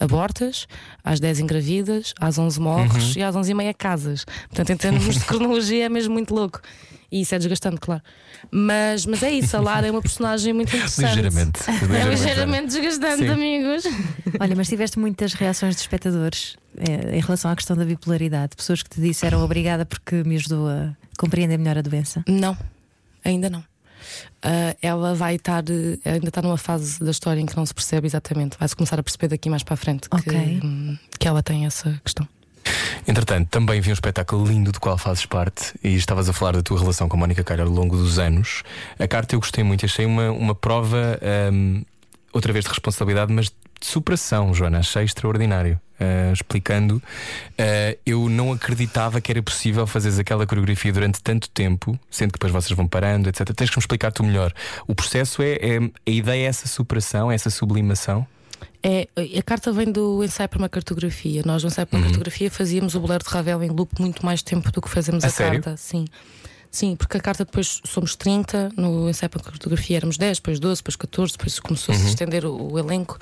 abortas, 0.00 0.66
às 1.02 1.20
10 1.20 1.40
engravidas, 1.40 2.14
às 2.18 2.38
11 2.38 2.58
morres 2.60 3.14
Uhum. 3.14 3.20
e 3.20 3.22
às 3.22 3.36
11 3.36 3.50
e 3.50 3.54
meia 3.54 3.74
casas. 3.74 4.24
Portanto, 4.48 4.70
em 4.70 4.76
termos 4.76 5.14
de 5.14 5.20
cronologia 5.26 5.84
é 5.84 5.88
mesmo 5.88 6.14
muito 6.14 6.34
louco. 6.34 6.60
E 7.14 7.20
isso 7.20 7.32
é 7.32 7.38
desgastante, 7.38 7.76
claro. 7.80 8.02
Mas, 8.50 9.06
mas 9.06 9.22
é 9.22 9.30
isso, 9.30 9.56
a 9.56 9.60
Lara 9.60 9.86
é 9.86 9.90
uma 9.92 10.02
personagem 10.02 10.52
muito 10.52 10.70
interessante. 10.74 11.14
Ligeiramente. 11.14 11.60
É 11.70 12.08
ligeiramente 12.08 12.66
desgastante, 12.66 13.18
Sim. 13.22 13.28
amigos. 13.28 13.84
Olha, 14.40 14.56
mas 14.56 14.66
tiveste 14.66 14.98
muitas 14.98 15.32
reações 15.32 15.76
de 15.76 15.82
espectadores 15.82 16.56
eh, 16.76 17.16
em 17.16 17.20
relação 17.20 17.52
à 17.52 17.54
questão 17.54 17.76
da 17.76 17.84
bipolaridade. 17.84 18.56
Pessoas 18.56 18.82
que 18.82 18.90
te 18.90 19.00
disseram 19.00 19.44
obrigada 19.44 19.86
porque 19.86 20.24
me 20.24 20.34
ajudou 20.34 20.68
a 20.68 20.90
compreender 21.16 21.56
melhor 21.56 21.78
a 21.78 21.82
doença. 21.82 22.24
Não, 22.26 22.58
ainda 23.24 23.48
não. 23.48 23.62
Ah, 24.42 24.76
ela 24.82 25.14
vai 25.14 25.36
estar, 25.36 25.62
ainda 26.04 26.28
está 26.28 26.42
numa 26.42 26.58
fase 26.58 26.98
da 26.98 27.12
história 27.12 27.40
em 27.40 27.46
que 27.46 27.56
não 27.56 27.64
se 27.64 27.72
percebe 27.72 28.08
exatamente. 28.08 28.56
Vai-se 28.58 28.74
começar 28.74 28.98
a 28.98 29.02
perceber 29.04 29.28
daqui 29.28 29.48
mais 29.48 29.62
para 29.62 29.74
a 29.74 29.76
frente 29.76 30.08
que, 30.10 30.16
Ok. 30.16 30.60
hum, 30.64 30.98
que 31.18 31.28
ela 31.28 31.42
tem 31.44 31.64
essa 31.64 31.98
questão. 32.04 32.28
Entretanto, 33.06 33.48
também 33.48 33.80
vi 33.80 33.90
um 33.90 33.92
espetáculo 33.92 34.46
lindo 34.46 34.72
do 34.72 34.80
qual 34.80 34.96
fazes 34.96 35.26
parte 35.26 35.74
e 35.82 35.94
estavas 35.94 36.28
a 36.28 36.32
falar 36.32 36.52
da 36.52 36.62
tua 36.62 36.78
relação 36.78 37.08
com 37.08 37.16
a 37.16 37.20
Mónica 37.20 37.44
Calha 37.44 37.64
ao 37.64 37.68
longo 37.68 37.96
dos 37.96 38.18
anos. 38.18 38.62
A 38.98 39.06
carta 39.06 39.34
eu 39.34 39.40
gostei 39.40 39.62
muito, 39.62 39.84
achei 39.84 40.06
uma, 40.06 40.30
uma 40.30 40.54
prova, 40.54 41.18
hum, 41.52 41.84
outra 42.32 42.52
vez 42.52 42.64
de 42.64 42.70
responsabilidade, 42.70 43.32
mas 43.32 43.46
de 43.46 43.86
superação, 43.86 44.54
Joana. 44.54 44.78
Achei 44.78 45.04
extraordinário. 45.04 45.78
Ah, 45.98 46.32
explicando, 46.32 47.00
ah, 47.56 47.96
eu 48.04 48.28
não 48.28 48.52
acreditava 48.52 49.20
que 49.20 49.30
era 49.30 49.42
possível 49.42 49.86
fazeres 49.86 50.18
aquela 50.18 50.46
coreografia 50.46 50.92
durante 50.92 51.22
tanto 51.22 51.48
tempo, 51.50 51.98
sendo 52.10 52.32
que 52.32 52.38
depois 52.38 52.52
vocês 52.52 52.76
vão 52.76 52.86
parando, 52.86 53.28
etc. 53.28 53.48
Tens 53.54 53.70
que 53.70 53.76
me 53.76 53.80
explicar 53.80 54.10
tu 54.10 54.24
melhor. 54.24 54.52
O 54.86 54.94
processo 54.94 55.40
é, 55.42 55.52
é 55.54 55.78
a 55.78 56.10
ideia 56.10 56.46
é 56.46 56.46
essa 56.46 56.66
superação, 56.66 57.30
essa 57.30 57.48
sublimação. 57.48 58.26
É, 58.86 59.08
a 59.38 59.42
carta 59.42 59.72
vem 59.72 59.90
do 59.90 60.22
ensaio 60.22 60.46
para 60.48 60.58
uma 60.58 60.68
cartografia. 60.68 61.42
Nós, 61.46 61.62
no 61.62 61.68
ensaio 61.68 61.86
para 61.86 61.96
Uhum. 61.96 62.02
uma 62.02 62.08
cartografia, 62.10 62.50
fazíamos 62.50 62.94
o 62.94 63.00
bolero 63.00 63.24
de 63.24 63.30
Ravel 63.30 63.62
em 63.62 63.70
loop 63.70 63.98
muito 63.98 64.24
mais 64.24 64.42
tempo 64.42 64.70
do 64.70 64.82
que 64.82 64.90
fazemos 64.90 65.24
A 65.24 65.28
a, 65.28 65.32
carta. 65.32 65.76
Sim. 65.78 66.04
Sim, 66.70 66.94
porque 66.96 67.16
a 67.16 67.20
carta 67.20 67.44
depois 67.44 67.80
somos 67.84 68.14
30, 68.16 68.72
no 68.76 69.08
ensaio 69.08 69.30
para 69.30 69.40
a 69.40 69.44
cartografia 69.44 69.96
éramos 69.96 70.18
10, 70.18 70.38
depois 70.38 70.60
12, 70.60 70.80
depois 70.82 70.96
14, 70.96 71.32
depois 71.32 71.58
começou-se 71.60 72.00
Uhum. 72.00 72.06
a 72.06 72.10
estender 72.10 72.44
o, 72.44 72.72
o 72.72 72.78
elenco. 72.78 73.16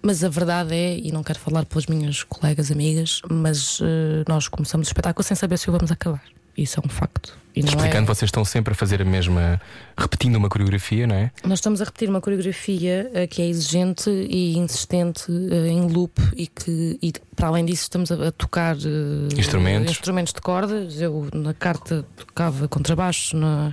Mas 0.00 0.22
a 0.22 0.28
verdade 0.28 0.74
é, 0.74 0.98
e 0.98 1.10
não 1.10 1.22
quero 1.24 1.38
falar 1.38 1.64
pelas 1.64 1.86
minhas 1.86 2.22
colegas 2.22 2.70
amigas, 2.70 3.22
mas 3.30 3.80
eh, 3.82 4.22
nós 4.28 4.48
começamos 4.48 4.86
o 4.86 4.90
espetáculo 4.90 5.24
sem 5.24 5.34
saber 5.34 5.56
se 5.58 5.68
o 5.70 5.72
vamos 5.72 5.90
acabar. 5.90 6.22
Isso 6.56 6.80
é 6.80 6.82
um 6.84 6.88
facto. 6.88 7.36
E 7.56 7.60
não 7.60 7.68
Explicando, 7.68 8.10
é... 8.10 8.14
vocês 8.14 8.28
estão 8.28 8.44
sempre 8.44 8.72
a 8.72 8.74
fazer 8.74 9.00
a 9.00 9.04
mesma, 9.04 9.60
repetindo 9.96 10.34
uma 10.34 10.48
coreografia, 10.48 11.06
não 11.06 11.14
é? 11.14 11.30
Nós 11.44 11.60
estamos 11.60 11.80
a 11.80 11.84
repetir 11.84 12.08
uma 12.08 12.20
coreografia 12.20 13.08
eh, 13.14 13.28
que 13.28 13.40
é 13.42 13.46
exigente 13.46 14.10
e 14.10 14.58
insistente 14.58 15.26
eh, 15.30 15.68
em 15.68 15.82
loop 15.86 16.20
e 16.36 16.48
que, 16.48 16.98
e, 17.00 17.12
para 17.36 17.46
além 17.46 17.64
disso, 17.64 17.82
estamos 17.82 18.10
a, 18.10 18.28
a 18.28 18.32
tocar 18.32 18.74
eh, 18.76 19.38
Instrumentos. 19.38 19.92
instrumentos 19.92 20.32
de 20.32 20.40
cordas. 20.40 21.00
Eu, 21.00 21.28
na 21.32 21.54
carta, 21.54 22.04
tocava 22.16 22.66
contrabaixo, 22.66 23.36
na, 23.36 23.72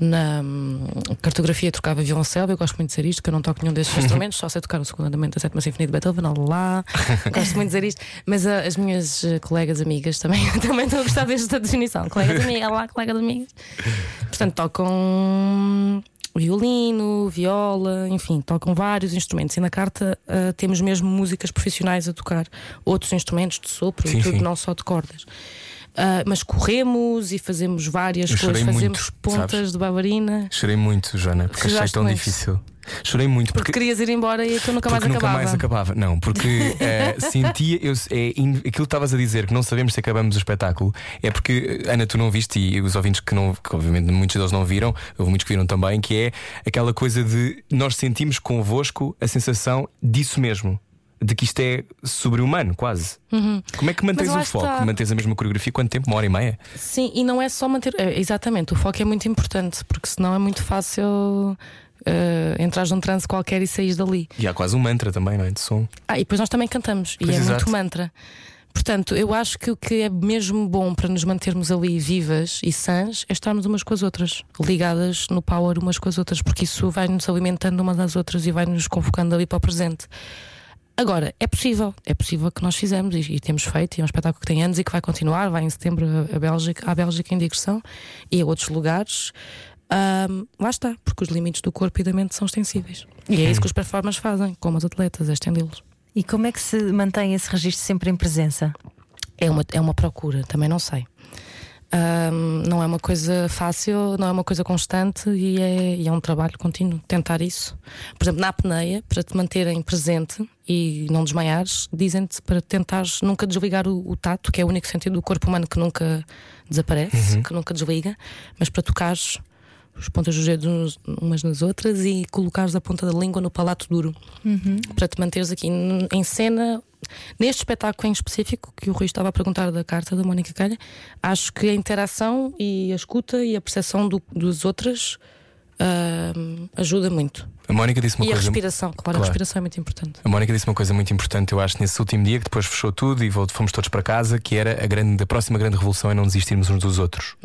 na 0.00 0.40
hum, 0.42 0.86
cartografia, 1.20 1.70
tocava 1.70 2.02
violoncelo. 2.02 2.52
Eu 2.52 2.56
gosto 2.56 2.76
muito 2.76 2.90
de 2.90 2.96
dizer 2.96 3.08
isto, 3.08 3.22
que 3.22 3.30
eu 3.30 3.32
não 3.32 3.42
toco 3.42 3.60
nenhum 3.62 3.72
desses 3.72 3.96
instrumentos, 3.98 4.38
só 4.38 4.48
sei 4.48 4.60
tocar 4.60 4.80
o 4.80 4.84
segundo 4.84 5.06
andamento 5.06 5.36
da 5.36 5.40
sétima 5.40 5.60
Sinfonia 5.60 5.86
de 5.86 5.92
Beethoven. 5.92 6.24
Lá, 6.48 6.84
gosto 7.32 7.56
muito 7.56 7.70
de 7.70 7.76
dizer 7.76 7.84
isto. 7.84 8.00
Mas 8.26 8.46
ah, 8.46 8.60
as 8.60 8.76
minhas 8.76 9.24
eh, 9.24 9.38
colegas 9.38 9.80
amigas 9.80 10.18
também, 10.18 10.44
também 10.60 10.86
estão 10.86 11.00
a 11.00 11.02
gostar 11.02 11.24
desta 11.26 11.60
definição. 11.60 12.08
Colegas 12.08 12.44
amigas, 12.44 12.70
lá, 12.70 12.88
colegas 12.88 13.16
amigas. 13.16 13.48
Portanto, 14.28 14.54
tocam 14.54 16.02
violino, 16.36 17.28
viola, 17.28 18.08
enfim, 18.08 18.40
tocam 18.40 18.74
vários 18.74 19.14
instrumentos. 19.14 19.56
E 19.56 19.60
na 19.60 19.70
carta 19.70 20.18
ah, 20.26 20.52
temos 20.56 20.80
mesmo 20.80 21.08
músicas 21.08 21.50
profissionais 21.50 22.08
a 22.08 22.12
tocar 22.12 22.46
outros 22.84 23.12
instrumentos 23.12 23.60
de 23.60 23.70
sopro 23.70 24.08
Sim, 24.08 24.18
e 24.18 24.22
tudo, 24.22 24.38
sim. 24.38 24.42
não 24.42 24.56
só 24.56 24.74
de 24.74 24.82
cordas. 24.82 25.24
Ah, 25.96 26.22
mas 26.26 26.42
corremos 26.42 27.30
e 27.32 27.38
fazemos 27.38 27.86
várias 27.86 28.30
Eu 28.30 28.36
coisas, 28.38 28.58
fazemos 28.62 28.82
muito, 28.82 29.12
pontas 29.22 29.50
sabes? 29.50 29.72
de 29.72 29.78
babarina. 29.78 30.48
Chorei 30.50 30.76
muito, 30.76 31.16
Joana, 31.16 31.48
porque 31.48 31.68
achei 31.68 31.88
tão 31.88 32.04
difícil. 32.06 32.58
Chorei 33.02 33.26
muito 33.26 33.46
Porque 33.54 33.70
porque. 33.72 33.78
querias 33.80 33.98
ir 33.98 34.10
embora 34.10 34.44
e 34.44 34.56
aquilo 34.58 34.74
nunca 34.74 34.90
mais 34.90 35.00
porque 35.00 35.14
nunca 35.14 35.26
acabava. 35.26 35.42
mais 35.44 35.54
acabava. 35.54 35.94
Não, 35.94 36.20
porque 36.20 36.76
eh, 36.80 37.16
sentia. 37.18 37.78
Eu, 37.80 37.94
é, 38.10 38.32
in- 38.36 38.56
aquilo 38.58 38.72
que 38.72 38.80
estavas 38.82 39.14
a 39.14 39.16
dizer, 39.16 39.46
que 39.46 39.54
não 39.54 39.62
sabemos 39.62 39.94
se 39.94 40.00
acabamos 40.00 40.34
o 40.34 40.38
espetáculo, 40.38 40.92
é 41.22 41.30
porque, 41.30 41.80
eh, 41.86 41.90
Ana, 41.92 42.06
tu 42.06 42.18
não 42.18 42.30
viste, 42.30 42.58
e 42.58 42.80
os 42.82 42.94
ouvintes 42.94 43.20
que 43.20 43.34
não, 43.34 43.54
que 43.54 43.74
obviamente 43.74 44.10
muitos 44.12 44.36
deles 44.36 44.52
não 44.52 44.66
viram, 44.66 44.94
houve 45.16 45.30
muitos 45.30 45.44
que 45.46 45.52
viram 45.54 45.64
também, 45.66 45.98
que 45.98 46.14
é 46.14 46.32
aquela 46.66 46.92
coisa 46.92 47.24
de 47.24 47.64
nós 47.72 47.96
sentimos 47.96 48.38
convosco 48.38 49.16
a 49.18 49.26
sensação 49.26 49.88
disso 50.02 50.38
mesmo. 50.38 50.78
De 51.24 51.34
que 51.34 51.44
isto 51.44 51.58
é 51.60 51.84
sobre-humano, 52.02 52.74
quase. 52.76 53.16
Como 53.78 53.88
é 53.90 53.94
que 53.94 54.04
mantens 54.04 54.28
Uhum. 54.28 54.40
O 54.40 54.44
foco? 54.44 54.66
está. 54.66 54.84
Mantens 54.84 55.10
a 55.10 55.14
mesma 55.14 55.34
coreografia 55.34 55.72
quanto 55.72 55.88
tempo? 55.90 56.06
Uma 56.06 56.16
hora 56.16 56.26
e 56.26 56.28
meia? 56.28 56.58
Sim, 56.76 57.10
e 57.14 57.24
não 57.24 57.40
é 57.40 57.48
só 57.48 57.66
manter. 57.68 57.94
é, 57.98 58.18
exatamente, 58.18 58.74
o 58.74 58.76
foco 58.76 59.00
é 59.00 59.04
muito 59.06 59.26
importante, 59.26 59.82
porque 59.86 60.06
senão 60.08 60.34
é 60.34 60.38
muito 60.38 60.62
fácil 60.62 61.04
uh, 61.06 62.62
entrar 62.62 62.86
num 62.88 63.00
transe 63.00 63.26
qualquer 63.26 63.62
e 63.62 63.66
sair 63.66 63.94
dali. 63.94 64.28
E 64.38 64.46
há 64.46 64.52
quase 64.52 64.76
um 64.76 64.78
mantra 64.78 65.10
também, 65.10 65.38
não 65.38 65.44
é? 65.46 65.50
De 65.50 65.60
som. 65.60 65.88
Ah, 66.06 66.16
e 66.18 66.22
depois 66.22 66.38
nós 66.40 66.48
também 66.50 66.68
cantamos, 66.68 67.16
Pois, 67.18 67.30
e 67.30 67.32
é 67.32 67.36
exato. 67.38 67.64
muito 67.64 67.70
mantra. 67.70 68.12
Portanto, 68.72 69.14
eu 69.14 69.32
acho 69.32 69.56
que 69.58 69.70
o 69.70 69.76
que 69.76 70.02
é 70.02 70.10
mesmo 70.10 70.68
bom 70.68 70.94
para 70.94 71.08
nos 71.08 71.22
mantermos 71.22 71.70
ali 71.70 71.98
vivas 71.98 72.60
e 72.62 72.72
sãs 72.72 73.24
é 73.28 73.32
estarmos 73.32 73.64
umas 73.66 73.82
com 73.84 73.94
as 73.94 74.02
outras, 74.02 74.42
ligadas 74.60 75.28
no 75.30 75.40
power 75.40 75.78
umas 75.78 75.96
com 75.96 76.08
as 76.08 76.18
outras, 76.18 76.42
porque 76.42 76.64
isso 76.64 76.90
vai 76.90 77.06
nos 77.06 77.28
alimentando 77.28 77.80
umas 77.80 77.96
das 77.96 78.16
outras 78.16 78.46
e 78.46 78.50
vai 78.52 78.66
nos 78.66 78.88
convocando 78.88 79.34
ali 79.34 79.46
para 79.46 79.56
o 79.58 79.60
presente. 79.60 80.06
Agora, 80.96 81.34
é 81.40 81.46
possível, 81.46 81.92
é 82.06 82.14
possível 82.14 82.50
que 82.52 82.62
nós 82.62 82.76
fizemos 82.76 83.14
e, 83.14 83.34
e 83.34 83.40
temos 83.40 83.64
feito, 83.64 83.98
e 83.98 84.00
é 84.00 84.04
um 84.04 84.06
espetáculo 84.06 84.40
que 84.40 84.46
tem 84.46 84.62
anos 84.62 84.78
e 84.78 84.84
que 84.84 84.92
vai 84.92 85.00
continuar, 85.00 85.48
vai 85.50 85.64
em 85.64 85.70
setembro 85.70 86.06
a, 86.06 86.36
a 86.36 86.38
Bélgica, 86.38 86.88
à 86.90 86.94
Bélgica 86.94 87.34
em 87.34 87.38
digressão 87.38 87.82
e 88.30 88.40
a 88.40 88.46
outros 88.46 88.68
lugares. 88.68 89.32
Ahm, 89.90 90.46
lá 90.58 90.70
está, 90.70 90.96
porque 91.04 91.24
os 91.24 91.30
limites 91.30 91.60
do 91.60 91.72
corpo 91.72 92.00
e 92.00 92.04
da 92.04 92.12
mente 92.12 92.34
são 92.34 92.46
extensíveis. 92.46 93.06
E 93.28 93.44
é 93.44 93.50
isso 93.50 93.60
que 93.60 93.66
os 93.66 93.72
performers 93.72 94.16
fazem, 94.16 94.54
como 94.60 94.78
os 94.78 94.84
atletas, 94.84 95.28
é 95.28 95.32
estendê-los. 95.32 95.82
E 96.14 96.22
como 96.22 96.46
é 96.46 96.52
que 96.52 96.60
se 96.60 96.80
mantém 96.92 97.34
esse 97.34 97.50
registro 97.50 97.84
sempre 97.84 98.08
em 98.08 98.16
presença? 98.16 98.72
É 99.36 99.50
uma, 99.50 99.64
é 99.72 99.80
uma 99.80 99.94
procura, 99.94 100.44
também 100.44 100.68
não 100.68 100.78
sei. 100.78 101.06
Ahm, 101.94 102.64
não 102.66 102.82
é 102.82 102.86
uma 102.86 102.98
coisa 102.98 103.48
fácil, 103.48 104.16
não 104.18 104.26
é 104.26 104.32
uma 104.32 104.42
coisa 104.42 104.64
constante 104.64 105.30
e 105.30 105.62
é, 105.62 105.94
e 105.94 106.08
é 106.08 106.12
um 106.12 106.18
trabalho 106.20 106.58
contínuo 106.58 107.00
tentar 107.06 107.40
isso. 107.40 107.78
Por 108.18 108.24
exemplo, 108.24 108.40
na 108.40 108.48
apneia, 108.48 109.00
para 109.08 109.22
te 109.22 109.36
manterem 109.36 109.80
presente 109.80 110.44
e 110.68 111.06
não 111.08 111.22
desmaiares, 111.22 111.88
dizem-te 111.92 112.42
para 112.42 112.60
tentares 112.60 113.22
nunca 113.22 113.46
desligar 113.46 113.86
o, 113.86 114.10
o 114.10 114.16
tato, 114.16 114.50
que 114.50 114.60
é 114.60 114.64
o 114.64 114.68
único 114.68 114.88
sentido 114.88 115.12
do 115.12 115.22
corpo 115.22 115.46
humano 115.46 115.68
que 115.68 115.78
nunca 115.78 116.24
desaparece, 116.68 117.40
que 117.42 117.52
nunca 117.54 117.72
desliga, 117.72 118.16
mas 118.58 118.68
para 118.68 118.82
tocares 118.82 119.38
os 119.96 120.08
pontas 120.08 120.34
dos 120.34 120.44
dedos 120.44 120.98
umas 121.06 121.42
nas 121.42 121.62
outras 121.62 122.04
e 122.04 122.24
colocares 122.30 122.74
a 122.74 122.80
ponta 122.80 123.06
da 123.06 123.18
língua 123.18 123.40
no 123.40 123.50
palato 123.50 123.86
duro 123.88 124.14
para 124.94 125.08
te 125.08 125.18
manteres 125.20 125.50
aqui 125.50 125.68
em 125.68 126.24
cena. 126.24 126.82
Neste 127.38 127.60
espetáculo 127.60 128.08
em 128.08 128.12
específico, 128.12 128.72
que 128.74 128.88
o 128.88 128.92
Rui 128.94 129.04
estava 129.04 129.28
a 129.28 129.32
perguntar 129.32 129.70
da 129.70 129.84
carta 129.84 130.16
da 130.16 130.24
Mónica 130.24 130.54
Calha, 130.54 130.78
acho 131.22 131.52
que 131.52 131.68
a 131.68 131.74
interação 131.74 132.54
e 132.58 132.92
a 132.92 132.96
escuta 132.96 133.44
e 133.44 133.54
a 133.54 133.60
percepção 133.60 134.08
do, 134.08 134.22
dos 134.32 134.64
outros 134.64 135.18
ahm, 135.78 136.66
ajuda 136.76 137.10
muito. 137.10 137.48
A 137.66 137.72
Mónica 137.72 137.98
disse 137.98 138.16
uma 138.16 138.26
e 138.26 138.28
a 138.28 138.32
coisa. 138.32 138.48
respiração, 138.50 138.90
claro, 138.92 139.02
Claro. 139.04 139.18
a 139.18 139.20
respiração 139.22 139.58
é 139.58 139.60
muito 139.62 139.80
importante. 139.80 140.20
A 140.22 140.28
Mónica 140.28 140.52
disse 140.52 140.68
uma 140.68 140.74
coisa 140.74 140.92
muito 140.92 141.14
importante, 141.14 141.52
eu 141.52 141.60
acho, 141.60 141.80
nesse 141.80 141.98
último 141.98 142.22
dia, 142.22 142.38
que 142.38 142.44
depois 142.44 142.66
fechou 142.66 142.92
tudo 142.92 143.24
e 143.24 143.30
fomos 143.30 143.72
todos 143.72 143.88
para 143.88 144.02
casa, 144.02 144.38
que 144.38 144.54
era 144.54 144.84
a, 144.84 144.86
grande, 144.86 145.22
a 145.22 145.26
próxima 145.26 145.58
grande 145.58 145.74
revolução 145.76 146.10
é 146.10 146.14
não 146.14 146.24
desistirmos 146.24 146.68
uns 146.68 146.78
dos 146.78 146.98
outros. 146.98 147.36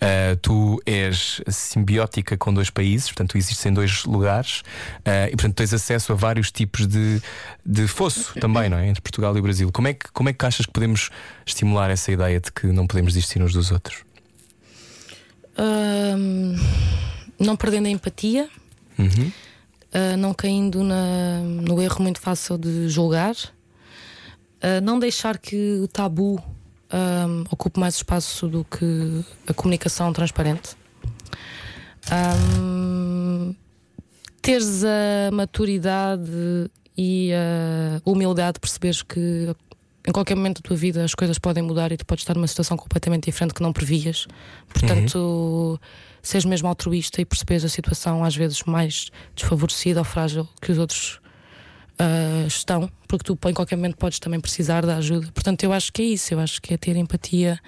Ah, 0.00 0.36
tu 0.40 0.80
és 0.86 1.40
simbiótica 1.48 2.36
com 2.36 2.54
dois 2.54 2.70
países, 2.70 3.08
portanto, 3.08 3.30
tu 3.30 3.38
existes 3.38 3.66
em 3.66 3.72
dois 3.72 4.04
lugares 4.04 4.62
ah, 5.04 5.26
e, 5.26 5.30
portanto, 5.32 5.56
tens 5.56 5.74
acesso 5.74 6.12
a 6.12 6.14
vários 6.14 6.52
tipos 6.52 6.86
de, 6.86 7.20
de 7.66 7.88
fosso 7.88 8.32
também, 8.38 8.68
não 8.68 8.78
é? 8.78 8.86
Entre 8.88 9.02
Portugal 9.02 9.36
e 9.36 9.40
o 9.40 9.42
Brasil. 9.42 9.72
Como 9.72 9.88
é, 9.88 9.94
que, 9.94 10.12
como 10.12 10.28
é 10.28 10.32
que 10.32 10.46
achas 10.46 10.64
que 10.64 10.72
podemos 10.72 11.10
estimular 11.44 11.90
essa 11.90 12.12
ideia 12.12 12.38
de 12.38 12.52
que 12.52 12.68
não 12.68 12.86
podemos 12.86 13.14
desistir 13.14 13.42
uns 13.42 13.52
dos 13.52 13.72
outros? 13.72 14.04
Ahm, 15.58 16.54
não 17.40 17.56
perdendo 17.56 17.86
a 17.86 17.90
empatia, 17.90 18.48
Uhum. 18.98 19.32
ah, 19.92 20.16
não 20.16 20.34
caindo 20.34 20.84
na- 20.84 21.40
no 21.40 21.80
erro 21.82 22.02
muito 22.02 22.20
fácil 22.20 22.58
de 22.58 22.88
julgar, 22.88 23.34
ah, 24.62 24.80
não 24.82 24.98
deixar 24.98 25.38
que 25.38 25.80
o 25.82 25.88
tabu 25.88 26.40
ahm, 26.92 27.44
ocupe 27.50 27.78
mais 27.78 27.94
espaço 27.94 28.48
do 28.48 28.64
que 28.64 29.24
a 29.46 29.54
comunicação 29.54 30.12
transparente. 30.12 30.70
Teres 34.42 34.82
a 34.84 35.30
maturidade 35.32 36.70
e 36.96 37.30
a 37.32 38.00
humildade 38.04 38.54
de 38.54 38.60
perceberes 38.60 39.02
que 39.02 39.54
em 40.06 40.12
qualquer 40.12 40.34
momento 40.34 40.62
da 40.62 40.68
tua 40.68 40.76
vida 40.76 41.04
as 41.04 41.14
coisas 41.14 41.38
podem 41.38 41.62
mudar 41.62 41.92
e 41.92 41.96
tu 41.96 42.06
podes 42.06 42.22
estar 42.22 42.34
numa 42.34 42.46
situação 42.48 42.76
completamente 42.76 43.24
diferente 43.26 43.52
que 43.54 43.62
não 43.62 43.72
previas. 43.72 44.26
Portanto, 44.72 45.78
seres 46.22 46.44
mesmo 46.44 46.68
altruísta 46.68 47.20
e 47.20 47.24
perceberes 47.24 47.64
a 47.64 47.68
situação 47.68 48.24
às 48.24 48.36
vezes 48.36 48.62
mais 48.64 49.10
desfavorecida 49.34 50.00
ou 50.00 50.04
frágil 50.04 50.48
que 50.60 50.72
os 50.72 50.78
outros 50.78 51.20
ah, 51.98 52.46
estão, 52.46 52.90
porque 53.06 53.24
tu 53.24 53.38
em 53.48 53.52
qualquer 53.52 53.76
momento 53.76 53.96
podes 53.96 54.18
também 54.18 54.40
precisar 54.40 54.86
da 54.86 54.96
ajuda. 54.96 55.30
Portanto, 55.32 55.64
eu 55.64 55.72
acho 55.72 55.92
que 55.92 56.00
é 56.00 56.06
isso, 56.06 56.32
eu 56.32 56.40
acho 56.40 56.60
que 56.62 56.72
é 56.72 56.78
ter 56.78 56.96
empatia 56.96 57.60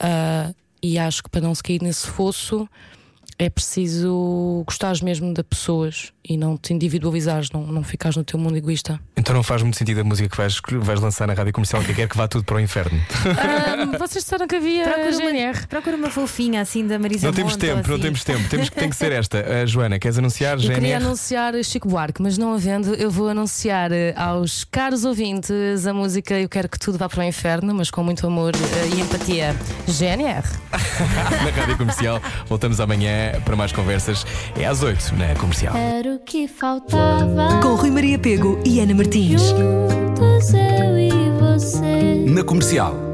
ah, 0.00 0.52
e 0.82 0.98
acho 0.98 1.22
que 1.22 1.30
para 1.30 1.40
não 1.40 1.54
se 1.54 1.62
cair 1.62 1.80
nesse 1.80 2.08
fosso 2.08 2.68
é 3.38 3.48
preciso 3.48 4.64
gostares 4.66 5.00
mesmo 5.00 5.32
de 5.32 5.42
pessoas 5.42 6.12
e 6.24 6.36
não 6.36 6.56
te 6.56 6.72
individualizares, 6.72 7.50
não, 7.50 7.66
não 7.66 7.82
ficares 7.82 8.16
no 8.16 8.24
teu 8.24 8.38
mundo 8.38 8.56
egoísta. 8.56 9.00
Então 9.16 9.34
não 9.34 9.42
faz 9.42 9.62
muito 9.62 9.76
sentido 9.76 10.00
a 10.00 10.04
música 10.04 10.28
que 10.28 10.36
vais, 10.36 10.60
que 10.60 10.76
vais 10.76 11.00
lançar 11.00 11.26
na 11.26 11.34
rádio 11.34 11.52
comercial 11.52 11.82
que 11.82 11.94
quer 11.94 12.08
que 12.08 12.16
vá 12.16 12.28
tudo 12.28 12.44
para 12.44 12.56
o 12.56 12.60
inferno. 12.60 13.00
Ah, 13.26 13.86
vocês 13.98 14.24
disseram 14.24 14.46
que 14.46 14.56
havia 14.56 14.84
Procura 14.84 15.12
GNR. 15.12 15.58
uma, 15.58 15.66
procura 15.68 15.96
uma 15.96 16.10
fofinha 16.10 16.60
assim 16.60 16.86
da 16.86 16.98
Marisa 16.98 17.26
Não 17.26 17.34
temos 17.34 17.56
tempo, 17.56 17.76
ou 17.82 17.88
não 17.88 17.94
assim. 17.94 18.02
temos 18.02 18.24
tempo. 18.24 18.48
Temos, 18.48 18.70
tem 18.70 18.90
que 18.90 18.96
ser 18.96 19.12
esta. 19.12 19.62
A 19.62 19.66
Joana, 19.66 19.98
queres 19.98 20.18
anunciar 20.18 20.58
Eu 20.62 20.74
queria 20.74 20.96
anunciar 20.96 21.54
Chico 21.64 21.88
Buarque, 21.88 22.22
mas 22.22 22.38
não 22.38 22.54
havendo, 22.54 22.94
eu 22.94 23.10
vou 23.10 23.28
anunciar 23.28 23.90
eh, 23.92 24.14
aos 24.16 24.64
caros 24.64 25.04
ouvintes 25.04 25.86
a 25.86 25.92
música 25.94 26.38
Eu 26.38 26.48
Quero 26.48 26.68
Que 26.68 26.78
Tudo 26.78 26.98
Vá 26.98 27.08
para 27.08 27.20
o 27.20 27.24
Inferno, 27.24 27.74
mas 27.74 27.90
com 27.90 28.02
muito 28.02 28.26
amor 28.26 28.52
eh, 28.54 28.96
e 28.96 29.00
empatia. 29.00 29.54
GNR. 29.86 30.42
na 30.72 31.50
rádio 31.50 31.76
comercial. 31.76 32.20
Voltamos 32.46 32.80
amanhã 32.80 33.40
para 33.44 33.56
mais 33.56 33.72
conversas. 33.72 34.24
É 34.58 34.64
às 34.66 34.82
8 34.82 35.14
na 35.16 35.34
comercial. 35.34 35.74
Era 36.12 36.16
o 36.16 36.24
que 36.26 36.46
faltava. 36.46 37.60
Com 37.62 37.74
Rui 37.74 37.90
Maria 37.90 38.18
Pego 38.18 38.60
e 38.66 38.80
Ana 38.80 38.94
Martins. 38.94 39.40
Juntos 39.40 40.52
eu 40.52 40.98
e 40.98 41.10
você. 41.40 42.26
Na 42.26 42.44
comercial. 42.44 43.11